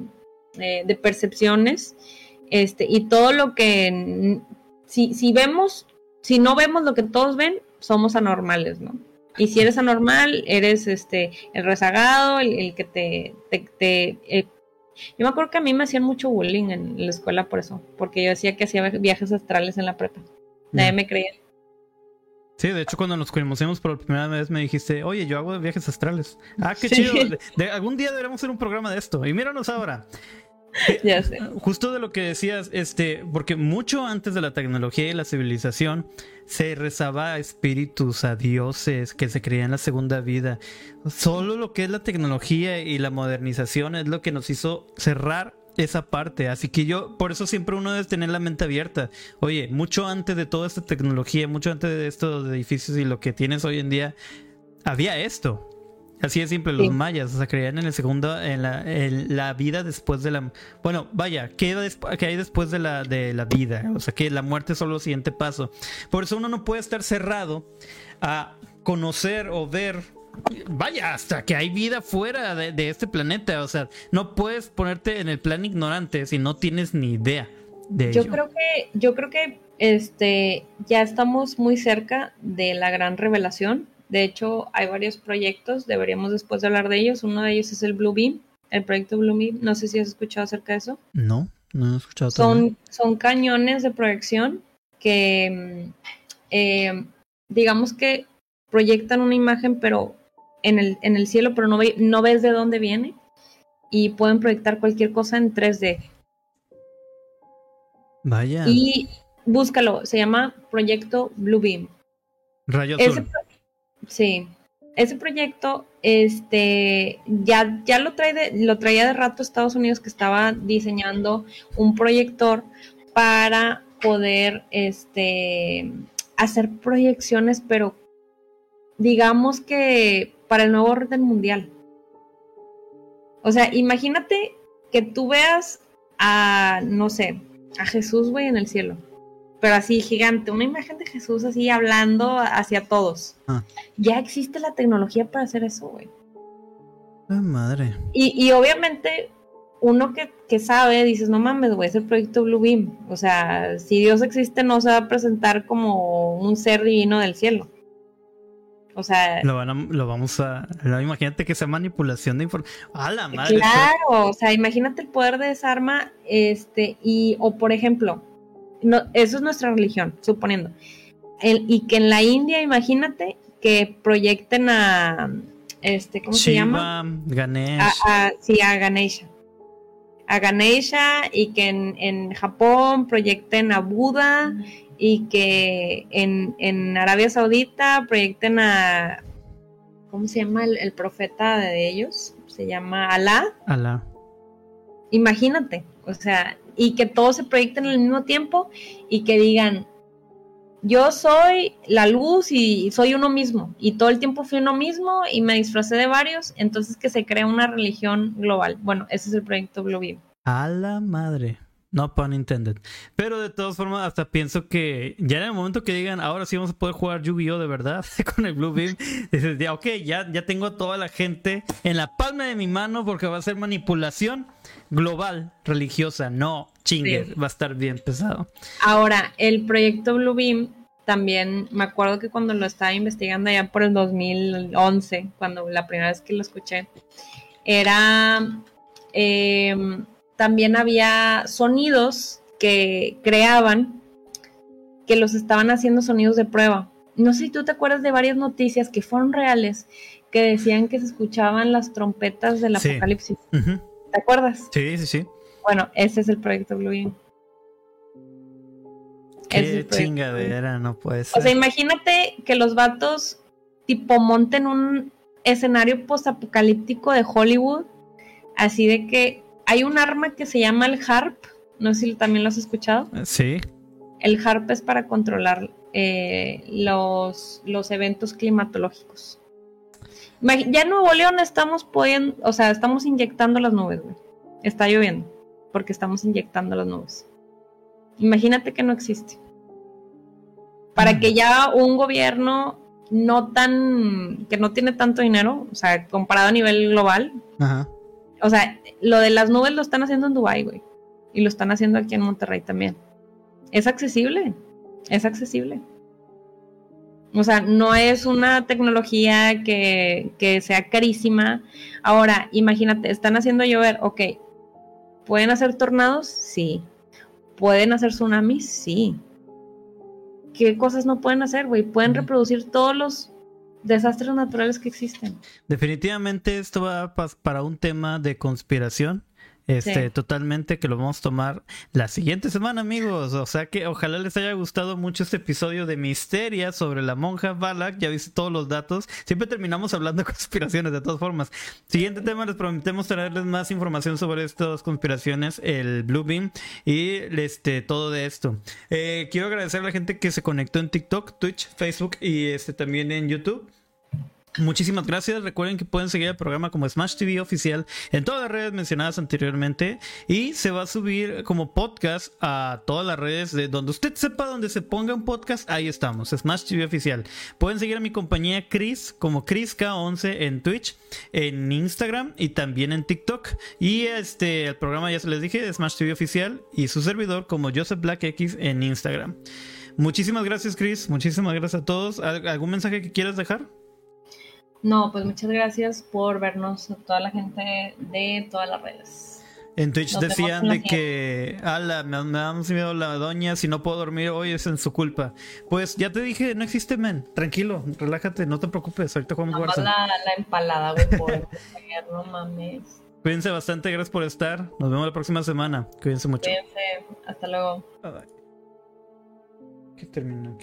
de 0.57 0.99
percepciones. 1.01 1.95
Este, 2.51 2.85
y 2.89 3.05
todo 3.05 3.31
lo 3.31 3.55
que, 3.55 4.41
si, 4.85 5.13
si 5.13 5.31
vemos, 5.31 5.87
si 6.21 6.39
no 6.39 6.55
vemos 6.55 6.83
lo 6.83 6.93
que 6.93 7.03
todos 7.03 7.37
ven, 7.37 7.53
somos 7.79 8.17
anormales, 8.17 8.81
¿no? 8.81 8.99
Y 9.39 9.47
si 9.47 9.61
eres 9.61 9.77
anormal, 9.77 10.43
eres 10.45 10.85
este 10.85 11.31
el 11.53 11.63
rezagado, 11.63 12.39
el, 12.39 12.75
que 12.75 12.83
te... 12.83 13.35
te, 13.79 14.19
eh, 14.27 14.45
yo 15.17 15.23
me 15.25 15.29
acuerdo 15.29 15.49
que 15.49 15.57
a 15.57 15.61
mí 15.61 15.73
me 15.73 15.85
hacían 15.85 16.03
mucho 16.03 16.29
bullying 16.29 16.69
en 16.71 17.05
la 17.05 17.09
escuela 17.09 17.47
por 17.47 17.59
eso, 17.59 17.81
porque 17.97 18.21
yo 18.21 18.29
decía 18.29 18.57
que 18.57 18.65
hacía 18.65 18.87
viajes 18.89 19.31
astrales 19.31 19.77
en 19.77 19.85
la 19.85 19.95
prepa. 19.95 20.21
Nadie 20.73 20.91
mm. 20.91 20.95
me 20.95 21.07
creía. 21.07 21.31
Sí, 22.57 22.67
de 22.67 22.81
hecho 22.81 22.97
cuando 22.97 23.15
nos 23.15 23.31
conocimos 23.31 23.79
por 23.79 23.97
primera 23.97 24.27
vez 24.27 24.49
me 24.49 24.59
dijiste, 24.59 25.01
oye, 25.05 25.25
yo 25.25 25.37
hago 25.37 25.57
viajes 25.59 25.87
astrales. 25.87 26.37
Ah, 26.61 26.75
qué 26.75 26.89
chido. 26.89 27.13
De, 27.55 27.71
algún 27.71 27.95
día 27.95 28.09
deberíamos 28.09 28.41
hacer 28.41 28.49
un 28.49 28.57
programa 28.57 28.91
de 28.91 28.97
esto. 28.99 29.25
Y 29.25 29.33
míranos 29.33 29.69
ahora. 29.69 30.05
ya 31.03 31.23
sé. 31.23 31.39
Justo 31.59 31.91
de 31.91 31.99
lo 31.99 32.11
que 32.11 32.21
decías, 32.21 32.69
este, 32.73 33.25
porque 33.31 33.55
mucho 33.55 34.05
antes 34.05 34.33
de 34.33 34.41
la 34.41 34.53
tecnología 34.53 35.09
y 35.09 35.13
la 35.13 35.25
civilización 35.25 36.07
se 36.45 36.75
rezaba 36.75 37.33
a 37.33 37.39
espíritus, 37.39 38.23
a 38.23 38.35
dioses 38.35 39.13
que 39.13 39.29
se 39.29 39.41
creían 39.41 39.71
la 39.71 39.77
segunda 39.77 40.21
vida. 40.21 40.59
Solo 41.07 41.55
lo 41.55 41.73
que 41.73 41.83
es 41.83 41.89
la 41.89 42.03
tecnología 42.03 42.81
y 42.81 42.97
la 42.97 43.11
modernización 43.11 43.95
es 43.95 44.07
lo 44.07 44.21
que 44.21 44.31
nos 44.31 44.49
hizo 44.49 44.87
cerrar 44.97 45.55
esa 45.77 46.07
parte. 46.07 46.49
Así 46.49 46.69
que 46.69 46.85
yo, 46.85 47.17
por 47.17 47.31
eso 47.31 47.47
siempre 47.47 47.75
uno 47.75 47.91
debe 47.91 48.05
tener 48.05 48.29
la 48.29 48.39
mente 48.39 48.63
abierta. 48.63 49.09
Oye, 49.39 49.67
mucho 49.69 50.07
antes 50.07 50.35
de 50.35 50.45
toda 50.45 50.67
esta 50.67 50.81
tecnología, 50.81 51.47
mucho 51.47 51.71
antes 51.71 51.89
de 51.89 52.07
estos 52.07 52.47
edificios 52.49 52.97
y 52.97 53.05
lo 53.05 53.19
que 53.19 53.33
tienes 53.33 53.63
hoy 53.63 53.79
en 53.79 53.89
día, 53.89 54.15
había 54.83 55.17
esto. 55.17 55.68
Así 56.21 56.41
es 56.41 56.49
simple, 56.49 56.73
los 56.73 56.91
mayas, 56.91 57.33
o 57.33 57.37
sea, 57.37 57.47
creían 57.47 57.77
en 57.77 57.85
el 57.85 57.93
segundo, 57.93 58.41
en 58.41 58.61
la, 58.61 58.83
la 58.85 59.53
vida 59.53 59.83
después 59.83 60.21
de 60.21 60.31
la... 60.31 60.51
Bueno, 60.83 61.07
vaya, 61.13 61.49
¿qué, 61.55 61.75
hay 62.19 62.35
después 62.35 62.71
de 62.71 62.79
la, 62.79 63.03
de 63.03 63.33
la 63.33 63.45
vida? 63.45 63.89
O 63.95 63.99
sea, 63.99 64.13
que 64.13 64.29
la 64.29 64.41
muerte 64.41 64.73
es 64.73 64.79
solo 64.79 64.95
el 64.95 65.01
siguiente 65.01 65.31
paso. 65.31 65.71
Por 66.09 66.23
eso 66.23 66.35
uno 66.35 66.49
no 66.49 66.65
puede 66.65 66.81
estar 66.81 67.03
cerrado 67.03 67.65
a 68.21 68.57
conocer 68.83 69.47
o 69.49 69.67
ver 69.67 70.03
vaya, 70.69 71.13
hasta 71.13 71.43
que 71.43 71.55
hay 71.55 71.69
vida 71.69 72.01
fuera 72.01 72.55
de, 72.55 72.89
este 72.89 73.07
planeta. 73.07 73.63
O 73.63 73.67
sea, 73.67 73.89
no 74.11 74.35
puedes 74.35 74.69
ponerte 74.69 75.19
en 75.19 75.29
el 75.29 75.39
plan 75.39 75.65
ignorante 75.65 76.25
si 76.25 76.37
no 76.37 76.55
tienes 76.55 76.93
ni 76.93 77.13
idea 77.13 77.49
de 77.89 78.13
yo 78.13 78.27
Creo 78.27 78.49
que, 78.49 78.89
yo 78.93 79.15
creo 79.15 79.29
que 79.29 79.59
este, 79.79 80.65
ya 80.85 81.01
estamos 81.01 81.57
muy 81.57 81.77
cerca 81.77 82.33
de 82.41 82.73
la 82.73 82.91
gran 82.91 83.17
revelación. 83.17 83.87
De 84.09 84.23
hecho, 84.23 84.67
hay 84.73 84.87
varios 84.87 85.17
proyectos, 85.17 85.85
deberíamos 85.85 86.31
después 86.31 86.61
de 86.61 86.67
hablar 86.67 86.89
de 86.89 86.97
ellos. 86.97 87.23
Uno 87.23 87.43
de 87.43 87.53
ellos 87.53 87.71
es 87.71 87.83
el 87.83 87.93
Blue 87.93 88.13
Beam, 88.13 88.41
el 88.71 88.83
proyecto 88.83 89.17
Blue 89.17 89.37
Beam. 89.37 89.59
No 89.61 89.75
sé 89.75 89.87
si 89.87 89.99
has 89.99 90.07
escuchado 90.09 90.45
acerca 90.45 90.73
de 90.73 90.79
eso. 90.79 90.99
No, 91.13 91.47
no 91.73 91.93
he 91.93 91.97
escuchado. 91.97 92.31
Son, 92.31 92.75
son 92.89 93.15
cañones 93.15 93.83
de 93.83 93.91
proyección 93.91 94.63
que, 94.99 95.85
mm, 95.87 95.93
eh, 96.49 97.05
digamos 97.49 97.93
que 97.93 98.25
proyectan 98.71 99.21
una 99.21 99.35
imagen, 99.35 99.79
pero 99.79 100.15
en 100.63 100.79
el, 100.79 100.97
en 101.03 101.15
el 101.15 101.27
cielo, 101.27 101.53
pero 101.53 101.67
no, 101.67 101.77
ve, 101.77 101.93
no 101.97 102.23
ves 102.23 102.41
de 102.41 102.49
dónde 102.49 102.79
viene. 102.79 103.13
Y 103.91 104.09
pueden 104.09 104.39
proyectar 104.39 104.79
cualquier 104.79 105.11
cosa 105.11 105.37
en 105.37 105.53
3D. 105.53 105.99
Vaya. 108.23 108.65
Y 108.67 109.09
búscalo, 109.45 110.05
se 110.05 110.17
llama 110.17 110.55
Proyecto 110.71 111.31
Blue 111.35 111.59
Beam. 111.59 111.87
Rayo 112.67 112.97
Azul. 112.97 113.27
Sí. 114.09 114.47
Ese 114.95 115.15
proyecto, 115.15 115.85
este, 116.01 117.19
ya, 117.25 117.81
ya 117.85 117.99
lo, 117.99 118.15
trae 118.15 118.33
de, 118.33 118.65
lo 118.65 118.77
traía 118.79 119.05
de 119.07 119.13
rato 119.13 119.41
Estados 119.41 119.75
Unidos 119.75 120.01
que 120.01 120.09
estaba 120.09 120.51
diseñando 120.51 121.45
un 121.77 121.95
proyector 121.95 122.65
para 123.13 123.83
poder, 124.01 124.63
este, 124.71 125.91
hacer 126.35 126.69
proyecciones, 126.69 127.61
pero 127.65 127.95
digamos 128.97 129.61
que 129.61 130.35
para 130.47 130.63
el 130.63 130.71
nuevo 130.71 130.87
orden 130.87 131.21
mundial. 131.21 131.69
O 133.41 133.51
sea, 133.51 133.73
imagínate 133.73 134.55
que 134.91 135.01
tú 135.01 135.29
veas 135.29 135.79
a, 136.17 136.81
no 136.83 137.09
sé, 137.09 137.41
a 137.77 137.85
Jesús, 137.85 138.31
güey, 138.31 138.47
en 138.47 138.57
el 138.57 138.67
cielo. 138.67 138.97
Pero 139.59 139.75
así 139.75 140.01
gigante, 140.01 140.51
una 140.51 140.63
imagen 140.63 140.97
de 140.97 141.05
Jesús 141.05 141.43
así 141.43 141.69
hablando 141.69 142.37
hacia 142.39 142.85
todos. 142.85 143.35
Ah. 143.47 143.63
Ya 143.97 144.19
existe 144.19 144.59
la 144.59 144.73
tecnología 144.73 145.29
para 145.29 145.45
hacer 145.45 145.63
eso, 145.63 145.89
güey. 145.89 146.09
La 147.27 147.41
madre. 147.41 147.95
Y, 148.13 148.33
y 148.43 148.51
obviamente 148.53 149.31
uno 149.81 150.13
que, 150.13 150.31
que, 150.47 150.59
sabe, 150.59 151.03
dices, 151.03 151.29
no 151.29 151.39
mames, 151.39 151.73
güey, 151.73 151.89
es 151.89 151.95
el 151.95 152.03
proyecto 152.03 152.43
Blue 152.43 152.59
Beam. 152.59 152.97
O 153.09 153.15
sea, 153.15 153.79
si 153.79 153.99
Dios 153.99 154.21
existe, 154.21 154.63
no 154.63 154.81
se 154.81 154.89
va 154.89 154.97
a 154.97 155.07
presentar 155.07 155.65
como 155.65 156.37
un 156.37 156.55
ser 156.55 156.83
divino 156.83 157.19
del 157.19 157.35
cielo. 157.35 157.67
O 158.95 159.03
sea. 159.03 159.41
Lo, 159.43 159.63
lo 159.63 160.07
vamos 160.07 160.39
a. 160.39 160.67
imagínate 160.83 161.45
que 161.45 161.55
sea 161.55 161.67
manipulación 161.67 162.37
de 162.37 162.45
información. 162.45 162.89
¡Ah, 162.93 163.11
la 163.11 163.27
madre! 163.29 163.55
Claro, 163.55 164.27
o 164.27 164.33
sea, 164.33 164.51
imagínate 164.51 165.03
el 165.03 165.07
poder 165.07 165.37
de 165.37 165.51
esa 165.51 165.71
arma. 165.71 166.11
Este, 166.25 166.97
y, 167.01 167.37
o 167.39 167.57
por 167.57 167.71
ejemplo, 167.71 168.21
no, 168.81 169.03
eso 169.13 169.37
es 169.37 169.43
nuestra 169.43 169.73
religión, 169.73 170.15
suponiendo. 170.21 170.71
El, 171.41 171.65
y 171.67 171.81
que 171.87 171.97
en 171.97 172.09
la 172.09 172.21
India, 172.21 172.61
imagínate 172.61 173.37
que 173.61 173.95
proyecten 174.01 174.69
a. 174.69 175.31
Este, 175.81 176.21
¿cómo 176.21 176.33
se 176.33 176.53
llama? 176.53 177.03
Ganesh. 177.25 177.81
A, 178.05 178.31
sí, 178.39 178.59
a 178.61 178.75
Ganesha. 178.77 179.27
A 180.27 180.39
Ganesha 180.39 181.21
y 181.31 181.53
que 181.53 181.69
en, 181.69 181.95
en 181.97 182.33
Japón 182.33 183.07
proyecten 183.07 183.71
a 183.71 183.79
Buda 183.79 184.53
y 184.99 185.27
que 185.29 186.05
en, 186.11 186.55
en 186.59 186.97
Arabia 186.97 187.29
Saudita 187.29 188.05
proyecten 188.07 188.59
a, 188.59 189.23
¿cómo 190.11 190.27
se 190.27 190.39
llama 190.39 190.65
el, 190.65 190.91
profeta 190.91 191.57
de 191.57 191.89
ellos? 191.89 192.35
Se 192.47 192.67
llama 192.67 193.07
Alá. 193.07 193.45
Alá. 193.65 194.03
Imagínate, 195.11 195.85
o 196.05 196.13
sea, 196.13 196.57
y 196.75 196.95
que 196.95 197.05
todos 197.05 197.35
se 197.35 197.43
proyecten 197.43 197.85
al 197.85 197.99
mismo 197.99 198.23
tiempo 198.23 198.69
y 199.09 199.23
que 199.23 199.39
digan, 199.39 199.85
yo 200.81 201.11
soy 201.11 201.75
la 201.87 202.07
luz 202.07 202.51
y 202.51 202.89
soy 202.91 203.13
uno 203.13 203.29
mismo, 203.29 203.75
y 203.79 203.93
todo 203.93 204.09
el 204.09 204.19
tiempo 204.19 204.43
fui 204.43 204.59
uno 204.59 204.75
mismo 204.75 205.21
y 205.31 205.41
me 205.41 205.55
disfracé 205.55 205.95
de 205.95 206.07
varios, 206.07 206.53
entonces 206.55 206.95
que 206.95 207.09
se 207.09 207.25
crea 207.25 207.45
una 207.45 207.67
religión 207.67 208.33
global. 208.37 208.77
Bueno, 208.81 209.05
ese 209.09 209.29
es 209.29 209.35
el 209.35 209.43
proyecto 209.43 209.83
Blue 209.83 210.19
A 210.45 210.69
la 210.69 210.99
madre. 210.99 211.59
No 211.91 212.13
pun 212.13 212.33
intended. 212.33 212.77
Pero 213.15 213.41
de 213.41 213.49
todas 213.49 213.75
formas, 213.75 214.05
hasta 214.05 214.29
pienso 214.29 214.67
que 214.67 215.15
ya 215.17 215.37
en 215.37 215.43
el 215.45 215.53
momento 215.53 215.83
que 215.83 215.91
digan, 215.91 216.19
ahora 216.19 216.45
sí 216.45 216.55
vamos 216.55 216.71
a 216.71 216.77
poder 216.77 216.93
jugar 216.93 217.23
Yu-Gi-Oh! 217.23 217.57
de 217.57 217.65
verdad 217.65 218.05
con 218.35 218.45
el 218.45 218.53
Blue 218.53 218.71
Beam, 218.71 218.95
dices, 219.31 219.57
ya, 219.57 219.73
ok, 219.73 219.87
ya, 220.05 220.31
ya 220.31 220.45
tengo 220.45 220.67
a 220.67 220.77
toda 220.77 220.97
la 220.97 221.07
gente 221.07 221.63
en 221.83 221.97
la 221.97 222.15
palma 222.15 222.45
de 222.45 222.55
mi 222.55 222.67
mano 222.67 223.05
porque 223.05 223.25
va 223.25 223.37
a 223.37 223.41
ser 223.41 223.55
manipulación 223.55 224.45
global, 224.89 225.51
religiosa. 225.63 226.29
No, 226.29 226.69
chingue, 226.83 227.33
va 227.35 227.45
a 227.45 227.47
estar 227.47 227.75
bien 227.75 227.99
pesado. 228.03 228.47
Ahora, 228.81 229.33
el 229.37 229.65
proyecto 229.65 230.15
Blue 230.15 230.33
Beam 230.33 230.69
también, 231.05 231.67
me 231.71 231.83
acuerdo 231.83 232.19
que 232.19 232.29
cuando 232.29 232.53
lo 232.53 232.65
estaba 232.65 232.93
investigando 232.93 233.49
allá 233.49 233.71
por 233.71 233.83
el 233.83 233.93
2011, 233.93 235.31
cuando 235.37 235.69
la 235.69 235.87
primera 235.87 236.09
vez 236.09 236.21
que 236.21 236.33
lo 236.33 236.41
escuché, 236.41 236.87
era. 237.65 238.61
Eh, 239.13 239.75
también 240.39 240.77
había 240.77 241.43
sonidos 241.47 242.39
que 242.61 243.17
creaban 243.23 244.01
que 245.05 245.17
los 245.17 245.33
estaban 245.33 245.69
haciendo 245.69 246.01
sonidos 246.01 246.37
de 246.37 246.45
prueba. 246.45 246.89
No 247.17 247.33
sé 247.33 247.39
si 247.39 247.49
tú 247.49 247.65
te 247.65 247.71
acuerdas 247.73 248.03
de 248.03 248.11
varias 248.11 248.37
noticias 248.37 248.87
que 248.87 249.01
fueron 249.01 249.33
reales 249.33 249.87
que 250.31 250.41
decían 250.41 250.87
que 250.87 250.99
se 250.99 251.07
escuchaban 251.07 251.73
las 251.73 251.91
trompetas 251.91 252.61
del 252.61 252.77
apocalipsis. 252.77 253.37
¿Te 254.11 254.19
acuerdas? 254.19 254.69
Sí, 254.71 254.97
sí, 254.97 255.05
sí. 255.05 255.27
Bueno, 255.63 255.89
ese 255.95 256.21
es 256.21 256.29
el 256.29 256.39
proyecto 256.39 256.77
Blue 256.77 257.13
Qué 259.49 259.87
chingadera, 259.89 260.77
no 260.77 260.95
puede 260.99 261.23
ser. 261.23 261.39
O 261.39 261.41
sea, 261.41 261.51
imagínate 261.51 262.35
que 262.45 262.55
los 262.55 262.75
vatos 262.75 263.39
tipo 263.87 264.19
monten 264.19 264.67
un 264.67 265.11
escenario 265.43 266.05
postapocalíptico 266.05 267.11
de 267.11 267.25
Hollywood, 267.25 267.85
así 268.55 268.85
de 268.85 269.07
que 269.07 269.43
hay 269.65 269.83
un 269.83 269.97
arma 269.97 270.35
que 270.35 270.45
se 270.45 270.59
llama 270.59 270.85
el 270.85 270.99
HARP, 271.05 271.37
no 271.79 271.93
sé 271.93 272.01
si 272.01 272.15
también 272.15 272.43
lo 272.43 272.49
has 272.49 272.57
escuchado. 272.57 273.09
Sí. 273.23 273.59
El 274.19 274.45
HARP 274.45 274.69
es 274.69 274.81
para 274.81 275.07
controlar 275.07 275.71
eh, 275.93 276.63
los, 276.69 277.63
los 277.65 277.89
eventos 277.89 278.33
climatológicos. 278.33 279.39
Ya 280.41 280.81
en 280.81 280.89
Nuevo 280.89 281.13
León 281.13 281.39
estamos 281.39 281.83
pudiendo, 281.83 282.35
o 282.43 282.53
sea, 282.53 282.71
estamos 282.71 283.05
inyectando 283.05 283.59
las 283.59 283.73
nubes, 283.73 284.01
güey. 284.01 284.15
Está 284.63 284.87
lloviendo, 284.87 285.25
porque 285.71 285.91
estamos 285.91 286.23
inyectando 286.23 286.75
las 286.75 286.87
nubes. 286.87 287.27
Imagínate 288.17 288.73
que 288.73 288.83
no 288.83 288.93
existe. 288.93 289.37
Para 290.93 291.13
mm. 291.13 291.19
que 291.19 291.33
ya 291.33 291.71
un 291.73 291.97
gobierno 291.97 292.79
no 293.11 293.51
tan, 293.51 294.45
que 294.49 294.57
no 294.57 294.71
tiene 294.71 294.93
tanto 294.93 295.21
dinero, 295.21 295.67
o 295.71 295.75
sea, 295.75 296.07
comparado 296.07 296.49
a 296.49 296.51
nivel 296.51 296.89
global, 296.89 297.33
Ajá. 297.59 297.87
O 298.41 298.49
sea, 298.49 298.79
lo 299.01 299.19
de 299.19 299.29
las 299.29 299.49
nubes 299.49 299.73
lo 299.73 299.81
están 299.81 300.03
haciendo 300.03 300.27
en 300.27 300.33
Dubai, 300.33 300.63
güey. 300.63 300.81
Y 301.33 301.41
lo 301.41 301.49
están 301.49 301.71
haciendo 301.71 301.99
aquí 301.99 302.15
en 302.15 302.21
Monterrey 302.21 302.61
también. 302.61 302.95
Es 303.71 303.87
accesible. 303.87 304.53
Es 305.09 305.25
accesible. 305.25 305.81
O 307.33 307.43
sea, 307.43 307.61
no 307.61 307.93
es 307.93 308.25
una 308.25 308.65
tecnología 308.65 309.63
que, 309.63 310.31
que 310.39 310.61
sea 310.61 310.89
carísima. 310.89 311.61
Ahora, 312.01 312.49
imagínate, 312.51 313.11
están 313.11 313.37
haciendo 313.37 313.63
llover, 313.65 313.99
ok. 314.01 314.21
¿Pueden 315.25 315.51
hacer 315.51 315.75
tornados? 315.75 316.27
Sí. 316.27 316.83
¿Pueden 317.55 317.93
hacer 317.93 318.11
tsunamis? 318.11 318.67
Sí. 318.67 319.15
¿Qué 320.53 320.77
cosas 320.77 321.05
no 321.05 321.21
pueden 321.21 321.43
hacer, 321.43 321.67
güey? 321.67 321.83
Pueden 321.83 322.15
reproducir 322.15 322.71
todos 322.71 322.95
los 322.95 323.31
desastres 323.83 324.33
naturales 324.33 324.79
que 324.79 324.89
existen. 324.89 325.37
Definitivamente 325.67 326.57
esto 326.57 326.81
va 326.81 327.13
para 327.13 327.63
un 327.63 327.77
tema 327.77 328.19
de 328.19 328.37
conspiración 328.37 329.23
este, 329.69 330.09
totalmente 330.09 330.79
que 330.79 330.87
lo 330.87 330.97
vamos 330.97 331.19
a 331.19 331.21
tomar 331.21 331.63
la 331.93 332.07
siguiente 332.07 332.49
semana, 332.49 332.81
amigos. 332.81 333.33
O 333.33 333.45
sea 333.45 333.67
que 333.67 333.85
ojalá 333.85 334.17
les 334.17 334.35
haya 334.35 334.53
gustado 334.53 334.97
mucho 334.97 335.23
este 335.23 335.37
episodio 335.37 335.85
de 335.85 335.95
Misteria 335.95 336.71
sobre 336.71 337.03
la 337.03 337.15
monja 337.15 337.53
Balak. 337.53 337.99
Ya 337.99 338.09
viste 338.09 338.31
todos 338.31 338.51
los 338.51 338.67
datos. 338.67 339.07
Siempre 339.25 339.47
terminamos 339.47 339.93
hablando 339.93 340.21
de 340.21 340.25
conspiraciones, 340.33 340.91
de 340.91 341.01
todas 341.01 341.19
formas. 341.19 341.51
Siguiente 341.87 342.21
tema, 342.21 342.45
les 342.47 342.55
prometemos 342.55 343.07
traerles 343.07 343.45
más 343.45 343.69
información 343.69 344.17
sobre 344.17 344.43
estas 344.43 344.81
conspiraciones, 344.81 345.61
el 345.63 346.03
Blue 346.03 346.23
Beam 346.23 346.51
y 346.83 347.17
este, 347.39 347.81
todo 347.81 348.09
de 348.09 348.25
esto. 348.25 348.57
Eh, 348.89 349.29
quiero 349.31 349.47
agradecer 349.47 349.81
a 349.81 349.83
la 349.83 349.91
gente 349.91 350.17
que 350.17 350.31
se 350.31 350.41
conectó 350.41 350.79
en 350.79 350.89
TikTok, 350.89 351.37
Twitch, 351.39 351.69
Facebook 351.75 352.17
y 352.21 352.47
este, 352.47 352.73
también 352.73 353.11
en 353.11 353.29
YouTube. 353.29 353.69
Muchísimas 354.57 355.05
gracias. 355.05 355.43
Recuerden 355.43 355.77
que 355.77 355.85
pueden 355.85 356.09
seguir 356.09 356.27
el 356.27 356.35
programa 356.35 356.71
como 356.71 356.89
Smash 356.89 357.15
TV 357.15 357.39
oficial 357.39 357.85
en 358.11 358.23
todas 358.23 358.41
las 358.41 358.51
redes 358.51 358.73
mencionadas 358.73 359.19
anteriormente 359.19 359.99
y 360.27 360.53
se 360.53 360.71
va 360.71 360.83
a 360.83 360.87
subir 360.87 361.43
como 361.43 361.73
podcast 361.73 362.33
a 362.41 362.81
todas 362.87 363.05
las 363.05 363.19
redes 363.19 363.51
de 363.51 363.67
donde 363.67 363.91
usted 363.91 364.15
sepa 364.15 364.47
donde 364.47 364.69
se 364.69 364.81
ponga 364.81 365.13
un 365.13 365.23
podcast. 365.23 365.69
Ahí 365.69 365.87
estamos, 365.87 366.29
Smash 366.29 366.63
TV 366.63 366.83
oficial. 366.83 367.25
Pueden 367.59 367.79
seguir 367.79 367.97
a 367.97 367.99
mi 367.99 368.09
compañía 368.09 368.67
Chris 368.67 369.15
como 369.17 369.45
ChrisK11 369.45 370.41
en 370.41 370.63
Twitch, 370.63 370.97
en 371.31 371.71
Instagram 371.71 372.33
y 372.35 372.49
también 372.49 372.91
en 372.91 373.03
TikTok. 373.03 373.49
Y 373.79 374.07
este 374.07 374.65
el 374.65 374.75
programa 374.77 375.11
ya 375.11 375.19
se 375.19 375.29
les 375.29 375.41
dije, 375.41 375.71
Smash 375.71 375.95
TV 375.95 376.11
oficial 376.11 376.61
y 376.73 376.87
su 376.87 377.03
servidor 377.03 377.45
como 377.45 377.69
Joseph 377.73 378.01
Black 378.01 378.23
X 378.23 378.57
en 378.59 378.81
Instagram. 378.81 379.35
Muchísimas 379.95 380.43
gracias, 380.43 380.75
Chris. 380.75 381.09
Muchísimas 381.09 381.53
gracias 381.53 381.81
a 381.81 381.85
todos. 381.85 382.19
¿Algún 382.19 382.71
mensaje 382.71 383.01
que 383.01 383.11
quieras 383.11 383.35
dejar? 383.35 383.78
No, 384.81 385.11
pues 385.11 385.25
muchas 385.25 385.49
gracias 385.49 386.01
por 386.01 386.39
vernos 386.39 386.89
a 386.91 386.95
toda 386.95 387.19
la 387.19 387.31
gente 387.31 387.95
de 387.97 388.47
todas 388.49 388.69
las 388.69 388.81
redes. 388.81 389.35
En 389.75 389.93
Twitch 389.93 390.17
decían 390.19 390.67
de 390.67 390.81
que, 390.81 391.57
ala, 391.63 392.03
me, 392.03 392.21
me 392.25 392.37
da 392.37 392.53
miedo 392.53 392.93
la 392.93 393.13
doña, 393.13 393.55
si 393.55 393.69
no 393.69 393.81
puedo 393.81 393.97
dormir 393.97 394.29
hoy 394.29 394.51
es 394.51 394.67
en 394.67 394.77
su 394.77 394.91
culpa. 394.91 395.33
Pues 395.69 395.95
ya 395.95 396.11
te 396.11 396.21
dije, 396.21 396.53
no 396.53 396.63
existe 396.65 396.97
men, 396.97 397.25
tranquilo, 397.33 397.83
relájate, 397.97 398.45
no 398.45 398.59
te 398.59 398.67
preocupes, 398.67 399.15
ahorita 399.15 399.35
jugamos 399.35 399.59
Warzone. 399.59 399.85
La, 399.85 400.07
la 400.07 400.33
empalada, 400.37 400.91
güey, 400.91 401.09
por 401.17 401.47
no 402.11 402.23
mames. 402.25 403.01
Cuídense 403.21 403.51
bastante, 403.51 403.91
gracias 403.91 404.09
por 404.09 404.23
estar. 404.23 404.69
Nos 404.79 404.89
vemos 404.89 405.05
la 405.05 405.13
próxima 405.13 405.43
semana. 405.43 405.87
Cuídense 406.01 406.27
mucho. 406.27 406.49
Cuídense, 406.49 407.05
hasta 407.27 407.47
luego. 407.47 407.85
¿Qué 409.97 410.05
terminó 410.05 410.51
aquí? 410.51 410.57